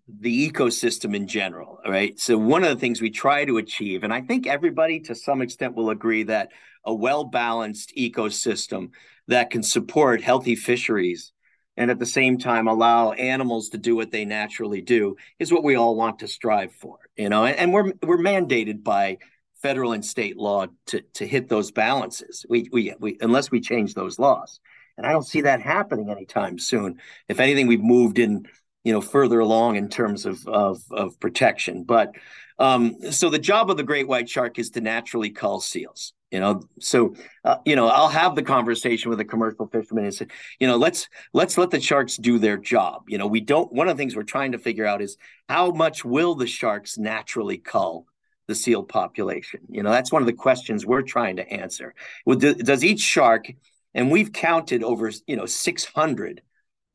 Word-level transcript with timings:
the 0.09 0.51
ecosystem 0.51 1.17
in 1.17 1.27
general, 1.27 1.81
right? 1.87 2.19
So 2.19 2.39
one 2.39 2.63
of 2.63 2.71
the 2.71 2.77
things 2.77 3.01
we 3.01 3.11
try 3.11 3.45
to 3.45 3.59
achieve, 3.59 4.05
and 4.05 4.13
I 4.13 4.21
think 4.21 4.47
everybody 4.47 5.01
to 5.01 5.15
some 5.15 5.43
extent 5.43 5.75
will 5.75 5.91
agree 5.91 6.23
that 6.25 6.51
a 6.85 6.95
well-balanced 6.95 7.93
ecosystem 7.97 8.91
that 9.27 9.51
can 9.51 9.63
support 9.63 10.23
healthy 10.23 10.55
fisheries 10.55 11.33
and 11.77 11.91
at 11.91 11.99
the 11.99 12.07
same 12.07 12.39
time 12.39 12.69
allow 12.69 13.13
animals 13.13 13.71
to 13.71 13.79
do 13.79 13.97
what 13.97 14.11
they 14.11 14.25
naturally 14.25 14.81
do 14.81 15.17
is 15.39 15.53
what 15.53 15.65
we 15.65 15.75
all 15.75 15.97
want 15.97 16.21
to 16.21 16.29
strive 16.29 16.73
for, 16.73 16.99
you 17.17 17.29
know. 17.29 17.45
And, 17.45 17.73
we're 17.73 17.93
we're 18.03 18.19
mandated 18.19 18.83
by 18.83 19.19
federal 19.61 19.93
and 19.93 20.05
state 20.05 20.37
law 20.37 20.67
to 20.87 21.03
to 21.15 21.27
hit 21.27 21.49
those 21.49 21.71
balances. 21.73 22.47
We 22.49 22.69
we 22.73 22.95
we 22.99 23.19
unless 23.21 23.51
we 23.51 23.61
change 23.61 23.95
those 23.95 24.19
laws. 24.19 24.61
And 24.97 25.07
I 25.07 25.13
don't 25.13 25.27
see 25.27 25.43
that 25.43 25.61
happening 25.61 26.09
anytime 26.09 26.59
soon. 26.59 27.01
If 27.29 27.39
anything, 27.39 27.67
we've 27.67 27.83
moved 27.83 28.19
in 28.19 28.47
you 28.87 28.93
know 28.93 29.01
further 29.01 29.41
along 29.41 29.75
in 29.75 29.89
terms 29.89 30.27
of 30.27 30.47
of, 30.47 30.81
of 30.93 31.19
protection. 31.19 31.83
But 31.83 32.13
um, 32.61 33.11
so 33.11 33.29
the 33.29 33.39
job 33.41 33.69
of 33.69 33.77
the 33.77 33.83
great 33.83 34.07
white 34.07 34.29
shark 34.29 34.61
is 34.61 34.71
to 34.71 34.81
naturally 34.81 35.31
cull 35.31 35.61
seals. 35.61 36.13
You 36.31 36.39
know, 36.39 36.63
so 36.79 37.17
uh, 37.45 37.57
you 37.65 37.75
know 37.75 37.89
I'll 37.89 38.09
have 38.09 38.37
the 38.37 38.45
conversation 38.45 39.11
with 39.11 39.19
a 39.19 39.25
commercial 39.25 39.67
fisherman 39.67 40.05
and 40.05 40.15
say, 40.15 40.29
you 40.61 40.69
know, 40.69 40.77
let's 40.77 41.09
let's 41.33 41.59
let 41.59 41.73
the 41.73 41.81
sharks 41.81 42.17
do 42.17 42.39
their 42.39 42.57
job. 42.57 43.03
You 43.09 43.19
know, 43.19 43.27
we 43.27 43.41
don't. 43.41 43.73
One 43.73 43.89
of 43.89 43.97
the 43.97 44.01
things 44.01 44.15
we're 44.15 44.23
trying 44.23 44.53
to 44.53 44.59
figure 44.59 44.87
out 44.87 45.03
is 45.03 45.17
how 45.49 45.73
much 45.73 46.05
will 46.05 46.37
the 46.37 46.47
sharks 46.47 46.97
naturally 46.97 47.59
cull 47.59 48.07
the 48.47 48.55
seal 48.55 48.85
population? 48.85 49.63
You 49.69 49.83
know, 49.83 49.91
that's 49.91 50.13
one 50.13 50.23
of 50.23 50.27
the 50.27 50.33
questions 50.33 50.87
we're 50.87 51.03
trying 51.03 51.37
to 51.37 51.53
answer. 51.53 51.93
Well, 52.25 52.39
do, 52.39 52.55
does 52.55 52.85
each 52.85 53.01
shark, 53.01 53.53
and 53.95 54.13
we've 54.13 54.33
counted 54.33 54.85
over 54.85 55.11
you 55.27 55.35
know 55.35 55.47
600 55.47 56.43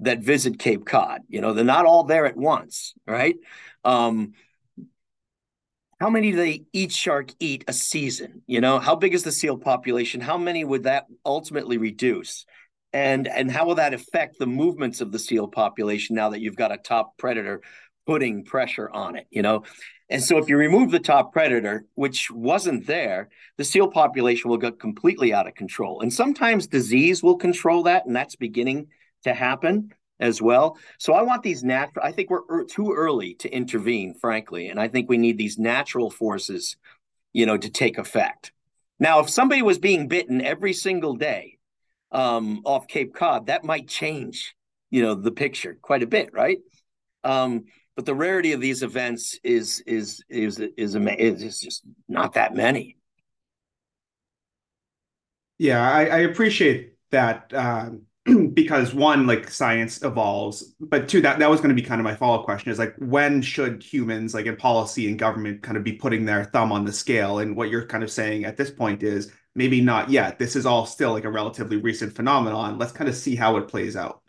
that 0.02 0.20
visit 0.20 0.60
Cape 0.60 0.86
Cod. 0.86 1.22
You 1.30 1.42
know, 1.42 1.54
they're 1.54 1.64
not 1.64 1.86
all 1.86 2.04
there 2.04 2.26
at 2.26 2.36
once, 2.36 2.94
right? 3.08 3.36
Um, 3.84 4.34
how 6.00 6.10
many 6.10 6.32
do 6.32 6.38
they 6.38 6.64
each 6.74 6.94
shark 6.94 7.32
eat 7.40 7.64
a 7.68 7.74
season? 7.74 8.42
You 8.48 8.60
know, 8.60 8.80
how 8.80 8.96
big 8.96 9.14
is 9.14 9.24
the 9.24 9.32
seal 9.32 9.58
population? 9.58 10.20
How 10.20 10.38
many 10.38 10.66
would 10.66 10.84
that 10.84 11.06
ultimately 11.24 11.78
reduce? 11.78 12.46
And 12.92 13.28
and 13.28 13.50
how 13.50 13.66
will 13.68 13.76
that 13.76 13.94
affect 13.94 14.38
the 14.38 14.48
movements 14.48 15.00
of 15.00 15.12
the 15.12 15.20
seal 15.20 15.48
population 15.48 16.16
now 16.16 16.30
that 16.30 16.42
you've 16.42 16.58
got 16.58 16.74
a 16.74 16.78
top 16.78 17.18
predator 17.18 17.62
putting 18.08 18.44
pressure 18.44 18.90
on 18.90 19.16
it, 19.16 19.28
you 19.30 19.44
know? 19.44 19.64
And 20.10 20.22
so 20.22 20.38
if 20.40 20.50
you 20.50 20.58
remove 20.58 20.92
the 20.92 21.00
top 21.00 21.32
predator, 21.32 21.86
which 21.94 22.30
wasn't 22.32 22.88
there, 22.88 23.30
the 23.58 23.64
seal 23.64 23.88
population 23.88 24.50
will 24.50 24.58
get 24.58 24.80
completely 24.80 25.34
out 25.34 25.48
of 25.48 25.54
control. 25.54 26.02
And 26.02 26.12
sometimes 26.12 26.68
disease 26.68 27.24
will 27.24 27.38
control 27.38 27.84
that, 27.84 28.08
and 28.08 28.16
that's 28.16 28.36
beginning 28.36 28.88
to 29.24 29.34
happen 29.34 29.94
as 30.20 30.42
well. 30.42 30.78
So 31.00 31.14
I 31.14 31.24
want 31.24 31.44
these 31.44 31.64
natural. 31.64 32.06
I 32.06 32.12
think 32.12 32.30
we're 32.30 32.46
er- 32.50 32.66
too 32.66 32.94
early 32.94 33.34
to 33.36 33.50
intervene, 33.50 34.14
frankly, 34.14 34.68
and 34.70 34.80
I 34.80 34.88
think 34.88 35.10
we 35.10 35.18
need 35.18 35.38
these 35.38 35.58
natural 35.58 36.10
forces, 36.10 36.78
you 37.34 37.46
know, 37.46 37.58
to 37.58 37.70
take 37.70 37.98
effect. 37.98 38.52
Now, 39.00 39.20
if 39.20 39.30
somebody 39.30 39.64
was 39.64 39.80
being 39.80 40.08
bitten 40.08 40.42
every 40.42 40.74
single 40.74 41.16
day 41.16 41.58
um, 42.12 42.62
off 42.66 42.88
Cape 42.88 43.16
Cod, 43.16 43.48
that 43.48 43.64
might 43.64 43.88
change, 43.88 44.56
you 44.92 45.02
know, 45.02 45.16
the 45.16 45.32
picture 45.32 45.78
quite 45.82 46.04
a 46.04 46.08
bit, 46.08 46.32
right? 46.34 46.60
Um, 47.24 47.66
but 47.96 48.06
the 48.06 48.16
rarity 48.16 48.54
of 48.54 48.62
these 48.62 48.84
events 48.84 49.40
is 49.44 49.82
is 49.86 50.24
is 50.30 50.60
is, 50.78 50.96
is, 50.96 51.44
is 51.44 51.60
just 51.60 51.84
not 52.08 52.34
that 52.34 52.54
many. 52.54 52.98
Yeah, 55.58 55.82
I, 55.82 56.06
I 56.06 56.18
appreciate 56.20 56.94
that. 57.12 57.54
Um, 57.54 58.04
because 58.54 58.94
one, 58.94 59.26
like 59.26 59.50
science 59.50 60.04
evolves, 60.04 60.76
but 60.80 61.10
two, 61.10 61.22
that 61.22 61.40
that 61.40 61.50
was 61.50 61.60
going 61.60 61.76
to 61.76 61.82
be 61.82 61.88
kind 61.88 62.00
of 62.00 62.06
my 62.06 62.16
follow-up 62.16 62.46
question 62.46 62.72
is 62.72 62.80
like 62.80 62.96
when 62.98 63.42
should 63.42 63.82
humans, 63.82 64.34
like 64.34 64.46
in 64.46 64.56
policy 64.56 65.10
and 65.10 65.18
government, 65.18 65.64
kind 65.64 65.78
of 65.78 65.84
be 65.84 65.94
putting 65.94 66.26
their 66.26 66.46
thumb 66.46 66.72
on 66.72 66.86
the 66.86 66.94
scale? 66.94 67.40
And 67.40 67.56
what 67.56 67.70
you're 67.70 67.86
kind 67.86 68.04
of 68.04 68.12
saying 68.12 68.46
at 68.46 68.58
this 68.58 68.70
point 68.70 69.04
is 69.04 69.32
maybe 69.56 69.82
not 69.82 70.10
yet. 70.10 70.40
This 70.40 70.56
is 70.56 70.66
all 70.66 70.86
still 70.86 71.12
like 71.12 71.26
a 71.26 71.32
relatively 71.32 71.78
recent 71.78 72.16
phenomenon. 72.16 72.78
Let's 72.78 72.92
kind 72.92 73.10
of 73.10 73.16
see 73.16 73.36
how 73.36 73.58
it 73.58 73.68
plays 73.68 73.96
out. 73.96 74.22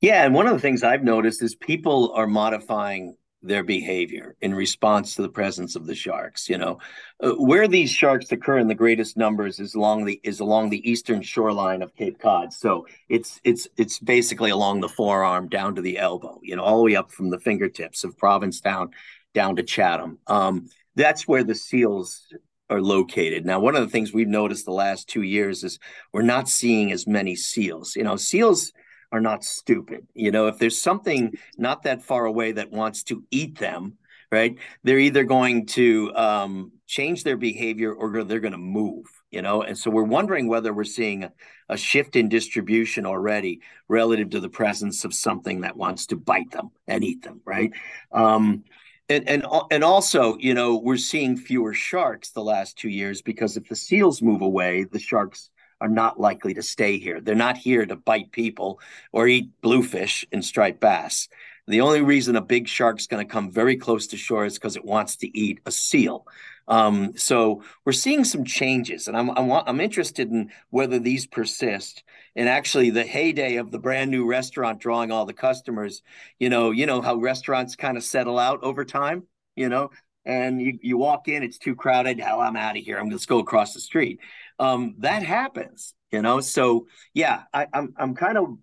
Yeah, 0.00 0.24
and 0.24 0.34
one 0.34 0.46
of 0.46 0.52
the 0.52 0.60
things 0.60 0.82
I've 0.82 1.02
noticed 1.02 1.42
is 1.42 1.54
people 1.56 2.12
are 2.14 2.26
modifying 2.26 3.16
their 3.42 3.62
behavior 3.62 4.34
in 4.40 4.54
response 4.54 5.14
to 5.14 5.22
the 5.22 5.28
presence 5.28 5.76
of 5.76 5.86
the 5.86 5.94
sharks. 5.94 6.48
You 6.48 6.58
know, 6.58 6.78
uh, 7.22 7.32
where 7.32 7.68
these 7.68 7.90
sharks 7.90 8.30
occur 8.32 8.58
in 8.58 8.68
the 8.68 8.74
greatest 8.74 9.16
numbers 9.16 9.60
is 9.60 9.74
along 9.74 10.04
the 10.04 10.20
is 10.22 10.40
along 10.40 10.70
the 10.70 10.88
eastern 10.90 11.22
shoreline 11.22 11.82
of 11.82 11.94
Cape 11.94 12.18
Cod. 12.18 12.52
So 12.52 12.86
it's 13.08 13.40
it's 13.44 13.68
it's 13.76 13.98
basically 13.98 14.50
along 14.50 14.80
the 14.80 14.88
forearm 14.88 15.48
down 15.48 15.74
to 15.76 15.82
the 15.82 15.98
elbow. 15.98 16.40
You 16.42 16.56
know, 16.56 16.64
all 16.64 16.78
the 16.78 16.84
way 16.84 16.96
up 16.96 17.12
from 17.12 17.30
the 17.30 17.40
fingertips 17.40 18.04
of 18.04 18.18
Provincetown 18.18 18.90
down 19.34 19.56
to 19.56 19.62
Chatham. 19.62 20.18
Um, 20.26 20.68
that's 20.96 21.28
where 21.28 21.44
the 21.44 21.54
seals 21.54 22.26
are 22.70 22.82
located. 22.82 23.46
Now, 23.46 23.60
one 23.60 23.76
of 23.76 23.82
the 23.82 23.88
things 23.88 24.12
we've 24.12 24.28
noticed 24.28 24.66
the 24.66 24.72
last 24.72 25.08
two 25.08 25.22
years 25.22 25.64
is 25.64 25.78
we're 26.12 26.22
not 26.22 26.48
seeing 26.48 26.92
as 26.92 27.06
many 27.06 27.34
seals. 27.34 27.96
You 27.96 28.04
know, 28.04 28.16
seals 28.16 28.72
are 29.12 29.20
not 29.20 29.44
stupid. 29.44 30.06
You 30.14 30.30
know, 30.30 30.48
if 30.48 30.58
there's 30.58 30.80
something 30.80 31.34
not 31.56 31.82
that 31.84 32.02
far 32.02 32.26
away 32.26 32.52
that 32.52 32.70
wants 32.70 33.02
to 33.04 33.24
eat 33.30 33.58
them, 33.58 33.98
right? 34.30 34.56
They're 34.84 34.98
either 34.98 35.24
going 35.24 35.66
to 35.66 36.14
um, 36.14 36.72
change 36.86 37.24
their 37.24 37.36
behavior 37.36 37.92
or 37.92 38.24
they're 38.24 38.40
going 38.40 38.52
to 38.52 38.58
move. 38.58 39.06
You 39.30 39.42
know, 39.42 39.62
and 39.62 39.76
so 39.76 39.90
we're 39.90 40.04
wondering 40.04 40.48
whether 40.48 40.72
we're 40.72 40.84
seeing 40.84 41.24
a, 41.24 41.32
a 41.68 41.76
shift 41.76 42.16
in 42.16 42.30
distribution 42.30 43.04
already 43.04 43.60
relative 43.86 44.30
to 44.30 44.40
the 44.40 44.48
presence 44.48 45.04
of 45.04 45.12
something 45.12 45.60
that 45.60 45.76
wants 45.76 46.06
to 46.06 46.16
bite 46.16 46.50
them 46.50 46.70
and 46.86 47.04
eat 47.04 47.22
them, 47.22 47.42
right? 47.44 47.70
Um, 48.10 48.64
and 49.10 49.28
and 49.28 49.44
and 49.70 49.84
also, 49.84 50.36
you 50.38 50.54
know, 50.54 50.76
we're 50.76 50.96
seeing 50.96 51.36
fewer 51.36 51.74
sharks 51.74 52.30
the 52.30 52.42
last 52.42 52.78
two 52.78 52.88
years 52.88 53.22
because 53.22 53.56
if 53.56 53.68
the 53.68 53.76
seals 53.76 54.22
move 54.22 54.42
away, 54.42 54.84
the 54.84 54.98
sharks 54.98 55.50
are 55.80 55.88
not 55.88 56.20
likely 56.20 56.54
to 56.54 56.62
stay 56.62 56.98
here. 56.98 57.20
They're 57.20 57.34
not 57.34 57.56
here 57.56 57.86
to 57.86 57.96
bite 57.96 58.32
people 58.32 58.80
or 59.12 59.28
eat 59.28 59.50
bluefish 59.60 60.26
and 60.32 60.44
striped 60.44 60.80
bass. 60.80 61.28
The 61.66 61.82
only 61.82 62.00
reason 62.00 62.34
a 62.36 62.40
big 62.40 62.66
shark's 62.66 63.06
going 63.06 63.24
to 63.24 63.30
come 63.30 63.50
very 63.52 63.76
close 63.76 64.06
to 64.08 64.16
shore 64.16 64.46
is 64.46 64.54
because 64.54 64.76
it 64.76 64.84
wants 64.84 65.16
to 65.16 65.38
eat 65.38 65.60
a 65.66 65.70
seal. 65.70 66.26
Um, 66.66 67.16
so 67.16 67.62
we're 67.84 67.92
seeing 67.92 68.24
some 68.24 68.44
changes, 68.44 69.08
and 69.08 69.16
I'm, 69.16 69.30
I'm 69.30 69.50
I'm 69.50 69.80
interested 69.80 70.30
in 70.30 70.50
whether 70.68 70.98
these 70.98 71.26
persist. 71.26 72.04
And 72.36 72.48
actually, 72.48 72.90
the 72.90 73.04
heyday 73.04 73.56
of 73.56 73.70
the 73.70 73.78
brand 73.78 74.10
new 74.10 74.26
restaurant 74.26 74.78
drawing 74.78 75.10
all 75.10 75.24
the 75.24 75.32
customers, 75.32 76.02
you 76.38 76.50
know, 76.50 76.70
you 76.70 76.86
know 76.86 77.00
how 77.00 77.16
restaurants 77.16 77.74
kind 77.74 77.96
of 77.96 78.04
settle 78.04 78.38
out 78.38 78.62
over 78.62 78.84
time, 78.84 79.24
you 79.56 79.68
know, 79.68 79.90
and 80.24 80.60
you, 80.60 80.78
you 80.82 80.98
walk 80.98 81.26
in, 81.26 81.42
it's 81.42 81.58
too 81.58 81.74
crowded. 81.74 82.20
Hell, 82.20 82.40
I'm 82.40 82.56
out 82.56 82.76
of 82.76 82.84
here. 82.84 82.98
I'm 82.98 83.10
just 83.10 83.28
go 83.28 83.38
across 83.38 83.72
the 83.72 83.80
street. 83.80 84.20
Um, 84.58 84.96
that 84.98 85.22
happens, 85.22 85.94
you 86.10 86.22
know. 86.22 86.40
So 86.40 86.86
yeah, 87.14 87.44
I, 87.52 87.66
I'm 87.72 87.94
I'm 87.96 88.14
kind 88.14 88.38
of, 88.38 88.58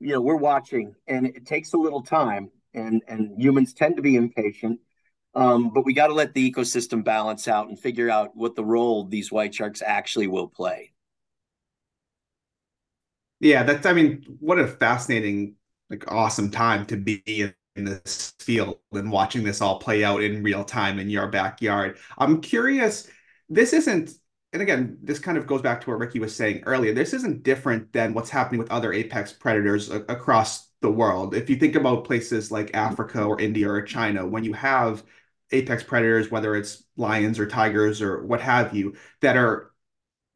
you 0.00 0.12
know, 0.12 0.20
we're 0.20 0.36
watching, 0.36 0.94
and 1.06 1.26
it 1.26 1.46
takes 1.46 1.72
a 1.72 1.78
little 1.78 2.02
time, 2.02 2.50
and 2.74 3.02
and 3.08 3.40
humans 3.40 3.72
tend 3.74 3.96
to 3.96 4.02
be 4.02 4.16
impatient 4.16 4.80
um, 5.34 5.70
but 5.72 5.84
we 5.84 5.92
got 5.92 6.08
to 6.08 6.14
let 6.14 6.34
the 6.34 6.50
ecosystem 6.50 7.04
balance 7.04 7.46
out 7.48 7.68
and 7.68 7.78
figure 7.78 8.10
out 8.10 8.36
what 8.36 8.56
the 8.56 8.64
role 8.64 9.04
these 9.04 9.30
white 9.30 9.54
sharks 9.54 9.82
actually 9.82 10.26
will 10.26 10.48
play. 10.48 10.92
Yeah, 13.40 13.62
that's, 13.62 13.86
I 13.86 13.92
mean, 13.92 14.24
what 14.40 14.58
a 14.58 14.66
fascinating, 14.66 15.54
like, 15.90 16.10
awesome 16.10 16.50
time 16.50 16.86
to 16.86 16.96
be 16.96 17.22
in, 17.26 17.54
in 17.76 17.84
this 17.84 18.34
field 18.40 18.78
and 18.92 19.12
watching 19.12 19.44
this 19.44 19.60
all 19.60 19.78
play 19.78 20.02
out 20.02 20.22
in 20.22 20.42
real 20.42 20.64
time 20.64 20.98
in 20.98 21.08
your 21.08 21.28
backyard. 21.28 21.98
I'm 22.18 22.40
curious, 22.40 23.08
this 23.48 23.72
isn't, 23.72 24.10
and 24.52 24.62
again, 24.62 24.98
this 25.02 25.18
kind 25.18 25.36
of 25.36 25.46
goes 25.46 25.62
back 25.62 25.80
to 25.82 25.90
what 25.90 25.98
Ricky 25.98 26.20
was 26.20 26.34
saying 26.34 26.62
earlier. 26.64 26.94
This 26.94 27.12
isn't 27.12 27.42
different 27.42 27.92
than 27.92 28.14
what's 28.14 28.30
happening 28.30 28.58
with 28.58 28.70
other 28.70 28.92
apex 28.92 29.32
predators 29.32 29.90
a- 29.90 30.00
across 30.08 30.68
the 30.80 30.90
world. 30.90 31.34
If 31.34 31.50
you 31.50 31.56
think 31.56 31.74
about 31.74 32.04
places 32.04 32.50
like 32.50 32.74
Africa 32.74 33.22
or 33.24 33.40
India 33.40 33.68
or 33.68 33.82
China, 33.82 34.26
when 34.26 34.44
you 34.44 34.54
have 34.54 35.02
apex 35.50 35.82
predators, 35.82 36.30
whether 36.30 36.56
it's 36.56 36.84
lions 36.96 37.38
or 37.38 37.46
tigers 37.46 38.00
or 38.00 38.24
what 38.24 38.40
have 38.40 38.74
you, 38.74 38.94
that 39.20 39.36
are 39.36 39.72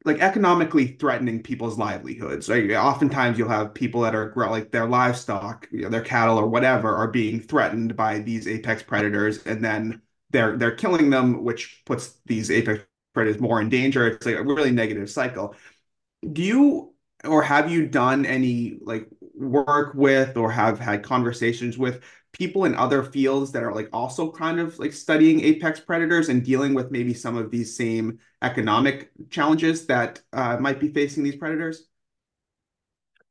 like 0.05 0.21
economically 0.21 0.89
threatening 0.89 1.43
people's 1.43 1.79
livelihoods. 1.79 2.51
Oftentimes, 2.51 3.39
you'll 3.39 3.49
have 3.49 3.75
people 3.75 4.01
that 4.03 4.15
are 4.15 4.33
like 4.51 4.73
their 4.73 4.87
livestock, 4.87 5.69
you 5.71 5.83
know, 5.83 5.89
their 5.89 6.03
cattle 6.03 6.39
or 6.39 6.49
whatever, 6.49 6.95
are 6.95 7.09
being 7.09 7.41
threatened 7.41 7.97
by 7.97 8.19
these 8.19 8.49
apex 8.49 8.83
predators, 8.83 9.45
and 9.45 9.65
then 9.65 10.03
they're 10.31 10.57
they're 10.57 10.75
killing 10.75 11.11
them, 11.11 11.45
which 11.45 11.83
puts 11.87 12.19
these 12.27 12.51
apex 12.51 12.83
predators 13.15 13.41
more 13.41 13.61
in 13.61 13.69
danger. 13.69 14.07
It's 14.07 14.27
like 14.27 14.37
a 14.37 14.43
really 14.43 14.71
negative 14.71 15.11
cycle. 15.11 15.55
Do 16.33 16.43
you 16.43 16.95
or 17.25 17.43
have 17.43 17.71
you 17.71 17.87
done 17.87 18.27
any 18.27 18.79
like 18.83 19.09
work 19.35 19.95
with 19.95 20.37
or 20.37 20.51
have 20.51 20.79
had 20.79 21.03
conversations 21.03 21.79
with 21.79 22.03
people 22.33 22.65
in 22.65 22.75
other 22.75 23.03
fields 23.03 23.53
that 23.53 23.63
are 23.63 23.75
like 23.75 23.89
also 23.93 24.31
kind 24.31 24.59
of 24.59 24.79
like 24.79 24.93
studying 24.93 25.41
apex 25.43 25.81
predators 25.81 26.29
and 26.29 26.45
dealing 26.45 26.75
with 26.75 26.91
maybe 26.91 27.15
some 27.15 27.37
of 27.37 27.51
these 27.51 27.77
same 27.77 28.19
economic 28.41 29.11
challenges 29.31 29.87
that 29.87 30.21
uh, 30.33 30.57
might 30.57 30.81
be 30.81 30.89
facing 30.89 31.23
these 31.23 31.37
predators? 31.37 31.87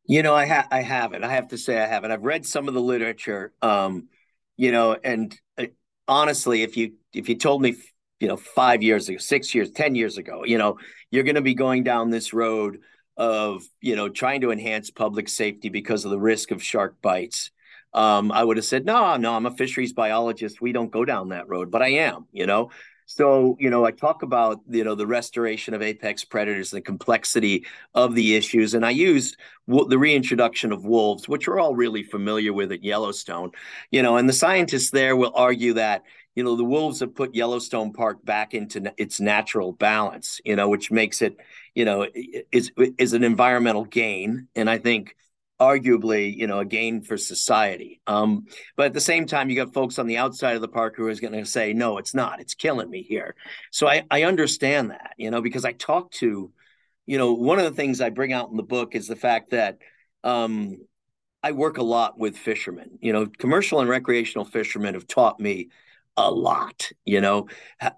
You 0.06 0.24
know, 0.24 0.36
I 0.36 0.46
have 0.46 0.68
I 0.72 0.82
haven't. 0.82 1.24
I 1.24 1.34
have 1.34 1.50
to 1.50 1.58
say 1.58 1.80
I 1.80 1.88
haven't. 1.88 2.12
I've 2.12 2.24
read 2.24 2.46
some 2.46 2.68
of 2.68 2.74
the 2.74 2.82
literature, 2.82 3.54
um, 3.62 4.10
you 4.58 4.72
know, 4.72 4.98
and 5.04 5.38
uh, 5.58 5.68
honestly, 6.08 6.64
if 6.64 6.76
you 6.76 6.94
if 7.14 7.30
you 7.30 7.36
told 7.36 7.62
me, 7.62 7.76
you 8.22 8.28
know, 8.28 8.38
five 8.38 8.84
years 8.84 9.10
ago, 9.10 9.18
six 9.18 9.54
years, 9.54 9.72
ten 9.72 9.96
years 9.96 10.18
ago, 10.18 10.44
you 10.46 10.58
know, 10.58 10.78
you're 11.10 11.24
going 11.24 11.36
to 11.36 11.42
be 11.42 11.56
going 11.56 11.84
down 11.84 12.10
this 12.10 12.34
road 12.34 12.80
of 13.18 13.64
you 13.82 13.96
know 13.96 14.08
trying 14.08 14.42
to 14.42 14.52
enhance 14.52 14.90
public 14.90 15.28
safety 15.28 15.70
because 15.70 16.06
of 16.06 16.12
the 16.12 16.20
risk 16.20 16.52
of 16.52 16.64
shark 16.64 16.96
bites 17.02 17.52
um, 17.94 18.32
I 18.32 18.44
would 18.44 18.58
have 18.58 18.66
said, 18.66 18.86
no, 18.86 19.18
no, 19.18 19.34
I'm 19.34 19.46
a 19.46 19.52
fisheries 19.52 19.94
biologist. 19.94 20.62
We 20.62 20.72
don't 20.72 20.92
go 20.92 21.04
down 21.06 21.30
that 21.30 21.50
road, 21.50 21.72
but 21.72 21.82
I 21.82 21.90
am, 21.90 22.28
you 22.32 22.46
know. 22.46 22.72
So, 23.06 23.58
you 23.60 23.70
know, 23.70 23.84
I 23.84 23.92
talk 23.92 24.24
about, 24.24 24.62
you 24.70 24.86
know, 24.86 24.96
the 24.96 25.08
restoration 25.08 25.74
of 25.74 25.82
apex 25.82 26.24
predators, 26.24 26.72
the 26.72 26.80
complexity 26.80 27.66
of 27.94 28.16
the 28.16 28.36
issues. 28.36 28.74
And 28.74 28.86
I 28.86 28.92
use 28.92 29.36
w- 29.68 29.90
the 29.90 29.98
reintroduction 29.98 30.72
of 30.72 30.86
wolves, 30.86 31.28
which 31.28 31.46
we're 31.46 31.60
all 31.60 31.76
really 31.76 32.04
familiar 32.04 32.54
with 32.54 32.72
at 32.72 32.86
Yellowstone, 32.86 33.52
you 33.90 34.02
know, 34.02 34.16
and 34.16 34.30
the 34.30 34.34
scientists 34.34 34.92
there 34.92 35.18
will 35.18 35.34
argue 35.36 35.74
that, 35.74 36.04
you 36.36 36.44
know, 36.44 36.56
the 36.56 36.64
wolves 36.64 37.00
have 37.02 37.16
put 37.16 37.36
Yellowstone 37.36 37.94
Park 37.94 38.24
back 38.24 38.54
into 38.54 38.94
its 38.98 39.20
natural 39.20 39.72
balance, 39.74 40.40
you 40.46 40.56
know, 40.56 40.70
which 40.70 40.92
makes 40.92 41.22
it, 41.22 41.38
you 41.76 41.86
know, 41.86 42.08
is, 42.52 42.72
is 42.98 43.14
an 43.14 43.24
environmental 43.24 43.86
gain. 43.86 44.48
And 44.56 44.70
I 44.70 44.78
think, 44.78 45.16
arguably, 45.60 46.36
you 46.36 46.48
know, 46.48 46.58
a 46.58 46.66
gain 46.66 47.04
for 47.04 47.18
society. 47.18 48.02
Um, 48.08 48.48
but 48.76 48.88
at 48.88 48.94
the 48.94 49.00
same 49.00 49.28
time, 49.28 49.48
you 49.48 49.56
got 49.56 49.76
folks 49.76 50.00
on 50.00 50.08
the 50.08 50.18
outside 50.18 50.56
of 50.56 50.62
the 50.62 50.68
park 50.68 50.96
who 50.98 51.08
is 51.08 51.20
going 51.20 51.34
to 51.34 51.46
say, 51.46 51.72
no, 51.72 52.00
it's 52.00 52.16
not. 52.16 52.42
It's 52.42 52.56
killing 52.56 52.90
me 52.90 53.04
here. 53.04 53.36
So 53.70 53.88
I, 53.88 54.04
I 54.10 54.24
understand 54.24 54.90
that, 54.90 55.14
you 55.18 55.30
know, 55.30 55.40
because 55.40 55.64
I 55.64 55.74
talk 55.74 56.10
to, 56.14 56.52
you 57.06 57.18
know, 57.20 57.34
one 57.34 57.60
of 57.60 57.66
the 57.66 57.76
things 57.76 58.02
I 58.02 58.10
bring 58.10 58.34
out 58.34 58.50
in 58.50 58.58
the 58.58 58.64
book 58.64 58.96
is 58.96 59.08
the 59.08 59.16
fact 59.16 59.52
that 59.52 59.78
um, 60.24 60.78
I 61.44 61.52
work 61.52 61.78
a 61.78 61.84
lot 61.84 62.18
with 62.18 62.38
fishermen. 62.38 62.98
You 63.00 63.14
know, 63.14 63.28
commercial 63.28 63.82
and 63.82 63.90
recreational 63.90 64.46
fishermen 64.46 64.96
have 64.96 65.06
taught 65.06 65.40
me 65.40 65.70
a 66.18 66.30
lot 66.30 66.90
you 67.06 67.22
know 67.22 67.48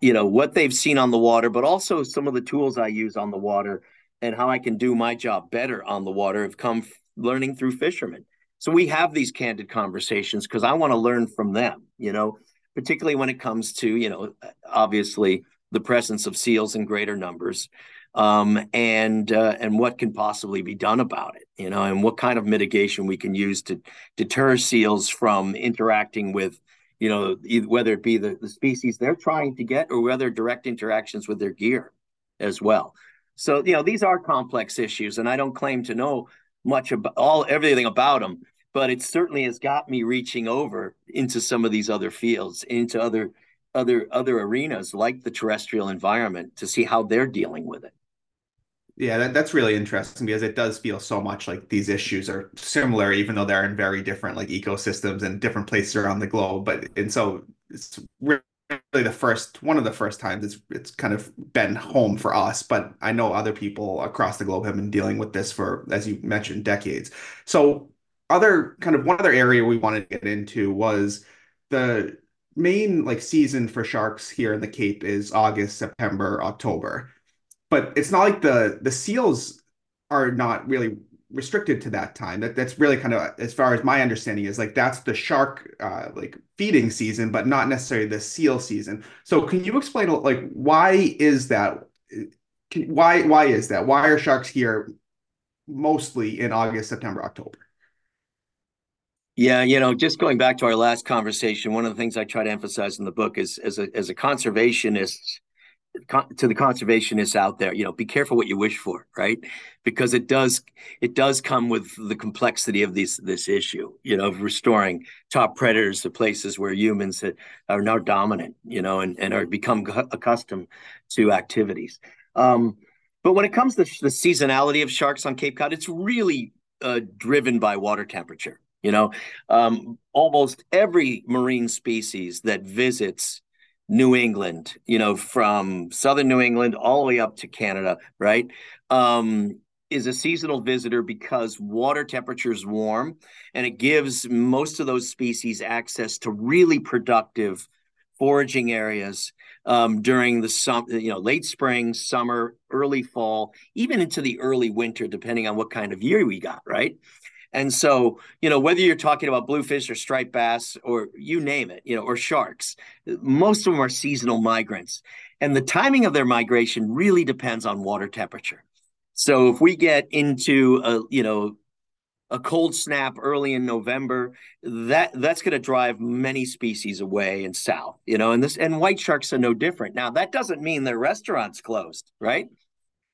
you 0.02 0.14
know 0.14 0.26
what 0.26 0.54
they've 0.54 0.74
seen 0.74 0.98
on 0.98 1.10
the 1.10 1.18
water 1.18 1.50
but 1.50 1.64
also 1.64 2.04
some 2.04 2.28
of 2.28 2.34
the 2.34 2.42
tools 2.42 2.78
i 2.78 2.88
use 2.88 3.18
on 3.18 3.32
the 3.32 3.38
water 3.38 3.82
and 4.22 4.36
how 4.36 4.50
i 4.50 4.60
can 4.60 4.78
do 4.78 4.94
my 4.96 5.16
job 5.16 5.50
better 5.50 5.84
on 5.84 6.04
the 6.04 6.12
water 6.12 6.44
have 6.44 6.56
come 6.56 6.84
learning 7.16 7.56
through 7.56 7.72
fishermen. 7.72 8.26
So 8.60 8.72
we 8.72 8.88
have 8.88 9.14
these 9.14 9.32
candid 9.32 9.70
conversations 9.70 10.48
because 10.48 10.64
I 10.64 10.74
want 10.74 10.92
to 10.92 10.98
learn 10.98 11.28
from 11.28 11.54
them, 11.54 11.84
you 11.98 12.14
know, 12.14 12.38
particularly 12.76 13.16
when 13.16 13.30
it 13.30 13.40
comes 13.40 13.74
to, 13.74 13.88
you 13.88 14.10
know, 14.10 14.34
obviously 14.68 15.44
the 15.72 15.82
presence 15.82 16.28
of 16.28 16.38
seals 16.38 16.76
in 16.76 16.86
greater 16.86 17.18
numbers 17.18 17.68
um, 18.16 18.70
and 18.74 19.32
uh, 19.32 19.56
and 19.60 19.78
what 19.78 19.98
can 19.98 20.14
possibly 20.14 20.62
be 20.62 20.76
done 20.76 21.00
about 21.00 21.36
it, 21.36 21.44
you 21.58 21.70
know, 21.70 21.84
and 21.84 22.04
what 22.04 22.16
kind 22.16 22.38
of 22.38 22.46
mitigation 22.46 23.08
we 23.08 23.18
can 23.18 23.34
use 23.34 23.64
to 23.64 23.82
deter 24.16 24.56
seals 24.56 25.10
from 25.10 25.56
interacting 25.56 26.32
with, 26.32 26.60
you 27.00 27.10
know, 27.10 27.38
whether 27.68 27.94
it 27.94 28.04
be 28.04 28.18
the, 28.18 28.38
the 28.40 28.50
species 28.50 28.98
they're 28.98 29.16
trying 29.16 29.56
to 29.56 29.64
get 29.64 29.92
or 29.92 30.02
whether 30.02 30.30
direct 30.30 30.68
interactions 30.68 31.28
with 31.28 31.40
their 31.40 31.52
gear 31.52 31.92
as 32.40 32.62
well. 32.62 32.96
So, 33.36 33.64
you 33.64 33.74
know, 33.74 33.84
these 33.84 34.04
are 34.04 34.20
complex 34.20 34.78
issues, 34.80 35.18
and 35.18 35.28
I 35.28 35.38
don't 35.38 35.56
claim 35.56 35.84
to 35.86 35.96
know 35.96 36.30
much 36.64 36.92
about 36.92 37.14
all 37.18 37.46
everything 37.48 37.86
about 37.86 38.22
them, 38.22 38.42
but 38.74 38.90
it 38.90 39.02
certainly 39.02 39.44
has 39.44 39.60
got 39.60 39.90
me 39.90 40.04
reaching 40.04 40.48
over 40.48 40.96
into 41.08 41.42
some 41.42 41.66
of 41.66 41.72
these 41.72 41.90
other 41.90 42.12
fields, 42.12 42.64
into 42.64 43.02
other 43.02 43.32
other 43.76 44.08
other 44.12 44.40
arenas 44.40 44.94
like 44.94 45.24
the 45.24 45.32
terrestrial 45.32 45.90
environment 45.90 46.56
to 46.58 46.68
see 46.68 46.84
how 46.84 47.04
they're 47.04 47.28
dealing 47.28 47.66
with 47.66 47.84
it. 47.84 47.94
Yeah, 48.96 49.18
that, 49.18 49.34
that's 49.34 49.54
really 49.56 49.76
interesting 49.76 50.28
because 50.28 50.44
it 50.44 50.56
does 50.56 50.78
feel 50.78 51.00
so 51.00 51.20
much 51.20 51.48
like 51.48 51.70
these 51.70 51.90
issues 51.90 52.30
are 52.30 52.52
similar, 52.56 53.12
even 53.12 53.34
though 53.36 53.46
they're 53.46 53.66
in 53.66 53.76
very 53.76 54.04
different 54.04 54.38
like 54.38 54.50
ecosystems 54.50 55.24
and 55.24 55.42
different 55.42 55.68
places 55.68 55.96
around 55.96 56.20
the 56.20 56.28
globe. 56.28 56.66
But 56.66 56.90
and 56.96 57.12
so 57.12 57.44
it's 57.72 58.00
really 58.22 58.42
the 58.92 59.12
first 59.12 59.64
one 59.64 59.78
of 59.78 59.84
the 59.84 59.92
first 59.92 60.20
times 60.20 60.44
it's 60.46 60.58
it's 60.72 60.92
kind 60.92 61.14
of 61.14 61.32
been 61.54 61.76
home 61.76 62.18
for 62.18 62.34
us 62.36 62.64
but 62.64 62.94
i 63.02 63.12
know 63.12 63.34
other 63.34 63.54
people 63.54 64.02
across 64.02 64.38
the 64.38 64.46
globe 64.46 64.66
have 64.66 64.76
been 64.76 64.92
dealing 64.92 65.18
with 65.20 65.34
this 65.34 65.52
for 65.52 65.86
as 65.92 66.08
you 66.08 66.20
mentioned 66.24 66.66
decades 66.66 67.12
so 67.46 67.90
other 68.30 68.78
kind 68.82 68.96
of 68.96 69.06
one 69.06 69.20
other 69.20 69.32
area 69.32 69.64
we 69.64 69.78
wanted 69.78 70.10
to 70.10 70.18
get 70.20 70.28
into 70.28 70.72
was 70.74 71.26
the 71.70 72.18
main 72.56 73.06
like 73.06 73.22
season 73.22 73.68
for 73.68 73.84
sharks 73.84 74.30
here 74.30 74.54
in 74.54 74.62
the 74.62 74.68
cape 74.68 75.04
is 75.04 75.32
august 75.34 75.78
september 75.78 76.42
october 76.44 77.13
but 77.74 77.92
it's 77.96 78.12
not 78.12 78.20
like 78.20 78.42
the 78.42 78.78
the 78.84 78.92
seals 78.92 79.64
are 80.12 80.32
not 80.32 80.68
really 80.68 80.98
restricted 81.32 81.82
to 81.82 81.90
that 81.90 82.14
time. 82.14 82.40
That 82.42 82.56
that's 82.56 82.78
really 82.78 82.98
kind 82.98 83.16
of 83.16 83.34
as 83.40 83.52
far 83.52 83.74
as 83.74 83.84
my 83.84 84.04
understanding 84.04 84.46
is 84.46 84.60
like 84.60 84.76
that's 84.76 85.00
the 85.00 85.16
shark 85.16 85.76
uh, 85.80 86.10
like 86.14 86.38
feeding 86.56 86.92
season, 86.92 87.32
but 87.32 87.48
not 87.48 87.68
necessarily 87.70 88.08
the 88.08 88.20
seal 88.20 88.60
season. 88.60 89.04
So 89.24 89.42
can 89.42 89.64
you 89.64 89.76
explain 89.76 90.10
like 90.10 90.48
why 90.52 91.16
is 91.20 91.48
that? 91.48 91.86
Can, 92.70 92.94
why 92.94 93.24
why 93.24 93.46
is 93.46 93.70
that? 93.70 93.88
Why 93.88 94.08
are 94.08 94.20
sharks 94.20 94.50
here 94.50 94.94
mostly 95.68 96.42
in 96.42 96.52
August, 96.52 96.90
September, 96.90 97.26
October? 97.26 97.58
Yeah, 99.36 99.64
you 99.64 99.80
know, 99.80 99.96
just 99.96 100.20
going 100.20 100.38
back 100.38 100.60
to 100.60 100.66
our 100.66 100.76
last 100.76 101.06
conversation, 101.06 101.74
one 101.74 101.86
of 101.86 101.92
the 101.92 101.98
things 101.98 102.18
I 102.18 102.24
try 102.24 102.44
to 102.44 102.52
emphasize 102.52 103.00
in 103.00 103.06
the 103.06 103.12
book 103.12 103.40
is 103.40 103.58
as 103.58 103.80
a 103.80 103.88
as 103.96 104.10
a 104.12 104.14
conservationist 104.14 105.40
to 106.38 106.48
the 106.48 106.56
conservationists 106.56 107.36
out 107.36 107.60
there, 107.60 107.74
you 107.74 107.84
know, 107.84 107.92
be 107.92 108.06
careful 108.06 108.36
what 108.36 108.48
you 108.48 108.58
wish 108.58 108.78
for, 108.78 109.06
right? 109.16 109.38
Because 109.84 110.14
it 110.14 110.28
does 110.28 110.64
it 111.02 111.14
does 111.14 111.40
come 111.40 111.70
with 111.70 111.92
the 111.98 112.16
complexity 112.16 112.82
of 112.82 112.96
this 112.96 113.18
this 113.18 113.48
issue, 113.48 113.94
you 114.04 114.18
know, 114.18 114.28
of 114.28 114.42
restoring 114.42 115.06
top 115.32 115.56
predators 115.56 116.02
to 116.02 116.10
places 116.10 116.58
where 116.58 116.74
humans 116.74 117.24
are 117.70 117.82
now 117.82 118.00
dominant, 118.00 118.56
you 118.66 118.82
know, 118.82 119.02
and, 119.02 119.20
and 119.20 119.34
are 119.34 119.46
become 119.46 119.86
accustomed 120.12 120.68
to 121.10 121.32
activities. 121.32 122.00
Um, 122.36 122.78
but 123.24 123.34
when 123.34 123.46
it 123.46 123.54
comes 123.54 123.76
to 123.76 123.84
the 123.84 124.10
seasonality 124.10 124.82
of 124.82 124.92
sharks 124.92 125.26
on 125.26 125.36
Cape 125.36 125.58
Cod, 125.58 125.74
it's 125.74 125.88
really 125.88 126.54
uh, 126.82 127.02
driven 127.18 127.60
by 127.60 127.78
water 127.78 128.06
temperature. 128.06 128.60
You 128.82 128.92
know, 128.92 129.12
um, 129.48 129.98
almost 130.12 130.66
every 130.72 131.24
marine 131.26 131.70
species 131.70 132.42
that 132.42 132.64
visits 132.64 133.43
New 133.94 134.16
England, 134.16 134.74
you 134.88 134.98
know, 134.98 135.16
from 135.16 135.92
southern 135.92 136.28
New 136.28 136.42
England 136.42 136.74
all 136.74 137.02
the 137.02 137.08
way 137.10 137.20
up 137.20 137.36
to 137.38 137.48
Canada, 137.48 137.98
right, 138.18 138.48
um, 138.90 139.60
is 139.92 140.08
a 140.08 140.14
seasonal 140.14 140.62
visitor 140.62 141.04
because 141.04 141.60
water 141.60 142.04
temperature 142.04 142.52
is 142.52 142.66
warm 142.66 143.18
and 143.54 143.68
it 143.68 143.78
gives 143.78 144.28
most 144.28 144.80
of 144.80 144.88
those 144.88 145.10
species 145.10 145.62
access 145.62 146.18
to 146.18 146.32
really 146.32 146.80
productive 146.80 147.68
foraging 148.18 148.72
areas 148.72 149.32
um, 149.68 150.02
during 150.02 150.42
the 150.42 150.50
sum, 150.50 150.86
you 150.90 151.12
know, 151.12 151.20
late 151.20 151.46
spring, 151.46 151.94
summer, 151.94 152.56
early 152.72 153.04
fall, 153.04 153.54
even 153.76 154.02
into 154.02 154.24
the 154.24 154.40
early 154.40 154.72
winter, 154.72 155.06
depending 155.08 155.48
on 155.48 155.56
what 155.56 155.70
kind 155.70 155.94
of 155.94 156.02
year 156.02 156.26
we 156.26 156.40
got, 156.40 156.64
right? 156.66 156.98
And 157.54 157.72
so, 157.72 158.20
you 158.42 158.50
know, 158.50 158.60
whether 158.60 158.80
you're 158.80 158.96
talking 158.96 159.30
about 159.30 159.48
bluefish 159.48 159.90
or 159.90 159.96
striped 159.96 160.32
bass 160.32 160.76
or 160.84 161.10
you 161.16 161.40
name 161.40 161.70
it, 161.70 161.84
you 161.86 161.96
know, 161.96 162.02
or 162.02 162.18
sharks, 162.18 162.76
most 163.06 163.68
of 163.68 163.74
them 163.74 163.82
are 163.82 163.90
seasonal 163.90 164.42
migrants. 164.42 165.04
And 165.40 165.56
the 165.56 165.62
timing 165.62 166.06
of 166.06 166.14
their 166.14 166.26
migration 166.26 166.94
really 166.94 167.24
depends 167.24 167.66
on 167.66 167.84
water 167.84 168.08
temperature. 168.08 168.64
So 169.14 169.50
if 169.50 169.62
we 169.62 169.76
get 169.76 170.08
into 170.12 170.82
a, 170.84 171.02
you 171.12 171.22
know, 171.22 171.58
a 172.32 172.40
cold 172.40 172.74
snap 172.74 173.18
early 173.22 173.54
in 173.54 173.68
November, 173.68 174.34
that 174.64 175.12
that's 175.14 175.44
going 175.44 175.52
to 175.52 175.60
drive 175.60 176.00
many 176.00 176.46
species 176.46 177.00
away 177.00 177.46
and 177.46 177.56
south, 177.56 178.00
you 178.08 178.18
know, 178.18 178.32
and 178.32 178.44
this 178.44 178.58
and 178.58 178.80
white 178.80 179.00
sharks 179.00 179.32
are 179.34 179.38
no 179.38 179.54
different. 179.54 179.94
Now, 179.94 180.10
that 180.12 180.32
doesn't 180.32 180.62
mean 180.62 180.84
their 180.84 180.98
restaurants 180.98 181.62
closed, 181.62 182.12
right? 182.20 182.48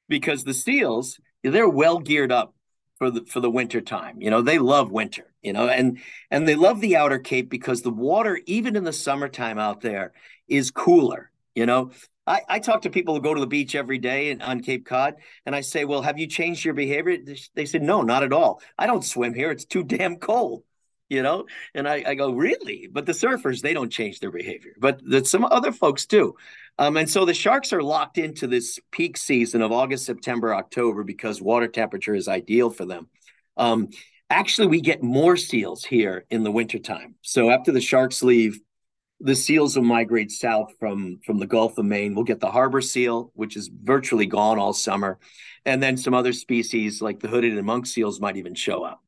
Because 0.08 0.46
the 0.46 0.54
seals, 0.54 1.20
they're 1.44 1.68
well 1.68 2.00
geared 2.00 2.32
up 2.32 2.54
for 3.00 3.10
the 3.10 3.26
for 3.26 3.39
the 3.39 3.50
winter 3.50 3.82
time. 3.82 4.22
You 4.22 4.30
know, 4.30 4.41
they 4.41 4.60
love 4.60 4.91
winter, 4.91 5.34
you 5.41 5.54
know, 5.54 5.68
and 5.68 6.00
and 6.30 6.47
they 6.47 6.56
love 6.56 6.82
the 6.82 6.97
outer 6.97 7.18
cape 7.18 7.50
because 7.50 7.82
the 7.82 7.89
water, 7.89 8.39
even 8.45 8.76
in 8.76 8.84
the 8.84 8.93
summertime 8.93 9.58
out 9.58 9.82
there, 9.82 10.14
is 10.47 10.70
cooler. 10.70 11.32
You 11.56 11.66
know, 11.66 11.91
I, 12.28 12.41
I 12.47 12.60
talk 12.60 12.84
to 12.84 12.89
people 12.89 13.16
who 13.16 13.22
go 13.22 13.34
to 13.34 13.39
the 13.39 13.47
beach 13.47 13.74
every 13.74 13.97
day 13.97 14.30
in, 14.30 14.41
on 14.41 14.62
Cape 14.62 14.86
Cod, 14.86 15.16
and 15.45 15.56
I 15.56 15.62
say, 15.62 15.86
"Well, 15.86 16.04
have 16.04 16.20
you 16.20 16.28
changed 16.28 16.64
your 16.64 16.76
behavior?" 16.76 17.18
They 17.56 17.66
said, 17.66 17.82
"No, 17.82 18.04
not 18.04 18.24
at 18.24 18.34
all. 18.34 18.62
I 18.78 18.86
don't 18.86 19.04
swim 19.04 19.34
here; 19.34 19.50
it's 19.50 19.66
too 19.66 19.84
damn 19.84 20.18
cold." 20.18 20.64
You 21.10 21.24
know, 21.24 21.47
and 21.74 21.88
I, 21.88 22.04
I 22.06 22.16
go, 22.16 22.32
"Really?" 22.32 22.88
But 22.91 23.08
the 23.08 23.14
surfers, 23.14 23.62
they 23.62 23.74
don't 23.74 23.91
change 23.91 24.20
their 24.20 24.30
behavior, 24.30 24.76
but 24.78 25.02
some 25.26 25.45
other 25.45 25.72
folks 25.72 26.06
do. 26.06 26.36
Um, 26.80 26.96
and 26.96 27.10
so 27.10 27.26
the 27.26 27.34
sharks 27.34 27.74
are 27.74 27.84
locked 27.84 28.18
into 28.18 28.48
this 28.48 28.80
peak 28.90 29.18
season 29.18 29.62
of 29.62 29.74
August, 29.74 30.06
September, 30.06 30.56
October 30.56 31.04
because 31.04 31.42
water 31.42 31.68
temperature 31.68 32.16
is 32.16 32.30
ideal 32.30 32.70
for 32.70 32.86
them. 32.86 33.10
Um, 33.58 33.90
actually, 34.30 34.68
we 34.68 34.80
get 34.80 35.04
more 35.04 35.36
seals 35.36 35.84
here 35.84 36.26
in 36.30 36.44
the 36.44 36.52
wintertime. 36.52 37.16
So 37.22 37.50
after 37.50 37.74
the 37.74 37.82
sharks 37.82 38.24
leave, 38.24 38.62
the 39.20 39.36
seals 39.36 39.76
will 39.76 39.84
migrate 39.84 40.32
south 40.32 40.72
from, 40.80 41.20
from 41.26 41.38
the 41.38 41.48
Gulf 41.48 41.78
of 41.78 41.84
Maine. 41.84 42.16
We'll 42.16 42.24
get 42.24 42.40
the 42.40 42.50
harbor 42.50 42.80
seal, 42.80 43.34
which 43.36 43.58
is 43.58 43.70
virtually 43.84 44.26
gone 44.26 44.58
all 44.58 44.72
summer. 44.72 45.20
And 45.66 45.84
then 45.84 45.98
some 45.98 46.14
other 46.14 46.32
species 46.32 47.02
like 47.02 47.20
the 47.20 47.28
hooded 47.28 47.58
and 47.58 47.66
monk 47.66 47.88
seals 47.88 48.22
might 48.22 48.38
even 48.38 48.56
show 48.56 48.86
up. 48.86 49.04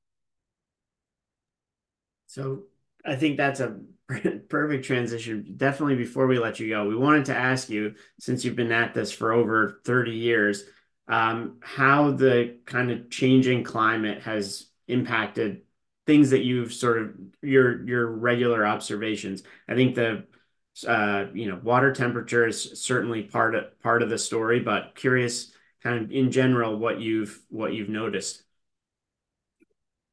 So 2.28 2.64
I 3.06 3.16
think 3.16 3.38
that's 3.38 3.62
a 3.62 3.80
perfect 4.49 4.86
transition. 4.86 5.53
Definitely 5.57 5.95
before 5.95 6.28
we 6.28 6.39
let 6.39 6.59
you 6.59 6.70
go, 6.70 6.88
we 6.88 6.95
wanted 6.95 7.26
to 7.26 7.36
ask 7.36 7.70
you, 7.70 7.95
since 8.20 8.43
you've 8.43 8.55
been 8.55 8.72
at 8.72 8.93
this 8.93 9.12
for 9.12 9.32
over 9.34 9.82
30 9.86 10.12
years, 10.12 10.64
um, 11.07 11.57
how 11.62 12.12
the 12.12 12.59
kind 12.66 12.91
of 12.91 13.09
changing 13.09 13.64
climate 13.64 14.22
has 14.24 14.68
impacted 14.88 15.62
things 16.07 16.32
that 16.32 16.43
you've 16.43 16.74
sort 16.74 17.01
of 17.01 17.12
your 17.41 17.86
your 17.88 18.07
regular 18.07 18.66
observations. 18.66 19.43
I 19.68 19.76
think 19.76 19.95
the 19.95 20.26
uh, 20.88 21.26
you 21.34 21.47
know 21.49 21.59
water 21.64 21.93
temperature 21.93 22.47
is 22.47 22.82
certainly 22.82 23.24
part 23.24 23.55
of 23.55 23.80
part 23.82 24.03
of 24.03 24.09
the 24.09 24.18
story, 24.18 24.59
but 24.59 24.95
curious 24.95 25.51
kind 25.84 26.03
of 26.03 26.12
in 26.12 26.32
general 26.32 26.78
what 26.78 26.99
you've 26.99 27.41
what 27.49 27.74
you've 27.74 27.89
noticed. 27.89 28.43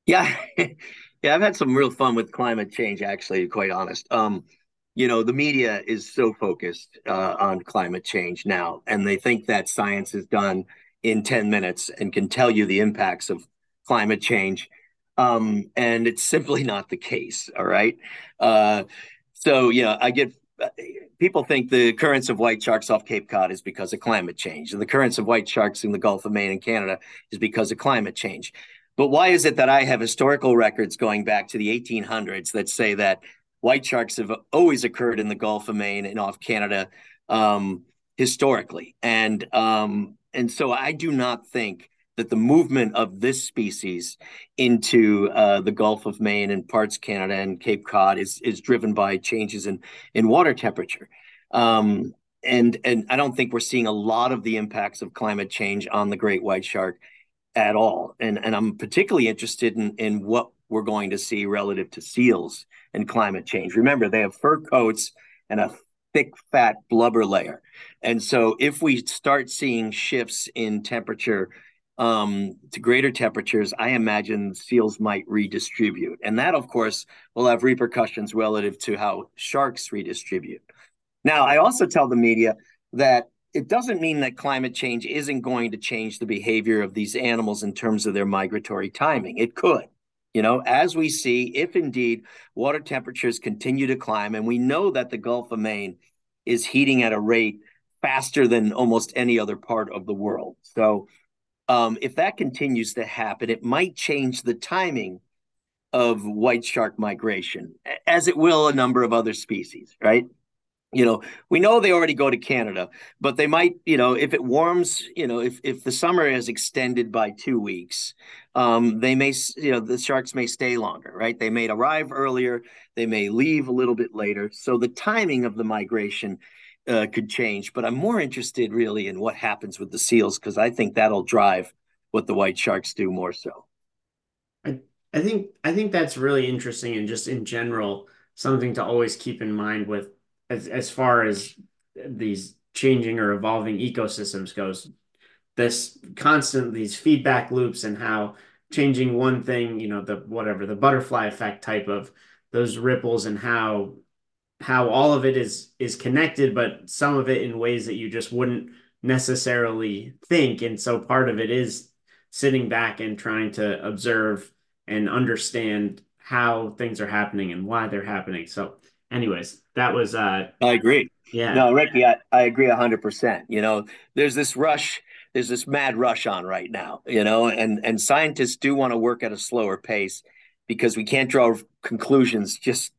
Yeah. 0.06 0.34
Yeah, 1.22 1.34
I've 1.34 1.40
had 1.42 1.56
some 1.56 1.74
real 1.76 1.90
fun 1.90 2.14
with 2.14 2.30
climate 2.30 2.72
change, 2.72 3.02
actually, 3.02 3.46
quite 3.48 3.70
honest. 3.70 4.06
Um, 4.10 4.44
you 4.94 5.08
know, 5.08 5.22
the 5.22 5.32
media 5.32 5.82
is 5.86 6.12
so 6.12 6.32
focused 6.32 6.98
uh, 7.06 7.36
on 7.38 7.60
climate 7.60 8.04
change 8.04 8.46
now, 8.46 8.82
and 8.86 9.06
they 9.06 9.16
think 9.16 9.46
that 9.46 9.68
science 9.68 10.14
is 10.14 10.26
done 10.26 10.64
in 11.02 11.22
10 11.22 11.50
minutes 11.50 11.90
and 11.90 12.12
can 12.12 12.28
tell 12.28 12.50
you 12.50 12.66
the 12.66 12.80
impacts 12.80 13.30
of 13.30 13.46
climate 13.86 14.20
change. 14.20 14.70
Um, 15.16 15.70
and 15.76 16.06
it's 16.06 16.22
simply 16.22 16.62
not 16.62 16.88
the 16.88 16.96
case. 16.96 17.50
All 17.56 17.64
right. 17.64 17.96
Uh, 18.38 18.84
so, 19.34 19.70
yeah, 19.70 19.96
I 20.00 20.10
get 20.12 20.32
people 21.18 21.44
think 21.44 21.70
the 21.70 21.88
occurrence 21.88 22.28
of 22.28 22.38
white 22.38 22.62
sharks 22.62 22.90
off 22.90 23.04
Cape 23.04 23.28
Cod 23.28 23.50
is 23.50 23.62
because 23.62 23.92
of 23.92 24.00
climate 24.00 24.36
change, 24.36 24.72
and 24.72 24.80
the 24.80 24.86
occurrence 24.86 25.18
of 25.18 25.26
white 25.26 25.48
sharks 25.48 25.84
in 25.84 25.92
the 25.92 25.98
Gulf 25.98 26.24
of 26.24 26.32
Maine 26.32 26.52
and 26.52 26.62
Canada 26.62 26.98
is 27.30 27.38
because 27.38 27.72
of 27.72 27.78
climate 27.78 28.14
change. 28.16 28.52
But 28.98 29.08
why 29.08 29.28
is 29.28 29.44
it 29.44 29.56
that 29.56 29.68
I 29.68 29.84
have 29.84 30.00
historical 30.00 30.56
records 30.56 30.96
going 30.96 31.22
back 31.22 31.46
to 31.48 31.58
the 31.58 31.68
1800s 31.80 32.50
that 32.52 32.68
say 32.68 32.94
that 32.94 33.20
white 33.60 33.86
sharks 33.86 34.16
have 34.16 34.32
always 34.52 34.82
occurred 34.82 35.20
in 35.20 35.28
the 35.28 35.36
Gulf 35.36 35.68
of 35.68 35.76
Maine 35.76 36.04
and 36.04 36.18
off 36.18 36.40
Canada 36.40 36.88
um, 37.28 37.84
historically? 38.16 38.96
And 39.00 39.46
um, 39.54 40.18
and 40.34 40.50
so 40.50 40.72
I 40.72 40.90
do 40.90 41.12
not 41.12 41.46
think 41.46 41.88
that 42.16 42.28
the 42.28 42.36
movement 42.36 42.96
of 42.96 43.20
this 43.20 43.44
species 43.44 44.18
into 44.56 45.30
uh, 45.30 45.60
the 45.60 45.70
Gulf 45.70 46.04
of 46.04 46.20
Maine 46.20 46.50
and 46.50 46.66
parts 46.66 46.98
Canada 46.98 47.34
and 47.34 47.60
Cape 47.60 47.86
Cod 47.86 48.18
is 48.18 48.40
is 48.42 48.60
driven 48.60 48.94
by 48.94 49.16
changes 49.16 49.68
in 49.68 49.78
in 50.12 50.26
water 50.26 50.54
temperature. 50.54 51.08
Um, 51.52 52.14
and 52.42 52.76
and 52.82 53.06
I 53.10 53.14
don't 53.14 53.36
think 53.36 53.52
we're 53.52 53.60
seeing 53.60 53.86
a 53.86 53.92
lot 53.92 54.32
of 54.32 54.42
the 54.42 54.56
impacts 54.56 55.02
of 55.02 55.14
climate 55.14 55.50
change 55.50 55.86
on 55.88 56.10
the 56.10 56.16
great 56.16 56.42
white 56.42 56.64
shark 56.64 56.98
at 57.58 57.76
all. 57.76 58.14
And 58.20 58.42
and 58.44 58.54
I'm 58.54 58.76
particularly 58.76 59.28
interested 59.28 59.76
in 59.76 59.96
in 59.96 60.24
what 60.24 60.50
we're 60.68 60.82
going 60.82 61.10
to 61.10 61.18
see 61.18 61.46
relative 61.46 61.90
to 61.92 62.00
seals 62.00 62.66
and 62.94 63.08
climate 63.08 63.46
change. 63.46 63.74
Remember, 63.74 64.08
they 64.08 64.20
have 64.20 64.34
fur 64.34 64.60
coats 64.60 65.12
and 65.48 65.60
a 65.60 65.74
thick, 66.12 66.32
fat 66.52 66.76
blubber 66.90 67.24
layer. 67.24 67.62
And 68.02 68.22
so 68.22 68.56
if 68.58 68.82
we 68.82 69.04
start 69.06 69.50
seeing 69.50 69.90
shifts 69.90 70.48
in 70.54 70.82
temperature 70.82 71.48
um, 71.96 72.56
to 72.72 72.80
greater 72.80 73.10
temperatures, 73.10 73.72
I 73.78 73.90
imagine 73.90 74.54
seals 74.54 75.00
might 75.00 75.24
redistribute. 75.26 76.18
And 76.22 76.38
that, 76.38 76.54
of 76.54 76.68
course, 76.68 77.06
will 77.34 77.46
have 77.46 77.62
repercussions 77.62 78.34
relative 78.34 78.78
to 78.80 78.96
how 78.96 79.30
sharks 79.36 79.90
redistribute. 79.90 80.62
Now, 81.24 81.44
I 81.44 81.56
also 81.56 81.86
tell 81.86 82.08
the 82.08 82.16
media 82.16 82.56
that 82.92 83.28
it 83.58 83.66
doesn't 83.66 84.00
mean 84.00 84.20
that 84.20 84.36
climate 84.36 84.72
change 84.72 85.04
isn't 85.04 85.40
going 85.40 85.72
to 85.72 85.76
change 85.76 86.20
the 86.20 86.26
behavior 86.26 86.80
of 86.80 86.94
these 86.94 87.16
animals 87.16 87.64
in 87.64 87.74
terms 87.74 88.06
of 88.06 88.14
their 88.14 88.24
migratory 88.24 88.88
timing. 88.88 89.38
It 89.38 89.56
could. 89.56 89.86
You 90.32 90.42
know, 90.42 90.62
as 90.64 90.94
we 90.94 91.08
see, 91.08 91.46
if 91.56 91.74
indeed 91.74 92.22
water 92.54 92.78
temperatures 92.78 93.40
continue 93.40 93.88
to 93.88 93.96
climb, 93.96 94.36
and 94.36 94.46
we 94.46 94.58
know 94.58 94.92
that 94.92 95.10
the 95.10 95.18
Gulf 95.18 95.50
of 95.50 95.58
Maine 95.58 95.96
is 96.46 96.64
heating 96.64 97.02
at 97.02 97.12
a 97.12 97.18
rate 97.18 97.58
faster 98.00 98.46
than 98.46 98.72
almost 98.72 99.12
any 99.16 99.40
other 99.40 99.56
part 99.56 99.92
of 99.92 100.06
the 100.06 100.14
world. 100.14 100.54
So, 100.62 101.08
um, 101.66 101.98
if 102.00 102.14
that 102.14 102.36
continues 102.36 102.94
to 102.94 103.04
happen, 103.04 103.50
it 103.50 103.64
might 103.64 103.96
change 103.96 104.42
the 104.42 104.54
timing 104.54 105.18
of 105.92 106.22
white 106.22 106.64
shark 106.64 106.96
migration, 106.96 107.74
as 108.06 108.28
it 108.28 108.36
will 108.36 108.68
a 108.68 108.72
number 108.72 109.02
of 109.02 109.12
other 109.12 109.34
species, 109.34 109.96
right? 110.00 110.26
You 110.92 111.04
know 111.04 111.22
we 111.50 111.60
know 111.60 111.80
they 111.80 111.92
already 111.92 112.14
go 112.14 112.30
to 112.30 112.38
canada 112.38 112.88
but 113.20 113.36
they 113.36 113.46
might 113.46 113.74
you 113.84 113.96
know 113.96 114.14
if 114.14 114.32
it 114.32 114.42
warms 114.42 115.02
you 115.14 115.26
know 115.26 115.40
if 115.40 115.60
if 115.62 115.84
the 115.84 115.92
summer 115.92 116.26
is 116.26 116.48
extended 116.48 117.12
by 117.12 117.30
two 117.30 117.60
weeks 117.60 118.14
um 118.54 118.98
they 119.00 119.14
may 119.14 119.32
you 119.56 119.70
know 119.70 119.80
the 119.80 119.98
sharks 119.98 120.34
may 120.34 120.46
stay 120.46 120.76
longer 120.76 121.12
right? 121.14 121.38
They 121.38 121.50
may 121.50 121.68
arrive 121.68 122.10
earlier 122.10 122.62
they 122.96 123.06
may 123.06 123.28
leave 123.28 123.68
a 123.68 123.72
little 123.72 123.94
bit 123.94 124.14
later. 124.14 124.50
So 124.52 124.78
the 124.78 124.88
timing 124.88 125.44
of 125.44 125.56
the 125.56 125.64
migration 125.64 126.38
uh, 126.88 127.06
could 127.12 127.28
change 127.28 127.74
but 127.74 127.84
i'm 127.84 127.94
more 127.94 128.18
interested 128.18 128.72
really 128.72 129.08
in 129.08 129.20
what 129.20 129.34
happens 129.34 129.78
with 129.78 129.90
the 129.90 129.98
seals 129.98 130.38
because 130.38 130.56
i 130.56 130.70
think 130.70 130.94
that'll 130.94 131.22
drive 131.22 131.70
what 132.10 132.26
the 132.26 132.34
white 132.34 132.58
sharks 132.58 132.94
do 132.94 133.10
more 133.10 133.32
so. 133.32 133.66
I, 134.64 134.78
I 135.12 135.20
think 135.20 135.48
I 135.64 135.72
think 135.72 135.92
that's 135.92 136.16
really 136.16 136.46
interesting 136.48 136.96
and 136.96 137.08
just 137.08 137.28
in 137.28 137.44
general 137.44 138.08
something 138.34 138.74
to 138.74 138.84
always 138.84 139.16
keep 139.16 139.42
in 139.42 139.52
mind 139.52 139.86
with 139.86 140.08
as 140.50 140.68
as 140.68 140.90
far 140.90 141.24
as 141.24 141.54
these 141.94 142.56
changing 142.74 143.18
or 143.18 143.32
evolving 143.32 143.78
ecosystems 143.78 144.54
goes. 144.54 144.90
This 145.56 145.98
constant 146.16 146.72
these 146.72 146.96
feedback 146.96 147.50
loops 147.50 147.84
and 147.84 147.98
how 147.98 148.36
changing 148.70 149.14
one 149.14 149.42
thing, 149.42 149.80
you 149.80 149.88
know, 149.88 150.02
the 150.02 150.16
whatever 150.16 150.66
the 150.66 150.76
butterfly 150.76 151.26
effect 151.26 151.64
type 151.64 151.88
of 151.88 152.12
those 152.52 152.78
ripples 152.78 153.26
and 153.26 153.38
how 153.38 153.94
how 154.60 154.88
all 154.88 155.12
of 155.12 155.24
it 155.24 155.36
is 155.36 155.72
is 155.78 155.96
connected, 155.96 156.54
but 156.54 156.88
some 156.88 157.16
of 157.16 157.28
it 157.28 157.42
in 157.42 157.58
ways 157.58 157.86
that 157.86 157.94
you 157.94 158.10
just 158.10 158.32
wouldn't 158.32 158.70
necessarily 159.02 160.14
think. 160.28 160.62
And 160.62 160.80
so 160.80 160.98
part 160.98 161.28
of 161.28 161.38
it 161.38 161.50
is 161.50 161.90
sitting 162.30 162.68
back 162.68 163.00
and 163.00 163.18
trying 163.18 163.52
to 163.52 163.84
observe 163.84 164.50
and 164.86 165.08
understand 165.08 166.02
how 166.18 166.70
things 166.70 167.00
are 167.00 167.06
happening 167.06 167.52
and 167.52 167.66
why 167.66 167.88
they're 167.88 168.04
happening. 168.04 168.46
So, 168.46 168.76
anyways, 169.10 169.62
that 169.74 169.94
was 169.94 170.14
uh 170.14 170.50
I 170.60 170.72
agree. 170.72 171.10
Yeah. 171.32 171.54
No, 171.54 171.72
Ricky, 171.72 172.04
I, 172.04 172.16
I 172.32 172.42
agree 172.42 172.68
hundred 172.68 173.02
percent. 173.02 173.46
You 173.48 173.62
know, 173.62 173.86
there's 174.14 174.34
this 174.34 174.56
rush, 174.56 175.02
there's 175.34 175.48
this 175.48 175.66
mad 175.66 175.96
rush 175.96 176.26
on 176.26 176.44
right 176.44 176.70
now, 176.70 177.02
you 177.06 177.24
know, 177.24 177.48
and 177.48 177.80
and 177.84 178.00
scientists 178.00 178.56
do 178.56 178.74
want 178.74 178.92
to 178.92 178.96
work 178.96 179.22
at 179.22 179.32
a 179.32 179.38
slower 179.38 179.76
pace 179.76 180.22
because 180.66 180.96
we 180.96 181.04
can't 181.04 181.30
draw 181.30 181.56
conclusions 181.82 182.58
just 182.58 182.92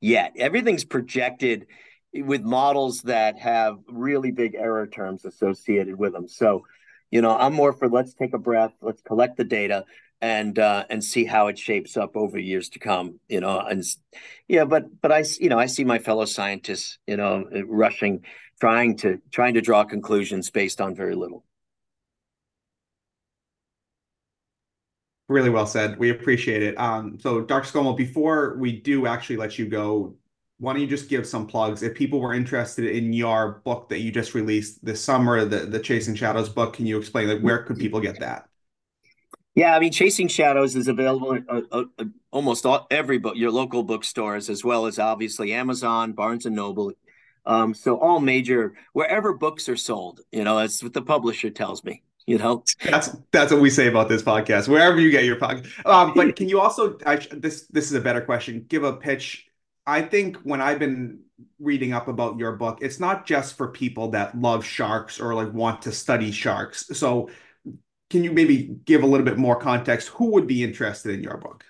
yet. 0.00 0.32
Everything's 0.36 0.84
projected 0.84 1.66
with 2.14 2.42
models 2.42 3.02
that 3.02 3.38
have 3.38 3.78
really 3.88 4.30
big 4.30 4.54
error 4.54 4.86
terms 4.86 5.24
associated 5.24 5.96
with 5.96 6.12
them. 6.12 6.26
So, 6.26 6.64
you 7.10 7.20
know, 7.20 7.36
I'm 7.36 7.52
more 7.52 7.72
for 7.72 7.88
let's 7.88 8.14
take 8.14 8.34
a 8.34 8.38
breath, 8.38 8.72
let's 8.80 9.02
collect 9.02 9.36
the 9.36 9.44
data 9.44 9.84
and 10.20 10.58
uh, 10.58 10.84
and 10.90 11.02
see 11.02 11.24
how 11.24 11.48
it 11.48 11.58
shapes 11.58 11.96
up 11.96 12.16
over 12.16 12.38
years 12.38 12.68
to 12.70 12.78
come. 12.78 13.20
You 13.28 13.40
know, 13.40 13.60
and 13.60 13.84
yeah, 14.48 14.64
but 14.64 15.00
but 15.00 15.12
I 15.12 15.24
you 15.38 15.48
know 15.48 15.58
I 15.58 15.66
see 15.66 15.84
my 15.84 15.98
fellow 15.98 16.24
scientists, 16.24 16.98
you 17.06 17.16
know, 17.16 17.44
rushing, 17.66 18.24
trying 18.60 18.96
to 18.98 19.20
trying 19.30 19.54
to 19.54 19.60
draw 19.60 19.84
conclusions 19.84 20.50
based 20.50 20.80
on 20.80 20.94
very 20.94 21.14
little. 21.14 21.44
Really 25.28 25.50
well 25.50 25.66
said. 25.66 25.98
We 25.98 26.10
appreciate 26.10 26.62
it. 26.62 26.74
Um, 26.80 27.18
so, 27.20 27.42
Dr. 27.42 27.68
Skomal, 27.68 27.96
before 27.96 28.56
we 28.58 28.80
do 28.80 29.06
actually 29.06 29.36
let 29.36 29.58
you 29.58 29.66
go, 29.66 30.16
why 30.58 30.72
don't 30.72 30.80
you 30.80 30.88
just 30.88 31.10
give 31.10 31.26
some 31.26 31.46
plugs? 31.46 31.82
If 31.82 31.94
people 31.94 32.18
were 32.18 32.32
interested 32.32 32.86
in 32.86 33.12
your 33.12 33.60
book 33.64 33.90
that 33.90 33.98
you 34.00 34.10
just 34.10 34.34
released 34.34 34.82
this 34.84 35.04
summer, 35.04 35.44
the 35.44 35.58
the 35.66 35.80
Chasing 35.80 36.14
Shadows 36.14 36.48
book, 36.48 36.74
can 36.74 36.86
you 36.86 36.98
explain 36.98 37.28
like 37.28 37.40
where 37.40 37.62
could 37.62 37.78
people 37.78 38.00
get 38.00 38.18
that? 38.20 38.47
Yeah, 39.58 39.74
I 39.74 39.80
mean, 39.80 39.90
Chasing 39.90 40.28
Shadows 40.28 40.76
is 40.76 40.86
available 40.86 41.34
at 41.34 41.42
uh, 41.48 41.62
uh, 41.72 42.04
almost 42.30 42.64
all, 42.64 42.86
every 42.92 43.18
book, 43.18 43.34
your 43.36 43.50
local 43.50 43.82
bookstores, 43.82 44.48
as 44.48 44.64
well 44.64 44.86
as 44.86 45.00
obviously 45.00 45.52
Amazon, 45.52 46.12
Barnes 46.12 46.46
and 46.46 46.54
Noble. 46.54 46.92
Um, 47.44 47.74
so 47.74 47.98
all 47.98 48.20
major 48.20 48.74
wherever 48.92 49.32
books 49.32 49.68
are 49.68 49.76
sold, 49.76 50.20
you 50.30 50.44
know, 50.44 50.58
that's 50.58 50.80
what 50.80 50.92
the 50.92 51.02
publisher 51.02 51.50
tells 51.50 51.82
me. 51.82 52.04
You 52.24 52.38
know, 52.38 52.62
that's 52.84 53.16
that's 53.32 53.50
what 53.50 53.60
we 53.60 53.70
say 53.70 53.88
about 53.88 54.08
this 54.08 54.22
podcast. 54.22 54.68
Wherever 54.68 55.00
you 55.00 55.10
get 55.10 55.24
your 55.24 55.36
podcast, 55.36 55.66
um, 55.86 56.12
but 56.14 56.36
can 56.36 56.48
you 56.48 56.60
also? 56.60 56.96
I, 57.04 57.16
this 57.16 57.66
this 57.66 57.86
is 57.86 57.94
a 57.94 58.00
better 58.00 58.20
question. 58.20 58.64
Give 58.68 58.84
a 58.84 58.92
pitch 58.92 59.48
I 59.88 60.02
think 60.02 60.36
when 60.42 60.60
I've 60.60 60.78
been 60.78 61.20
reading 61.58 61.94
up 61.94 62.08
about 62.08 62.38
your 62.38 62.52
book, 62.52 62.80
it's 62.82 63.00
not 63.00 63.24
just 63.24 63.56
for 63.56 63.68
people 63.68 64.10
that 64.10 64.38
love 64.38 64.62
sharks 64.62 65.18
or 65.18 65.34
like 65.34 65.50
want 65.54 65.80
to 65.82 65.92
study 65.92 66.30
sharks. 66.30 66.86
So, 66.92 67.30
can 68.10 68.24
you 68.24 68.32
maybe 68.32 68.76
give 68.84 69.02
a 69.02 69.06
little 69.06 69.24
bit 69.24 69.38
more 69.38 69.56
context? 69.56 70.08
Who 70.08 70.32
would 70.32 70.46
be 70.46 70.62
interested 70.62 71.14
in 71.14 71.22
your 71.22 71.36
book? 71.36 71.64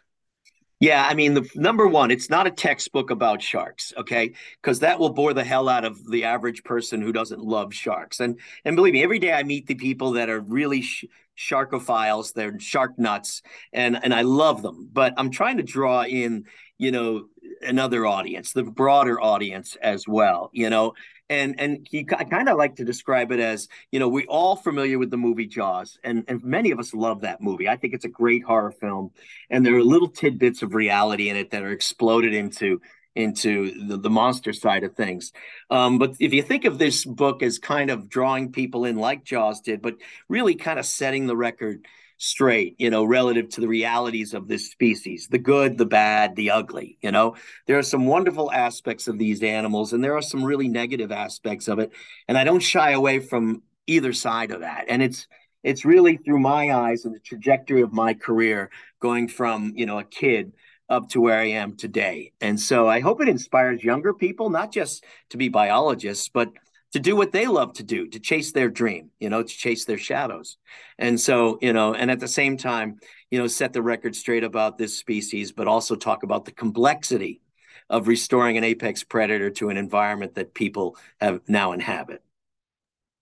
Yeah, 0.80 1.04
I 1.08 1.14
mean, 1.14 1.34
the 1.34 1.48
number 1.56 1.88
one, 1.88 2.12
it's 2.12 2.30
not 2.30 2.46
a 2.46 2.52
textbook 2.52 3.10
about 3.10 3.42
sharks, 3.42 3.92
okay? 3.96 4.34
Because 4.62 4.78
that 4.80 5.00
will 5.00 5.10
bore 5.10 5.34
the 5.34 5.42
hell 5.42 5.68
out 5.68 5.84
of 5.84 6.08
the 6.08 6.22
average 6.22 6.62
person 6.62 7.02
who 7.02 7.10
doesn't 7.10 7.40
love 7.40 7.74
sharks. 7.74 8.20
And 8.20 8.38
and 8.64 8.76
believe 8.76 8.92
me, 8.92 9.02
every 9.02 9.18
day 9.18 9.32
I 9.32 9.42
meet 9.42 9.66
the 9.66 9.74
people 9.74 10.12
that 10.12 10.30
are 10.30 10.38
really 10.40 10.82
sh- 10.82 11.06
sharkophiles, 11.36 12.32
they're 12.32 12.60
shark 12.60 12.96
nuts, 12.96 13.42
and 13.72 13.98
and 14.00 14.14
I 14.14 14.22
love 14.22 14.62
them. 14.62 14.88
But 14.92 15.14
I'm 15.16 15.30
trying 15.30 15.56
to 15.56 15.64
draw 15.64 16.04
in, 16.04 16.44
you 16.78 16.92
know, 16.92 17.26
another 17.60 18.06
audience, 18.06 18.52
the 18.52 18.62
broader 18.62 19.20
audience 19.20 19.76
as 19.82 20.06
well, 20.08 20.50
you 20.52 20.70
know. 20.70 20.94
And 21.30 21.60
and 21.60 21.86
he, 21.90 22.08
I 22.16 22.24
kind 22.24 22.48
of 22.48 22.56
like 22.56 22.76
to 22.76 22.84
describe 22.84 23.32
it 23.32 23.40
as, 23.40 23.68
you 23.92 24.00
know, 24.00 24.08
we 24.08 24.24
all 24.26 24.56
familiar 24.56 24.98
with 24.98 25.10
the 25.10 25.18
movie 25.18 25.46
Jaws, 25.46 25.98
and 26.02 26.24
and 26.26 26.42
many 26.42 26.70
of 26.70 26.78
us 26.78 26.94
love 26.94 27.20
that 27.20 27.42
movie. 27.42 27.68
I 27.68 27.76
think 27.76 27.92
it's 27.92 28.06
a 28.06 28.08
great 28.08 28.44
horror 28.44 28.70
film, 28.70 29.10
and 29.50 29.66
there 29.66 29.76
are 29.76 29.84
little 29.84 30.08
tidbits 30.08 30.62
of 30.62 30.74
reality 30.74 31.28
in 31.28 31.36
it 31.36 31.50
that 31.50 31.62
are 31.62 31.72
exploded 31.72 32.32
into 32.32 32.80
into 33.14 33.86
the, 33.88 33.96
the 33.98 34.08
monster 34.08 34.52
side 34.52 34.84
of 34.84 34.94
things. 34.94 35.32
Um, 35.70 35.98
but 35.98 36.14
if 36.20 36.32
you 36.32 36.42
think 36.42 36.64
of 36.64 36.78
this 36.78 37.04
book 37.04 37.42
as 37.42 37.58
kind 37.58 37.90
of 37.90 38.08
drawing 38.08 38.52
people 38.52 38.84
in 38.84 38.96
like 38.96 39.24
Jaws 39.24 39.60
did, 39.60 39.82
but 39.82 39.96
really 40.28 40.54
kind 40.54 40.78
of 40.78 40.86
setting 40.86 41.26
the 41.26 41.36
record 41.36 41.84
straight, 42.18 42.74
you 42.78 42.90
know, 42.90 43.04
relative 43.04 43.48
to 43.48 43.60
the 43.60 43.68
realities 43.68 44.34
of 44.34 44.48
this 44.48 44.70
species 44.70 45.28
the 45.30 45.38
good, 45.38 45.78
the 45.78 45.86
bad, 45.86 46.36
the 46.36 46.50
ugly. 46.50 46.98
You 47.00 47.12
know, 47.12 47.36
there 47.66 47.78
are 47.78 47.82
some 47.82 48.06
wonderful 48.06 48.52
aspects 48.52 49.08
of 49.08 49.18
these 49.18 49.42
animals, 49.42 49.92
and 49.92 50.02
there 50.04 50.16
are 50.16 50.22
some 50.22 50.44
really 50.44 50.68
negative 50.68 51.12
aspects 51.12 51.68
of 51.68 51.78
it. 51.78 51.92
And 52.26 52.36
I 52.36 52.44
don't 52.44 52.60
shy 52.60 52.90
away 52.90 53.20
from 53.20 53.62
either 53.86 54.12
side 54.12 54.50
of 54.50 54.60
that. 54.60 54.84
And 54.88 55.02
it's, 55.02 55.26
it's 55.62 55.84
really 55.84 56.16
through 56.16 56.40
my 56.40 56.72
eyes 56.72 57.04
and 57.04 57.14
the 57.14 57.20
trajectory 57.20 57.82
of 57.82 57.92
my 57.92 58.14
career 58.14 58.70
going 59.00 59.28
from, 59.28 59.72
you 59.76 59.86
know, 59.86 59.98
a 59.98 60.04
kid 60.04 60.52
up 60.88 61.08
to 61.10 61.20
where 61.20 61.38
I 61.38 61.50
am 61.50 61.76
today. 61.76 62.32
And 62.40 62.58
so 62.58 62.88
I 62.88 63.00
hope 63.00 63.20
it 63.20 63.28
inspires 63.28 63.84
younger 63.84 64.14
people, 64.14 64.50
not 64.50 64.72
just 64.72 65.04
to 65.30 65.36
be 65.36 65.48
biologists, 65.48 66.28
but 66.28 66.50
to 66.92 67.00
do 67.00 67.14
what 67.14 67.32
they 67.32 67.46
love 67.46 67.74
to 67.74 67.82
do, 67.82 68.08
to 68.08 68.18
chase 68.18 68.52
their 68.52 68.68
dream, 68.68 69.10
you 69.20 69.28
know, 69.28 69.42
to 69.42 69.48
chase 69.48 69.84
their 69.84 69.98
shadows. 69.98 70.56
And 70.98 71.20
so, 71.20 71.58
you 71.60 71.72
know, 71.72 71.94
and 71.94 72.10
at 72.10 72.20
the 72.20 72.28
same 72.28 72.56
time, 72.56 72.98
you 73.30 73.38
know, 73.38 73.46
set 73.46 73.72
the 73.72 73.82
record 73.82 74.16
straight 74.16 74.44
about 74.44 74.78
this 74.78 74.98
species, 74.98 75.52
but 75.52 75.68
also 75.68 75.96
talk 75.96 76.22
about 76.22 76.44
the 76.44 76.52
complexity 76.52 77.42
of 77.90 78.08
restoring 78.08 78.56
an 78.56 78.64
apex 78.64 79.04
predator 79.04 79.50
to 79.50 79.68
an 79.70 79.76
environment 79.76 80.34
that 80.34 80.54
people 80.54 80.96
have 81.20 81.40
now 81.48 81.72
inhabit. 81.72 82.22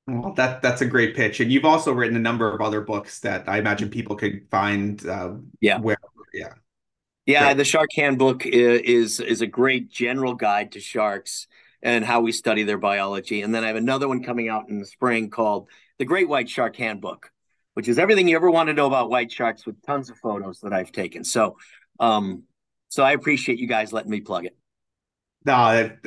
Well, 0.08 0.34
that 0.34 0.62
that's 0.62 0.82
a 0.82 0.86
great 0.86 1.16
pitch, 1.16 1.40
and 1.40 1.50
you've 1.50 1.64
also 1.64 1.92
written 1.92 2.16
a 2.16 2.20
number 2.20 2.52
of 2.54 2.60
other 2.60 2.80
books 2.80 3.18
that 3.20 3.48
I 3.48 3.58
imagine 3.58 3.90
people 3.90 4.14
could 4.14 4.46
find. 4.52 5.04
Uh, 5.04 5.34
yeah, 5.60 5.80
where, 5.80 5.96
yeah, 6.32 6.52
yeah. 7.26 7.46
Great. 7.46 7.56
The 7.56 7.64
Shark 7.64 7.90
Handbook 7.96 8.46
is 8.46 9.18
is 9.18 9.40
a 9.40 9.48
great 9.48 9.90
general 9.90 10.34
guide 10.34 10.70
to 10.72 10.80
sharks 10.80 11.48
and 11.82 12.04
how 12.04 12.20
we 12.20 12.32
study 12.32 12.62
their 12.62 12.78
biology. 12.78 13.42
And 13.42 13.54
then 13.54 13.64
I 13.64 13.68
have 13.68 13.76
another 13.76 14.08
one 14.08 14.22
coming 14.22 14.48
out 14.48 14.68
in 14.68 14.78
the 14.78 14.86
spring 14.86 15.30
called 15.30 15.68
The 15.98 16.04
Great 16.04 16.28
White 16.28 16.48
Shark 16.48 16.76
Handbook, 16.76 17.30
which 17.74 17.88
is 17.88 17.98
everything 17.98 18.28
you 18.28 18.36
ever 18.36 18.50
want 18.50 18.68
to 18.68 18.74
know 18.74 18.86
about 18.86 19.10
white 19.10 19.30
sharks 19.30 19.66
with 19.66 19.80
tons 19.82 20.10
of 20.10 20.18
photos 20.18 20.60
that 20.60 20.72
I've 20.72 20.92
taken. 20.92 21.24
So, 21.24 21.56
um, 22.00 22.44
so 22.88 23.02
I 23.02 23.12
appreciate 23.12 23.58
you 23.58 23.66
guys 23.66 23.92
letting 23.92 24.10
me 24.10 24.20
plug 24.20 24.46
it. 24.46 24.56
No, 25.46 25.54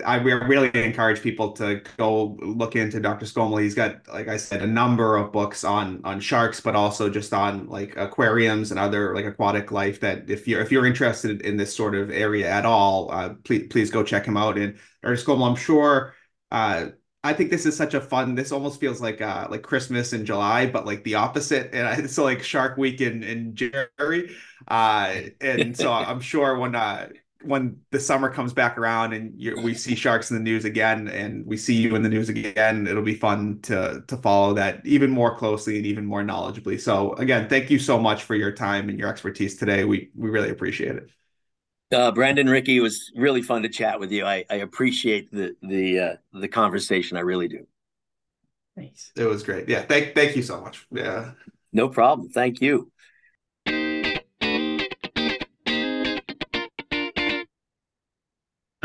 I 0.05 0.15
really 0.17 0.69
encourage 0.73 1.21
people 1.21 1.53
to 1.53 1.81
go 1.97 2.37
look 2.41 2.75
into 2.75 2.99
Dr. 2.99 3.25
Skomal. 3.25 3.61
He's 3.61 3.73
got, 3.73 4.05
like 4.09 4.27
I 4.27 4.35
said, 4.35 4.61
a 4.61 4.67
number 4.67 5.15
of 5.15 5.31
books 5.31 5.63
on 5.63 6.01
on 6.03 6.19
sharks, 6.19 6.59
but 6.59 6.75
also 6.75 7.09
just 7.09 7.33
on 7.33 7.69
like 7.69 7.95
aquariums 7.95 8.71
and 8.71 8.79
other 8.79 9.15
like 9.15 9.23
aquatic 9.23 9.71
life. 9.71 10.01
That 10.01 10.29
if 10.29 10.45
you're 10.45 10.59
if 10.59 10.73
you're 10.73 10.85
interested 10.85 11.41
in 11.43 11.55
this 11.55 11.73
sort 11.73 11.95
of 11.95 12.11
area 12.11 12.49
at 12.49 12.65
all, 12.65 13.09
uh, 13.13 13.35
please 13.45 13.67
please 13.69 13.89
go 13.89 14.03
check 14.03 14.25
him 14.25 14.35
out. 14.35 14.57
And 14.57 14.77
Dr. 15.01 15.15
Skomal, 15.15 15.49
I'm 15.49 15.55
sure. 15.55 16.13
Uh, 16.51 16.87
I 17.23 17.33
think 17.33 17.49
this 17.49 17.65
is 17.65 17.77
such 17.77 17.93
a 17.93 18.01
fun. 18.01 18.35
This 18.35 18.51
almost 18.51 18.79
feels 18.81 18.99
like 19.01 19.21
uh 19.21 19.47
like 19.49 19.61
Christmas 19.63 20.11
in 20.13 20.25
July, 20.25 20.65
but 20.67 20.85
like 20.85 21.03
the 21.05 21.15
opposite. 21.15 21.73
And 21.73 22.03
it's 22.03 22.17
like 22.17 22.43
Shark 22.43 22.77
Week 22.77 22.99
in 22.99 23.23
in 23.23 23.55
January. 23.55 24.35
Uh, 24.67 25.15
and 25.41 25.77
so 25.77 25.91
I'm 25.93 26.19
sure 26.21 26.57
when 26.57 26.75
uh 26.75 27.09
when 27.43 27.77
the 27.91 27.99
summer 27.99 28.29
comes 28.29 28.53
back 28.53 28.77
around 28.77 29.13
and 29.13 29.33
we 29.63 29.73
see 29.73 29.95
sharks 29.95 30.29
in 30.29 30.37
the 30.37 30.43
news 30.43 30.65
again 30.65 31.07
and 31.07 31.45
we 31.45 31.55
see 31.55 31.73
you 31.73 31.95
in 31.95 32.03
the 32.03 32.09
news 32.09 32.27
again 32.27 32.85
it'll 32.85 33.01
be 33.01 33.15
fun 33.15 33.59
to 33.61 34.03
to 34.07 34.17
follow 34.17 34.53
that 34.53 34.85
even 34.85 35.09
more 35.09 35.35
closely 35.37 35.77
and 35.77 35.85
even 35.85 36.05
more 36.05 36.21
knowledgeably. 36.21 36.79
So 36.79 37.13
again 37.13 37.47
thank 37.47 37.69
you 37.69 37.79
so 37.79 37.97
much 37.97 38.23
for 38.23 38.35
your 38.35 38.51
time 38.51 38.89
and 38.89 38.99
your 38.99 39.07
expertise 39.07 39.55
today. 39.55 39.85
We 39.85 40.09
we 40.15 40.29
really 40.29 40.49
appreciate 40.49 40.95
it. 40.95 41.09
Uh, 41.91 42.11
Brandon 42.11 42.49
Ricky 42.49 42.77
it 42.77 42.81
was 42.81 43.11
really 43.15 43.41
fun 43.41 43.63
to 43.63 43.69
chat 43.69 43.99
with 43.99 44.11
you. 44.11 44.25
I, 44.25 44.45
I 44.49 44.55
appreciate 44.55 45.31
the 45.31 45.55
the 45.61 45.99
uh, 45.99 46.15
the 46.33 46.47
conversation. 46.47 47.15
I 47.15 47.21
really 47.21 47.47
do. 47.47 47.65
Thanks. 48.75 49.11
It 49.15 49.25
was 49.25 49.43
great. 49.43 49.69
Yeah 49.69 49.83
thank 49.83 50.13
thank 50.13 50.35
you 50.35 50.43
so 50.43 50.59
much. 50.59 50.85
Yeah. 50.91 51.31
No 51.71 51.87
problem. 51.87 52.29
Thank 52.29 52.61
you 52.61 52.91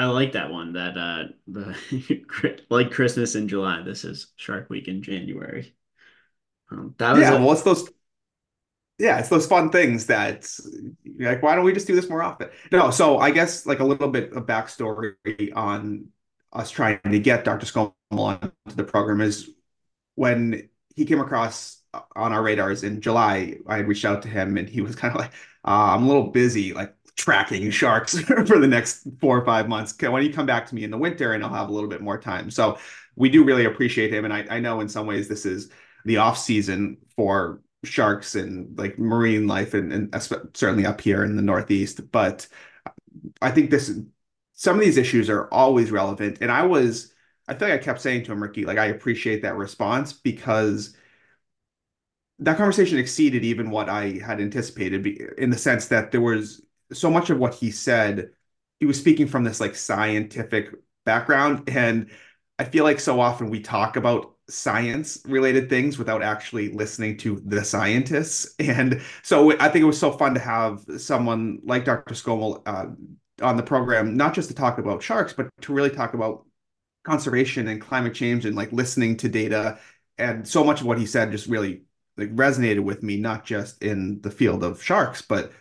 I 0.05 0.09
like 0.09 0.33
that 0.33 0.51
one. 0.51 0.75
That 0.75 0.99
uh, 0.99 1.25
the 1.49 2.61
like 2.71 2.91
Christmas 2.91 3.35
in 3.35 3.49
July. 3.49 3.81
This 3.83 4.05
is 4.05 4.27
Shark 4.37 4.69
Week 4.69 4.87
in 4.87 5.03
January. 5.03 5.75
Um, 6.71 6.95
that 6.99 7.13
was 7.13 7.23
yeah. 7.23 7.35
A, 7.35 7.41
what's 7.41 7.63
those? 7.63 7.89
yeah, 8.99 9.19
it's 9.19 9.31
those 9.31 9.47
fun 9.47 9.71
things 9.71 10.07
that 10.07 10.47
like, 11.19 11.43
why 11.43 11.55
don't 11.55 11.65
we 11.65 11.73
just 11.73 11.87
do 11.87 11.95
this 11.95 12.11
more 12.11 12.23
often? 12.23 12.51
No, 12.71 12.91
so 12.91 13.19
I 13.19 13.31
guess 13.31 13.65
like 13.65 13.81
a 13.81 13.85
little 13.85 14.09
bit 14.09 14.33
of 14.35 14.45
backstory 14.45 15.15
on 15.57 16.09
us 16.53 16.71
trying 16.71 17.01
to 17.03 17.19
get 17.19 17.45
Dr. 17.45 17.65
Skomal 17.65 17.91
onto 18.13 18.51
the 18.77 18.85
program 18.85 19.23
is 19.23 19.49
when 20.17 20.69
he 20.95 21.07
came 21.07 21.21
across 21.21 21.81
on 22.15 22.33
our 22.35 22.43
radars 22.43 22.85
in 22.85 23.01
July, 23.01 23.57
I 23.67 23.79
reached 23.79 24.05
out 24.05 24.23
to 24.23 24.29
him 24.29 24.59
and 24.59 24.69
he 24.69 24.83
was 24.83 24.97
kind 24.97 25.15
of 25.15 25.21
like, 25.21 25.33
uh, 25.65 25.95
I'm 25.95 26.05
a 26.05 26.07
little 26.07 26.31
busy, 26.31 26.75
like 26.75 26.95
tracking 27.17 27.71
sharks 27.71 28.19
for 28.21 28.59
the 28.59 28.67
next 28.67 29.07
four 29.21 29.39
or 29.39 29.45
five 29.45 29.69
months. 29.69 29.95
Why 30.01 30.09
don't 30.09 30.25
you 30.25 30.33
come 30.33 30.47
back 30.47 30.67
to 30.67 30.75
me 30.75 30.85
in 30.85 30.91
the 30.91 30.99
winter 30.99 31.33
and 31.33 31.45
I'll 31.45 31.53
have 31.55 31.69
a 31.69 31.73
little 31.73 31.89
bit 31.89 32.01
more 32.01 32.19
time? 32.19 32.51
So 32.51 32.79
we 33.17 33.29
do 33.29 33.45
really 33.45 33.65
appreciate 33.65 34.13
him. 34.13 34.25
And 34.25 34.35
I, 34.35 34.47
I 34.51 34.61
know 34.61 34.81
in 34.81 34.89
some 34.89 35.07
ways 35.07 35.29
this 35.29 35.47
is 35.47 35.71
the 36.05 36.19
off 36.19 36.39
season 36.39 36.99
for 37.17 37.61
sharks 37.85 38.35
and 38.35 38.77
like 38.79 38.99
marine 38.99 39.47
life 39.47 39.75
and, 39.75 39.93
and 39.93 40.23
certainly 40.55 40.87
up 40.87 41.01
here 41.01 41.25
in 41.25 41.37
the 41.37 41.43
Northeast. 41.43 42.11
But 42.11 42.47
I 43.41 43.51
think 43.51 43.71
this 43.71 43.93
some 44.55 44.77
of 44.77 44.85
these 44.85 44.97
issues 44.97 45.29
are 45.29 45.49
always 45.53 45.91
relevant. 45.91 46.39
And 46.41 46.51
I 46.51 46.65
was, 46.65 47.13
I 47.49 47.55
feel 47.55 47.69
like 47.69 47.81
I 47.81 47.85
kept 47.85 48.01
saying 48.01 48.25
to 48.25 48.33
him, 48.33 48.43
Ricky, 48.43 48.65
like 48.65 48.79
I 48.79 48.87
appreciate 48.87 49.43
that 49.43 49.57
response 49.57 50.13
because 50.13 50.97
that 52.41 52.57
conversation 52.57 52.99
exceeded 52.99 53.45
even 53.45 53.71
what 53.71 53.89
I 53.89 54.21
had 54.25 54.41
anticipated 54.41 55.07
in 55.39 55.51
the 55.51 55.59
sense 55.59 55.89
that 55.89 56.11
there 56.11 56.21
was 56.21 56.63
so 56.95 57.11
much 57.11 57.31
of 57.31 57.39
what 57.39 57.55
he 57.55 57.71
said, 57.71 58.31
he 58.81 58.87
was 58.87 58.99
speaking 58.99 59.27
from 59.27 59.45
this 59.45 59.61
like 59.61 59.75
scientific 59.75 60.71
background. 61.05 61.69
And 61.69 62.11
I 62.59 62.65
feel 62.65 62.85
like 62.85 63.01
so 63.01 63.21
often 63.21 63.51
we 63.51 63.61
talk 63.61 63.97
about 63.97 64.35
science 64.49 65.23
related 65.25 65.71
things 65.71 65.97
without 65.99 66.23
actually 66.23 66.73
listening 66.73 67.17
to 67.19 67.41
the 67.45 67.65
scientists. 67.65 68.55
And 68.59 69.03
so 69.23 69.59
I 69.59 69.69
think 69.69 69.83
it 69.83 69.87
was 69.87 69.99
so 69.99 70.13
fun 70.13 70.35
to 70.35 70.41
have 70.41 70.85
someone 70.99 71.61
like 71.65 71.85
Dr. 71.85 72.15
Skomal 72.15 72.63
uh, 72.67 72.87
on 73.45 73.57
the 73.57 73.63
program, 73.63 74.17
not 74.17 74.35
just 74.35 74.49
to 74.49 74.55
talk 74.55 74.79
about 74.79 75.03
sharks, 75.03 75.33
but 75.33 75.49
to 75.63 75.73
really 75.73 75.91
talk 75.91 76.15
about 76.15 76.47
conservation 77.05 77.69
and 77.69 77.81
climate 77.81 78.15
change 78.15 78.45
and 78.47 78.57
like 78.57 78.73
listening 78.73 79.17
to 79.19 79.29
data. 79.29 79.79
And 80.19 80.47
so 80.47 80.63
much 80.65 80.81
of 80.81 80.87
what 80.87 80.99
he 80.99 81.07
said 81.07 81.33
just 81.33 81.47
really 81.47 81.83
like 82.17 82.35
resonated 82.35 82.81
with 82.81 83.03
me, 83.03 83.17
not 83.17 83.45
just 83.45 83.83
in 83.83 84.21
the 84.21 84.31
field 84.31 84.63
of 84.63 84.83
sharks, 84.83 85.23
but 85.23 85.53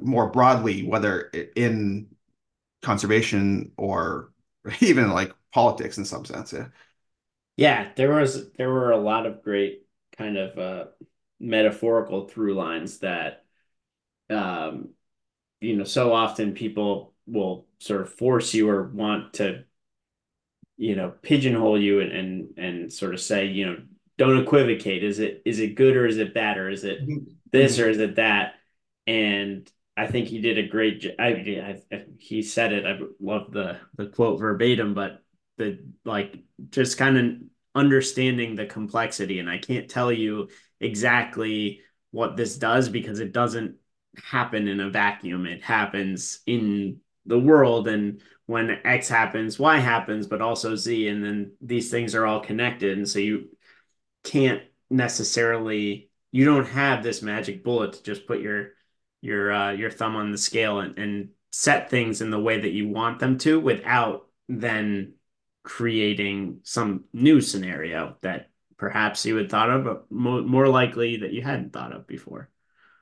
more 0.00 0.28
broadly, 0.28 0.84
whether 0.84 1.30
in 1.56 2.08
conservation 2.82 3.72
or 3.76 4.32
even 4.80 5.10
like 5.10 5.32
politics 5.52 5.98
in 5.98 6.04
some 6.04 6.24
sense. 6.24 6.52
Yeah. 6.52 6.68
Yeah, 7.56 7.90
there 7.96 8.12
was 8.12 8.50
there 8.52 8.70
were 8.70 8.92
a 8.92 8.98
lot 8.98 9.26
of 9.26 9.42
great 9.42 9.86
kind 10.16 10.38
of 10.38 10.58
uh, 10.58 10.84
metaphorical 11.38 12.26
through 12.26 12.54
lines 12.54 12.98
that 12.98 13.44
um, 14.30 14.90
you 15.60 15.76
know 15.76 15.84
so 15.84 16.12
often 16.12 16.54
people 16.54 17.12
will 17.26 17.66
sort 17.78 18.00
of 18.00 18.12
force 18.12 18.54
you 18.54 18.70
or 18.70 18.88
want 18.88 19.34
to 19.34 19.64
you 20.76 20.96
know 20.96 21.12
pigeonhole 21.22 21.80
you 21.80 22.00
and 22.00 22.12
and, 22.12 22.58
and 22.58 22.92
sort 22.92 23.12
of 23.12 23.20
say 23.20 23.46
you 23.46 23.66
know 23.66 23.76
don't 24.16 24.42
equivocate 24.42 25.04
is 25.04 25.18
it 25.18 25.42
is 25.44 25.58
it 25.58 25.74
good 25.74 25.96
or 25.96 26.06
is 26.06 26.18
it 26.18 26.34
bad 26.34 26.56
or 26.56 26.70
is 26.70 26.84
it 26.84 27.02
mm-hmm. 27.02 27.24
this 27.50 27.78
or 27.78 27.88
is 27.88 27.98
it 27.98 28.16
that 28.16 28.54
and 29.06 29.70
I 29.96 30.06
think 30.06 30.28
he 30.28 30.40
did 30.40 30.58
a 30.58 30.68
great 30.68 31.00
job. 31.00 31.14
I, 31.18 31.80
I, 31.92 32.04
he 32.18 32.42
said 32.42 32.72
it. 32.72 32.86
I 32.86 32.98
love 33.20 33.52
the 33.52 33.78
the 33.96 34.06
quote 34.06 34.40
verbatim, 34.40 34.94
but 34.94 35.22
the 35.58 35.84
like 36.04 36.38
just 36.70 36.98
kind 36.98 37.18
of 37.18 37.24
understanding 37.74 38.54
the 38.54 38.66
complexity. 38.66 39.38
And 39.38 39.50
I 39.50 39.58
can't 39.58 39.88
tell 39.88 40.10
you 40.10 40.48
exactly 40.80 41.80
what 42.10 42.36
this 42.36 42.56
does 42.56 42.88
because 42.88 43.20
it 43.20 43.32
doesn't 43.32 43.76
happen 44.22 44.68
in 44.68 44.80
a 44.80 44.90
vacuum. 44.90 45.46
It 45.46 45.62
happens 45.62 46.40
in 46.46 47.00
the 47.26 47.38
world, 47.38 47.88
and 47.88 48.20
when 48.46 48.78
X 48.84 49.08
happens, 49.08 49.58
Y 49.58 49.78
happens, 49.78 50.26
but 50.26 50.42
also 50.42 50.74
Z, 50.74 51.08
and 51.08 51.24
then 51.24 51.52
these 51.60 51.90
things 51.90 52.14
are 52.14 52.26
all 52.26 52.40
connected, 52.40 52.96
and 52.96 53.08
so 53.08 53.18
you 53.18 53.48
can't 54.24 54.62
necessarily 54.90 56.10
you 56.32 56.44
don't 56.44 56.66
have 56.66 57.02
this 57.02 57.22
magic 57.22 57.62
bullet 57.62 57.92
to 57.92 58.02
just 58.02 58.26
put 58.26 58.40
your 58.40 58.70
your 59.22 59.52
uh, 59.52 59.72
your 59.72 59.90
thumb 59.90 60.16
on 60.16 60.30
the 60.30 60.38
scale 60.38 60.80
and, 60.80 60.98
and 60.98 61.30
set 61.50 61.88
things 61.88 62.20
in 62.20 62.30
the 62.30 62.40
way 62.40 62.60
that 62.60 62.72
you 62.72 62.88
want 62.88 63.18
them 63.18 63.38
to 63.38 63.58
without 63.58 64.26
then 64.48 65.14
creating 65.62 66.60
some 66.64 67.04
new 67.12 67.40
scenario 67.40 68.16
that 68.22 68.50
perhaps 68.76 69.24
you 69.24 69.36
had 69.36 69.48
thought 69.50 69.70
of, 69.70 69.84
but 69.84 70.10
mo- 70.10 70.42
more 70.42 70.68
likely 70.68 71.18
that 71.18 71.32
you 71.32 71.40
hadn't 71.40 71.72
thought 71.72 71.92
of 71.92 72.06
before. 72.06 72.50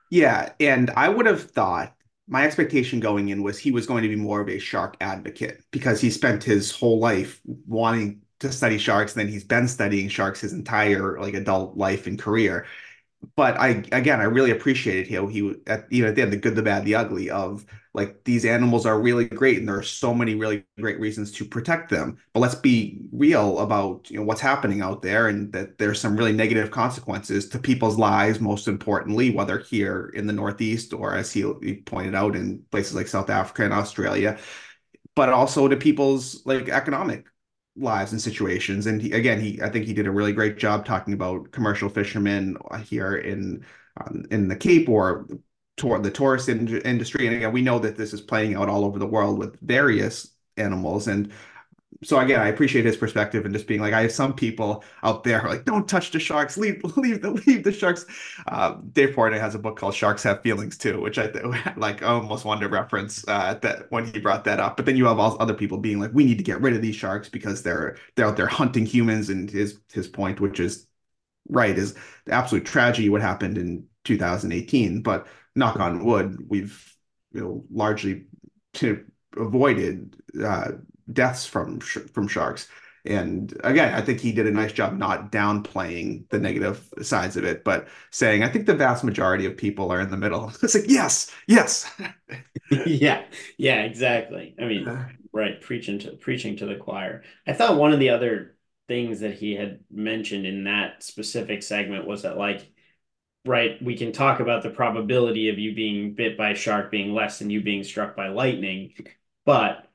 Yeah, 0.09 0.53
and 0.59 0.89
I 0.91 1.09
would 1.09 1.25
have 1.25 1.49
thought 1.49 1.95
my 2.27 2.45
expectation 2.45 2.99
going 2.99 3.29
in 3.29 3.43
was 3.43 3.57
he 3.57 3.71
was 3.71 3.87
going 3.87 4.03
to 4.03 4.09
be 4.09 4.15
more 4.15 4.41
of 4.41 4.49
a 4.49 4.59
shark 4.59 4.95
advocate 5.01 5.63
because 5.71 5.99
he 5.99 6.09
spent 6.09 6.43
his 6.43 6.71
whole 6.71 6.99
life 6.99 7.41
wanting 7.67 8.21
to 8.39 8.51
study 8.51 8.77
sharks 8.77 9.15
and 9.15 9.21
then 9.21 9.31
he's 9.31 9.43
been 9.43 9.67
studying 9.67 10.07
sharks 10.07 10.39
his 10.41 10.53
entire 10.53 11.19
like 11.19 11.33
adult 11.33 11.77
life 11.77 12.07
and 12.07 12.19
career 12.19 12.65
but 13.35 13.57
I 13.59 13.83
again 13.91 14.19
I 14.19 14.23
really 14.23 14.51
appreciated 14.51 15.13
how 15.13 15.27
he 15.27 15.53
at 15.67 15.91
you 15.91 16.03
know 16.03 16.09
at 16.09 16.15
the 16.15 16.21
end 16.21 16.33
the 16.33 16.37
good 16.37 16.55
the 16.55 16.61
bad 16.61 16.85
the 16.85 16.95
ugly 16.95 17.29
of 17.29 17.65
like 17.93 18.23
these 18.23 18.45
animals 18.45 18.85
are 18.85 19.01
really 19.01 19.25
great 19.25 19.57
and 19.59 19.67
there 19.67 19.77
are 19.77 19.83
so 19.83 20.13
many 20.13 20.35
really 20.35 20.63
great 20.79 20.99
reasons 20.99 21.31
to 21.33 21.45
protect 21.45 21.89
them. 21.89 22.17
But 22.33 22.39
let's 22.39 22.55
be 22.55 23.01
real 23.11 23.59
about 23.59 24.09
you 24.09 24.17
know 24.17 24.23
what's 24.23 24.41
happening 24.41 24.81
out 24.81 25.01
there 25.01 25.27
and 25.27 25.51
that 25.53 25.77
there's 25.77 25.99
some 25.99 26.15
really 26.15 26.31
negative 26.31 26.71
consequences 26.71 27.49
to 27.49 27.59
people's 27.59 27.97
lives 27.97 28.39
most 28.39 28.67
importantly 28.67 29.31
whether 29.31 29.59
here 29.59 30.11
in 30.15 30.27
the 30.27 30.33
northeast 30.33 30.93
or 30.93 31.15
as 31.15 31.31
he, 31.31 31.41
he 31.61 31.75
pointed 31.75 32.15
out 32.15 32.35
in 32.35 32.63
places 32.71 32.95
like 32.95 33.07
South 33.07 33.29
Africa 33.29 33.63
and 33.65 33.73
Australia 33.73 34.37
but 35.15 35.29
also 35.29 35.67
to 35.67 35.75
people's 35.75 36.45
like 36.45 36.69
economic 36.69 37.25
lives 37.75 38.11
and 38.11 38.21
situations. 38.21 38.87
And 38.87 39.01
he, 39.01 39.11
again, 39.11 39.39
he 39.39 39.61
I 39.61 39.69
think 39.69 39.85
he 39.85 39.93
did 39.93 40.07
a 40.07 40.11
really 40.11 40.33
great 40.33 40.57
job 40.57 40.85
talking 40.85 41.13
about 41.13 41.51
commercial 41.51 41.89
fishermen 41.89 42.57
here 42.83 43.15
in 43.15 43.65
um, 43.97 44.25
in 44.31 44.47
the 44.47 44.55
Cape 44.55 44.89
or 44.89 45.27
toward 45.77 46.03
the 46.03 46.11
tourist 46.11 46.49
in 46.49 46.67
industry. 46.81 47.27
And 47.27 47.35
again, 47.35 47.51
we 47.51 47.61
know 47.61 47.79
that 47.79 47.97
this 47.97 48.13
is 48.13 48.21
playing 48.21 48.55
out 48.55 48.69
all 48.69 48.85
over 48.85 48.99
the 48.99 49.07
world 49.07 49.39
with 49.39 49.59
various 49.61 50.35
animals. 50.57 51.07
And 51.07 51.31
so 52.03 52.19
again, 52.19 52.39
I 52.39 52.47
appreciate 52.47 52.85
his 52.85 52.97
perspective 52.97 53.45
and 53.45 53.53
just 53.53 53.67
being 53.67 53.79
like, 53.79 53.93
I 53.93 54.01
have 54.01 54.11
some 54.11 54.33
people 54.33 54.83
out 55.03 55.23
there 55.23 55.43
like, 55.43 55.65
don't 55.65 55.87
touch 55.87 56.11
the 56.11 56.19
sharks, 56.19 56.57
leave, 56.57 56.81
leave 56.97 57.21
the, 57.21 57.31
leave 57.31 57.63
the 57.63 57.71
sharks. 57.71 58.05
Uh, 58.47 58.77
Dave 58.91 59.09
Portnoy 59.09 59.39
has 59.39 59.53
a 59.55 59.59
book 59.59 59.77
called 59.77 59.93
Sharks 59.93 60.23
Have 60.23 60.41
Feelings 60.41 60.77
Too, 60.77 60.99
which 60.99 61.19
I 61.19 61.29
like 61.77 62.01
almost 62.01 62.45
wanted 62.45 62.61
to 62.61 62.69
reference 62.69 63.23
uh, 63.27 63.55
that 63.61 63.91
when 63.91 64.05
he 64.05 64.19
brought 64.19 64.45
that 64.45 64.59
up. 64.59 64.77
But 64.77 64.85
then 64.85 64.97
you 64.97 65.05
have 65.05 65.19
all 65.19 65.37
other 65.39 65.53
people 65.53 65.77
being 65.77 65.99
like, 65.99 66.11
we 66.13 66.25
need 66.25 66.37
to 66.39 66.43
get 66.43 66.61
rid 66.61 66.73
of 66.75 66.81
these 66.81 66.95
sharks 66.95 67.29
because 67.29 67.61
they're 67.61 67.97
they're 68.15 68.25
out 68.25 68.37
there 68.37 68.47
hunting 68.47 68.85
humans. 68.85 69.29
And 69.29 69.49
his 69.49 69.79
his 69.93 70.07
point, 70.07 70.39
which 70.39 70.59
is 70.59 70.87
right, 71.49 71.77
is 71.77 71.95
the 72.25 72.33
absolute 72.33 72.65
tragedy 72.65 73.09
what 73.09 73.21
happened 73.21 73.57
in 73.57 73.85
2018. 74.05 75.01
But 75.03 75.27
knock 75.55 75.79
on 75.79 76.03
wood, 76.03 76.49
we've 76.49 76.95
you 77.33 77.41
know 77.41 77.65
largely 77.71 78.25
to 78.73 79.05
avoided 79.37 80.15
uh, 80.43 80.71
deaths 81.13 81.45
from 81.45 81.79
from 81.79 82.27
sharks. 82.27 82.67
And 83.03 83.59
again, 83.63 83.93
I 83.95 84.01
think 84.01 84.19
he 84.19 84.31
did 84.31 84.45
a 84.45 84.51
nice 84.51 84.71
job 84.73 84.97
not 84.97 85.31
downplaying 85.31 86.29
the 86.29 86.39
negative 86.39 86.87
sides 87.01 87.35
of 87.35 87.43
it, 87.45 87.63
but 87.63 87.87
saying, 88.11 88.43
I 88.43 88.49
think 88.49 88.67
the 88.67 88.75
vast 88.75 89.03
majority 89.03 89.47
of 89.47 89.57
people 89.57 89.91
are 89.91 89.99
in 90.01 90.11
the 90.11 90.17
middle. 90.17 90.51
It's 90.63 90.75
like, 90.75 90.87
yes, 90.87 91.31
yes. 91.47 91.91
yeah, 92.85 93.25
yeah, 93.57 93.81
exactly. 93.83 94.55
I 94.59 94.65
mean, 94.65 94.87
uh. 94.87 95.09
right, 95.33 95.59
preaching 95.61 95.99
to 95.99 96.11
preaching 96.11 96.57
to 96.57 96.65
the 96.65 96.75
choir. 96.75 97.23
I 97.47 97.53
thought 97.53 97.77
one 97.77 97.91
of 97.93 97.99
the 97.99 98.09
other 98.09 98.55
things 98.87 99.21
that 99.21 99.33
he 99.33 99.55
had 99.55 99.79
mentioned 99.89 100.45
in 100.45 100.65
that 100.65 101.01
specific 101.03 101.63
segment 101.63 102.05
was 102.05 102.23
that 102.23 102.37
like 102.37 102.71
right 103.45 103.81
we 103.81 103.97
can 103.97 104.11
talk 104.11 104.39
about 104.39 104.63
the 104.63 104.69
probability 104.69 105.49
of 105.49 105.57
you 105.57 105.73
being 105.73 106.13
bit 106.13 106.37
by 106.37 106.51
a 106.51 106.55
shark 106.55 106.91
being 106.91 107.13
less 107.13 107.39
than 107.39 107.49
you 107.49 107.61
being 107.61 107.83
struck 107.83 108.15
by 108.15 108.27
lightning 108.27 108.93
but 109.45 109.90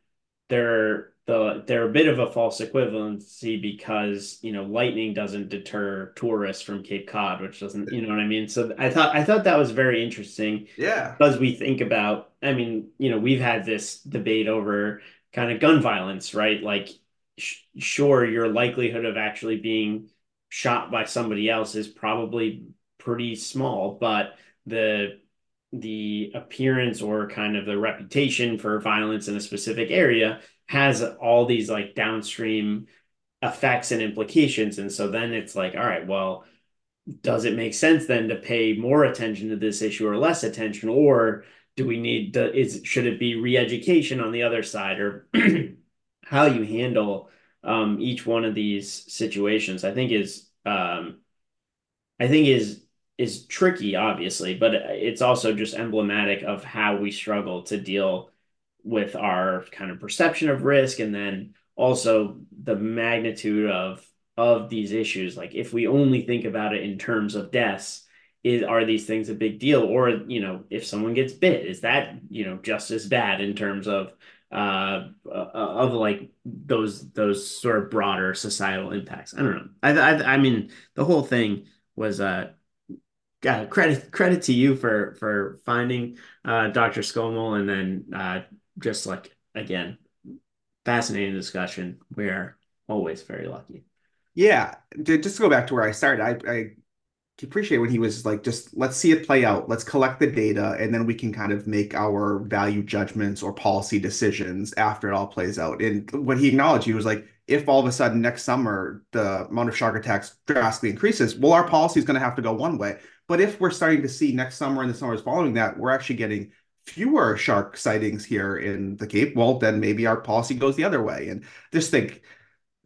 they're 0.48 1.12
the 1.26 1.64
they're 1.66 1.88
a 1.88 1.92
bit 1.92 2.06
of 2.08 2.18
a 2.18 2.30
false 2.30 2.60
equivalency 2.60 3.60
because 3.60 4.38
you 4.42 4.52
know 4.52 4.62
lightning 4.64 5.12
doesn't 5.12 5.48
deter 5.48 6.12
tourists 6.16 6.62
from 6.62 6.82
Cape 6.82 7.08
Cod, 7.08 7.40
which 7.40 7.60
doesn't 7.60 7.90
you 7.92 8.02
know 8.02 8.08
what 8.10 8.20
I 8.20 8.26
mean. 8.26 8.48
So 8.48 8.72
I 8.78 8.90
thought 8.90 9.14
I 9.14 9.24
thought 9.24 9.44
that 9.44 9.58
was 9.58 9.72
very 9.72 10.04
interesting. 10.04 10.68
Yeah, 10.76 11.16
because 11.18 11.38
we 11.38 11.54
think 11.54 11.80
about, 11.80 12.32
I 12.42 12.52
mean, 12.52 12.90
you 12.98 13.10
know, 13.10 13.18
we've 13.18 13.40
had 13.40 13.64
this 13.64 14.00
debate 14.02 14.48
over 14.48 15.02
kind 15.32 15.50
of 15.50 15.60
gun 15.60 15.80
violence, 15.82 16.34
right? 16.34 16.62
Like, 16.62 16.90
sh- 17.38 17.62
sure, 17.78 18.24
your 18.24 18.48
likelihood 18.48 19.04
of 19.04 19.16
actually 19.16 19.58
being 19.58 20.10
shot 20.48 20.90
by 20.90 21.04
somebody 21.04 21.50
else 21.50 21.74
is 21.74 21.88
probably 21.88 22.66
pretty 22.98 23.34
small, 23.34 23.96
but 24.00 24.34
the 24.66 25.20
the 25.72 26.32
appearance 26.34 27.02
or 27.02 27.28
kind 27.28 27.56
of 27.56 27.66
the 27.66 27.76
reputation 27.76 28.58
for 28.58 28.80
violence 28.80 29.28
in 29.28 29.36
a 29.36 29.40
specific 29.40 29.90
area 29.90 30.40
has 30.68 31.02
all 31.02 31.46
these 31.46 31.68
like 31.68 31.94
downstream 31.94 32.86
effects 33.42 33.92
and 33.92 34.00
implications 34.00 34.78
and 34.78 34.90
so 34.90 35.08
then 35.08 35.32
it's 35.32 35.54
like 35.54 35.74
all 35.74 35.84
right 35.84 36.06
well 36.06 36.44
does 37.22 37.44
it 37.44 37.56
make 37.56 37.74
sense 37.74 38.06
then 38.06 38.28
to 38.28 38.36
pay 38.36 38.74
more 38.74 39.04
attention 39.04 39.48
to 39.50 39.56
this 39.56 39.80
issue 39.82 40.08
or 40.08 40.16
less 40.16 40.42
attention, 40.42 40.88
or 40.88 41.44
do 41.76 41.86
we 41.86 42.00
need 42.00 42.34
to, 42.34 42.52
is 42.52 42.80
should 42.84 43.06
it 43.06 43.20
be 43.20 43.36
re-education 43.36 44.20
on 44.20 44.32
the 44.32 44.42
other 44.42 44.62
side, 44.62 44.98
or 44.98 45.28
how 46.24 46.46
you 46.46 46.64
handle 46.64 47.30
um, 47.62 47.98
each 48.00 48.26
one 48.26 48.44
of 48.44 48.54
these 48.54 49.12
situations? 49.12 49.84
I 49.84 49.92
think 49.92 50.10
is 50.10 50.48
um, 50.64 51.18
I 52.18 52.26
think 52.26 52.48
is 52.48 52.82
is 53.18 53.46
tricky, 53.46 53.96
obviously, 53.96 54.54
but 54.54 54.74
it's 54.74 55.22
also 55.22 55.54
just 55.54 55.74
emblematic 55.74 56.42
of 56.42 56.64
how 56.64 56.96
we 56.96 57.10
struggle 57.10 57.62
to 57.62 57.78
deal 57.78 58.30
with 58.84 59.16
our 59.16 59.64
kind 59.72 59.90
of 59.90 60.00
perception 60.00 60.48
of 60.48 60.62
risk 60.62 61.00
and 61.00 61.14
then 61.14 61.54
also 61.74 62.38
the 62.62 62.76
magnitude 62.76 63.70
of 63.70 64.06
of 64.36 64.68
these 64.68 64.92
issues. 64.92 65.36
Like 65.36 65.54
if 65.54 65.72
we 65.72 65.86
only 65.86 66.22
think 66.22 66.44
about 66.44 66.74
it 66.74 66.82
in 66.82 66.98
terms 66.98 67.34
of 67.34 67.50
deaths 67.50 68.02
is 68.44 68.62
are 68.62 68.84
these 68.84 69.06
things 69.06 69.28
a 69.28 69.34
big 69.34 69.58
deal? 69.58 69.82
Or 69.82 70.10
you 70.10 70.40
know 70.40 70.64
if 70.70 70.86
someone 70.86 71.14
gets 71.14 71.32
bit 71.32 71.66
is 71.66 71.80
that 71.80 72.16
you 72.28 72.44
know 72.44 72.58
just 72.62 72.90
as 72.90 73.06
bad 73.06 73.40
in 73.40 73.54
terms 73.54 73.88
of 73.88 74.12
uh, 74.52 75.08
uh 75.26 75.50
of 75.52 75.92
like 75.92 76.30
those 76.44 77.10
those 77.10 77.50
sort 77.60 77.78
of 77.78 77.90
broader 77.90 78.34
societal 78.34 78.92
impacts? 78.92 79.34
I 79.34 79.38
don't 79.38 79.56
know. 79.56 79.68
I 79.82 79.90
i, 79.90 80.34
I 80.34 80.36
mean 80.36 80.70
the 80.94 81.04
whole 81.04 81.22
thing 81.22 81.66
was 81.96 82.20
uh 82.20 82.50
got 83.42 83.70
credit 83.70 84.10
credit 84.10 84.42
to 84.42 84.52
you 84.52 84.76
for 84.76 85.14
for 85.18 85.60
finding 85.66 86.16
uh 86.44 86.68
dr 86.68 87.00
Skomal 87.00 87.58
and 87.58 87.68
then 87.68 88.04
uh 88.14 88.40
just 88.78 89.06
like 89.06 89.34
again 89.54 89.98
fascinating 90.84 91.34
discussion 91.34 91.98
we're 92.14 92.56
always 92.88 93.22
very 93.22 93.46
lucky 93.46 93.84
yeah, 94.36 94.74
just 95.02 95.36
to 95.36 95.42
go 95.42 95.48
back 95.48 95.66
to 95.66 95.74
where 95.74 95.82
I 95.82 95.92
started, 95.92 96.22
I, 96.22 96.52
I 96.52 96.70
appreciate 97.42 97.78
when 97.78 97.90
he 97.90 97.98
was 97.98 98.26
like, 98.26 98.42
just 98.42 98.76
let's 98.76 98.94
see 98.94 99.10
it 99.10 99.26
play 99.26 99.46
out, 99.46 99.66
let's 99.66 99.82
collect 99.82 100.20
the 100.20 100.26
data, 100.26 100.76
and 100.78 100.92
then 100.92 101.06
we 101.06 101.14
can 101.14 101.32
kind 101.32 101.52
of 101.52 101.66
make 101.66 101.94
our 101.94 102.40
value 102.40 102.82
judgments 102.82 103.42
or 103.42 103.54
policy 103.54 103.98
decisions 103.98 104.74
after 104.74 105.08
it 105.08 105.14
all 105.14 105.26
plays 105.26 105.58
out. 105.58 105.80
And 105.80 106.08
what 106.10 106.38
he 106.38 106.48
acknowledged, 106.48 106.84
he 106.84 106.92
was 106.92 107.06
like, 107.06 107.26
if 107.48 107.66
all 107.66 107.80
of 107.80 107.86
a 107.86 107.92
sudden 107.92 108.20
next 108.20 108.42
summer 108.42 109.02
the 109.12 109.46
amount 109.46 109.70
of 109.70 109.76
shark 109.76 109.96
attacks 109.96 110.36
drastically 110.46 110.90
increases, 110.90 111.34
well, 111.34 111.54
our 111.54 111.66
policy 111.66 111.98
is 111.98 112.04
going 112.04 112.16
to 112.16 112.24
have 112.24 112.36
to 112.36 112.42
go 112.42 112.52
one 112.52 112.76
way. 112.76 112.98
But 113.28 113.40
if 113.40 113.60
we're 113.60 113.70
starting 113.70 114.02
to 114.02 114.08
see 114.08 114.32
next 114.32 114.56
summer 114.56 114.82
and 114.82 114.90
the 114.90 114.94
summers 114.96 115.22
following 115.22 115.54
that, 115.54 115.78
we're 115.78 115.90
actually 115.90 116.16
getting 116.16 116.52
fewer 116.86 117.36
shark 117.36 117.76
sightings 117.76 118.24
here 118.24 118.56
in 118.58 118.96
the 118.96 119.06
Cape, 119.06 119.34
well, 119.34 119.58
then 119.58 119.80
maybe 119.80 120.06
our 120.06 120.20
policy 120.20 120.54
goes 120.54 120.76
the 120.76 120.84
other 120.84 121.02
way. 121.02 121.28
And 121.28 121.44
just 121.72 121.90
think 121.90 122.22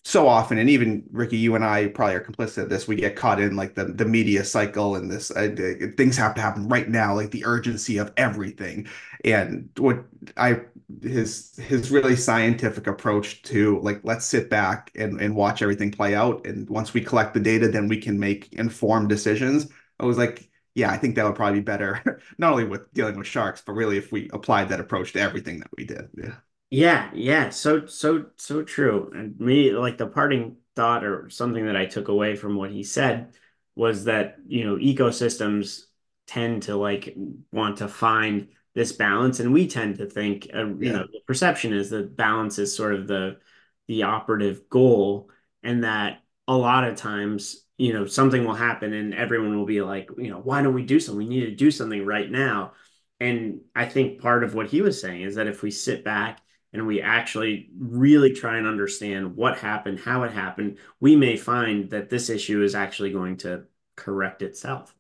so 0.03 0.27
often, 0.27 0.57
and 0.57 0.71
even 0.71 1.05
Ricky, 1.13 1.37
you 1.37 1.55
and 1.55 1.65
I 1.65 1.89
probably 1.89 2.15
are 2.15 2.25
complicit 2.25 2.63
at 2.63 2.69
this. 2.71 2.89
We 2.89 2.97
get 2.97 3.17
caught 3.17 3.39
in 3.39 3.55
like 3.55 3.75
the 3.75 3.85
the 3.85 4.07
media 4.07 4.45
cycle 4.45 4.97
and 4.97 5.11
this 5.11 5.31
uh, 5.31 5.55
things 5.99 6.17
have 6.17 6.35
to 6.37 6.41
happen 6.41 6.69
right 6.69 6.89
now, 6.89 7.15
like 7.15 7.31
the 7.31 7.45
urgency 7.45 7.99
of 7.99 8.11
everything. 8.17 8.89
And 9.25 9.69
what 9.77 10.05
I 10.39 10.63
his 11.03 11.55
his 11.57 11.91
really 11.91 12.17
scientific 12.17 12.87
approach 12.87 13.43
to 13.43 13.79
like 13.81 14.01
let's 14.03 14.25
sit 14.25 14.49
back 14.49 14.91
and 14.95 15.21
and 15.21 15.37
watch 15.37 15.61
everything 15.61 15.91
play 15.91 16.15
out, 16.15 16.47
and 16.47 16.69
once 16.71 16.95
we 16.95 17.03
collect 17.03 17.35
the 17.35 17.41
data, 17.41 17.69
then 17.69 17.87
we 17.87 17.99
can 17.99 18.19
make 18.19 18.53
informed 18.55 19.11
decisions. 19.11 19.69
I 20.01 20.05
was 20.07 20.19
like, 20.19 20.49
yeah, 20.75 20.91
I 20.91 20.97
think 20.99 21.17
that 21.17 21.25
would 21.25 21.37
probably 21.37 21.61
be 21.61 21.65
better, 21.65 22.21
not 22.39 22.53
only 22.53 22.65
with 22.65 22.93
dealing 22.95 23.19
with 23.19 23.27
sharks, 23.27 23.63
but 23.65 23.73
really 23.75 23.99
if 23.99 24.13
we 24.13 24.31
applied 24.33 24.69
that 24.71 24.81
approach 24.81 25.13
to 25.15 25.21
everything 25.21 25.61
that 25.61 25.71
we 25.77 25.85
did. 25.85 26.09
Yeah. 26.17 26.37
Yeah, 26.71 27.11
yeah, 27.15 27.51
so 27.51 27.87
so 27.87 28.27
so 28.37 28.63
true. 28.63 29.11
And 29.15 29.39
me, 29.41 29.73
like 29.73 29.99
the 29.99 30.07
parting 30.07 30.57
thought 30.77 31.05
or 31.05 31.29
something 31.29 31.67
that 31.67 31.77
I 31.77 31.87
took 31.87 32.07
away 32.09 32.37
from 32.37 32.55
what 32.57 32.71
he 32.71 32.85
said 32.85 33.35
was 33.75 34.05
that, 34.05 34.37
you 34.47 34.65
know, 34.65 34.77
ecosystems 34.77 35.87
tend 36.29 36.63
to 36.65 36.77
like 36.77 37.15
want 37.51 37.79
to 37.79 37.89
find 37.89 38.49
this 38.75 38.93
balance, 38.93 39.41
and 39.41 39.53
we 39.53 39.67
tend 39.67 39.99
to 39.99 40.07
think, 40.07 40.49
uh, 40.55 40.67
you 40.67 40.93
Yeah. 40.93 40.93
know, 40.93 41.07
the 41.13 41.21
perception 41.27 41.73
is 41.73 41.91
that 41.91 42.17
balance 42.17 42.59
is 42.59 42.75
sort 42.77 42.95
of 42.95 43.09
the 43.09 43.41
the 43.89 44.05
operative 44.05 44.69
goal, 44.69 45.31
and 45.65 45.83
that 45.85 46.23
a 46.47 46.57
lot 46.57 46.85
of 46.85 46.95
times, 46.97 47.65
you 47.81 47.95
know, 47.95 48.05
something 48.05 48.45
will 48.45 48.55
happen 48.55 48.93
and 48.93 49.15
everyone 49.15 49.57
will 49.57 49.65
be 49.65 49.81
like, 49.81 50.11
you 50.19 50.31
know, 50.31 50.39
why 50.39 50.61
don't 50.63 50.75
we 50.75 50.85
do 50.85 51.01
something? 51.01 51.27
We 51.27 51.35
need 51.35 51.47
to 51.47 51.57
do 51.57 51.71
something 51.71 52.05
right 52.05 52.31
now. 52.31 52.73
And 53.21 53.63
I 53.75 53.87
think 53.87 54.21
part 54.21 54.45
of 54.45 54.55
what 54.55 54.69
he 54.69 54.83
was 54.83 55.01
saying 55.01 55.23
is 55.23 55.37
that 55.37 55.47
if 55.47 55.63
we 55.63 55.71
sit 55.71 56.05
back 56.05 56.43
and 56.75 56.87
we 56.87 57.01
actually 57.01 57.71
really 57.79 58.35
try 58.35 58.59
and 58.59 58.67
understand 58.67 59.35
what 59.35 59.59
happened, 59.59 59.99
how 60.01 60.25
it 60.25 60.33
happened, 60.33 60.77
we 61.01 61.17
may 61.17 61.37
find 61.39 61.89
that 61.91 62.11
this 62.11 62.29
issue 62.29 62.63
is 62.63 62.75
actually 62.75 63.13
going 63.13 63.39
to 63.39 63.65
correct 63.97 64.43
itself. 64.43 64.95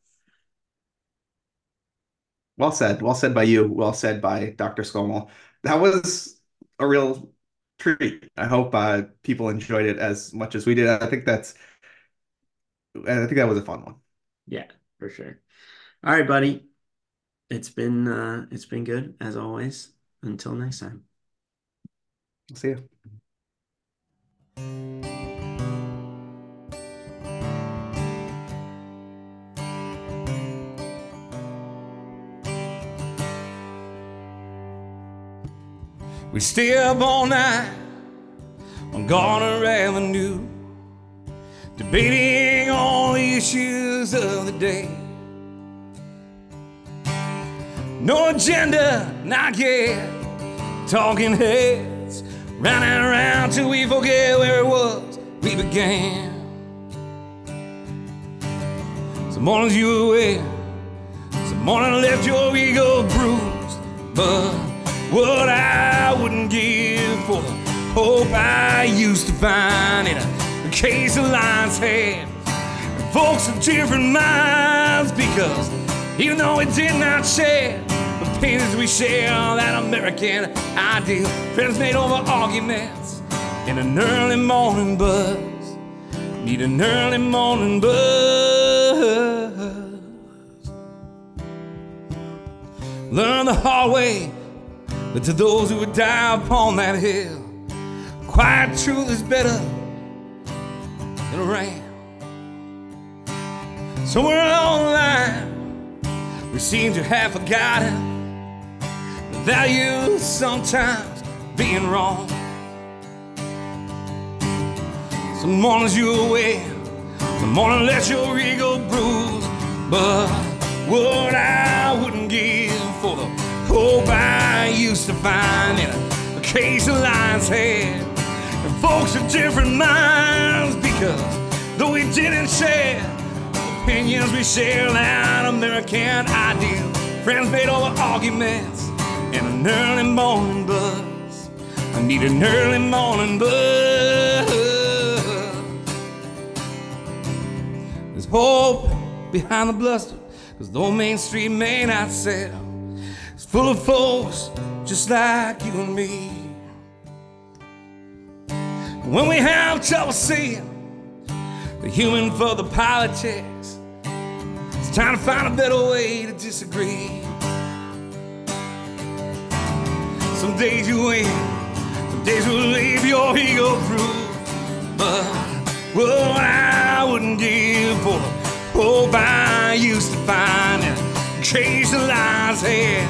Well 2.56 2.72
said. 2.72 3.02
Well 3.02 3.14
said 3.14 3.34
by 3.34 3.44
you. 3.44 3.66
Well 3.70 3.92
said 3.92 4.20
by 4.20 4.50
Dr. 4.50 4.82
Skomal. 4.82 5.30
That 5.62 5.80
was 5.80 6.40
a 6.78 6.86
real 6.86 7.32
treat. 7.78 8.28
I 8.36 8.46
hope 8.46 8.74
uh, 8.74 9.02
people 9.22 9.48
enjoyed 9.50 9.86
it 9.86 9.98
as 9.98 10.32
much 10.34 10.54
as 10.54 10.66
we 10.66 10.74
did. 10.74 10.88
I 10.88 11.06
think 11.08 11.24
that's, 11.24 11.54
I 12.96 13.26
think 13.26 13.36
that 13.36 13.48
was 13.48 13.58
a 13.58 13.62
fun 13.62 13.84
one. 13.84 13.96
Yeah, 14.46 14.66
for 14.98 15.08
sure. 15.08 15.40
All 16.04 16.12
right, 16.12 16.26
buddy. 16.26 16.66
It's 17.48 17.70
been 17.70 18.06
uh, 18.06 18.46
it's 18.50 18.66
been 18.66 18.84
good 18.84 19.16
as 19.20 19.36
always. 19.36 19.92
Until 20.22 20.54
next 20.54 20.80
time. 20.80 21.04
See 22.54 22.68
you. 22.68 22.88
We 36.32 36.38
stay 36.38 36.76
up 36.76 37.00
all 37.00 37.26
night 37.26 37.72
on 38.92 39.06
Garner 39.08 39.64
Avenue, 39.64 40.46
debating 41.80 42.68
all 42.68 43.14
the 43.14 43.36
issues 43.36 44.12
of 44.12 44.44
the 44.44 44.52
day. 44.52 44.86
No 48.00 48.28
agenda, 48.28 49.10
not 49.24 49.56
yet. 49.56 50.06
Talking 50.86 51.32
heads, 51.32 52.22
running 52.58 53.02
around 53.06 53.52
till 53.52 53.70
we 53.70 53.86
forget 53.86 54.38
where 54.38 54.58
it 54.58 54.66
was 54.66 55.18
we 55.40 55.56
began. 55.56 56.28
Some 59.30 59.44
mornings 59.44 59.74
you 59.74 59.86
were 59.86 60.04
aware, 60.08 60.44
some 61.48 61.62
morning 61.64 62.02
left 62.02 62.26
your 62.26 62.54
ego 62.54 63.08
bruised, 63.08 63.78
but 64.14 64.52
what 65.10 65.48
I 65.48 66.12
wouldn't 66.20 66.50
give 66.50 67.24
for 67.24 67.40
the 67.40 67.52
hope 67.94 68.28
I 68.34 68.84
used 68.84 69.28
to 69.28 69.32
find 69.32 70.06
in 70.08 70.18
a 70.18 70.39
case 70.80 71.18
of 71.18 71.24
lion's 71.24 71.76
head. 71.76 72.26
Folks 73.12 73.48
of 73.48 73.60
different 73.60 74.10
minds 74.12 75.12
because 75.12 75.68
even 76.18 76.38
though 76.38 76.56
we 76.56 76.64
did 76.64 76.98
not 76.98 77.26
share 77.26 77.78
the 77.86 78.38
pains 78.40 78.74
we 78.74 78.86
share, 78.86 79.28
that 79.28 79.84
American 79.84 80.46
ideal, 80.78 81.28
friends 81.54 81.78
made 81.78 81.94
over 81.94 82.14
arguments 82.14 83.20
in 83.66 83.76
an 83.76 83.98
early 83.98 84.36
morning 84.36 84.96
buzz. 84.96 85.36
Need 86.44 86.62
an 86.62 86.80
early 86.80 87.18
morning 87.18 87.78
buzz. 87.78 89.10
Learn 93.10 93.44
the 93.44 93.54
hard 93.54 93.92
way 93.92 94.32
but 95.12 95.24
to 95.24 95.34
those 95.34 95.68
who 95.68 95.80
would 95.80 95.92
die 95.92 96.42
upon 96.42 96.76
that 96.76 96.98
hill, 96.98 97.44
quiet 98.26 98.78
truth 98.78 99.10
is 99.10 99.22
better 99.22 99.60
than 101.30 101.40
a 101.40 101.44
ram. 101.44 101.82
Somewhere 104.06 104.44
along 104.44 104.84
the 104.84 104.90
line, 104.90 106.52
we 106.52 106.58
seem 106.58 106.92
to 106.94 107.02
have 107.02 107.32
forgotten 107.32 108.78
the 109.32 109.38
value 109.40 110.14
of 110.14 110.20
sometimes 110.20 111.22
being 111.56 111.86
wrong. 111.88 112.28
Some 115.40 115.60
mornings 115.60 115.96
you're 115.96 116.26
away, 116.28 116.62
some 117.38 117.52
morning 117.52 117.86
let 117.86 118.10
your 118.10 118.38
ego 118.38 118.78
bruise, 118.88 119.46
but 119.88 120.28
what 120.88 121.34
I 121.34 121.98
wouldn't 122.02 122.28
give 122.28 122.72
for 122.96 123.16
the 123.16 123.26
hope 123.66 124.08
I 124.08 124.68
used 124.76 125.06
to 125.06 125.14
find 125.14 125.78
in 125.78 125.90
a 126.36 126.40
case 126.42 126.88
of 126.88 126.96
lion's 126.96 127.48
head. 127.48 128.04
And 128.64 128.76
folks 128.82 129.14
of 129.14 129.30
different 129.30 129.74
minds 129.76 130.89
because 131.00 131.78
though 131.78 131.92
we 131.92 132.02
didn't 132.12 132.50
share 132.50 133.00
opinions, 133.82 134.30
we 134.32 134.44
share 134.44 134.88
an 134.88 135.46
American 135.46 136.26
ideal. 136.26 136.92
Friends 137.24 137.50
made 137.50 137.70
over 137.70 137.98
arguments 137.98 138.88
in 139.32 139.46
an 139.46 139.66
early 139.66 140.02
morning 140.02 140.66
buzz. 140.66 141.48
I 141.94 142.02
need 142.02 142.22
an 142.22 142.44
early 142.44 142.78
morning 142.78 143.38
buzz. 143.38 144.50
There's 148.12 148.26
hope 148.26 148.90
behind 149.32 149.70
the 149.70 149.72
bluster, 149.72 150.16
cause 150.58 150.76
old 150.76 150.96
Main 150.96 151.16
Street 151.16 151.48
may 151.48 151.86
not 151.86 152.10
sell. 152.10 152.52
It's 153.32 153.46
full 153.46 153.70
of 153.70 153.82
folks 153.82 154.50
just 154.84 155.08
like 155.08 155.64
you 155.64 155.72
and 155.80 155.94
me. 155.94 156.28
When 159.06 159.28
we 159.28 159.36
have 159.36 159.80
trouble 159.86 160.12
seeing 160.12 160.69
the 161.80 161.88
human 161.88 162.30
for 162.32 162.54
the 162.54 162.64
politics, 162.64 163.78
it's 164.74 164.94
time 164.94 165.16
to 165.16 165.22
find 165.22 165.52
a 165.52 165.56
better 165.56 165.76
way 165.90 166.26
to 166.26 166.32
disagree. 166.32 167.22
Some 170.36 170.56
days 170.58 170.86
you 170.86 171.04
win, 171.04 171.24
some 172.10 172.22
days 172.24 172.46
will 172.46 172.68
leave 172.68 173.04
your 173.04 173.36
ego 173.36 173.80
through. 173.80 174.96
But 174.98 175.24
what 175.94 176.42
I 176.42 177.02
wouldn't 177.10 177.40
give 177.40 177.98
for 178.02 178.18
hope 178.72 179.14
I 179.14 179.74
used 179.74 180.12
to 180.12 180.18
find 180.18 180.82
and 180.82 181.44
chase 181.44 181.92
the 181.92 181.98
lines 181.98 182.62
ahead. 182.62 183.08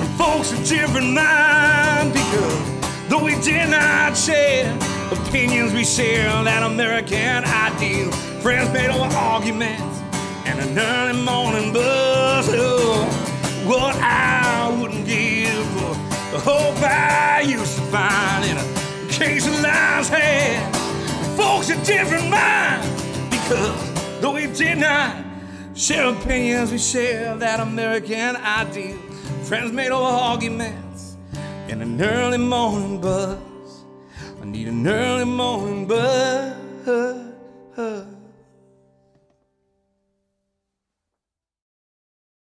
And 0.00 0.18
folks 0.18 0.52
of 0.52 0.66
different 0.66 1.14
minds 1.14 2.12
because 2.12 3.08
though 3.08 3.24
we 3.24 3.34
did 3.40 3.70
not 3.70 4.16
share 4.16 4.76
opinions, 5.12 5.72
we 5.72 5.84
share 5.84 6.30
on 6.30 6.44
that 6.44 6.62
American 6.62 7.44
ideal. 7.44 8.10
Friends 8.42 8.72
made 8.72 8.90
over 8.90 9.04
arguments 9.14 10.00
and 10.44 10.60
an 10.60 10.78
early 10.78 11.22
morning 11.22 11.72
buzz. 11.72 12.48
Oh, 12.52 13.04
what 13.66 13.94
I 13.96 14.76
wouldn't 14.80 15.06
give 15.06 15.64
for 15.72 15.94
the 16.32 16.40
hope 16.40 16.76
I 16.82 17.42
used 17.42 17.76
to 17.76 17.82
find 17.82 18.44
in 18.44 18.56
a 18.56 19.08
case 19.10 19.46
of 19.46 19.60
lines 19.60 20.08
had. 20.08 20.74
Folks 21.36 21.70
of 21.70 21.82
different 21.84 22.28
minds 22.28 22.88
because 23.30 24.20
though 24.20 24.34
we 24.34 24.46
did 24.48 24.78
not 24.78 25.24
share 25.74 26.06
opinions, 26.06 26.72
we 26.72 26.78
share 26.78 27.36
that 27.36 27.60
American 27.60 28.36
ideal. 28.36 28.98
Friends 29.44 29.72
made 29.72 29.90
over 29.90 30.04
arguments 30.04 31.16
in 31.68 31.80
an 31.80 32.00
early 32.02 32.38
morning 32.38 33.00
buzz. 33.00 33.38
Need 34.50 34.68
an 34.68 34.88
early 34.88 35.24
morning 35.26 35.86
bud. 35.86 36.54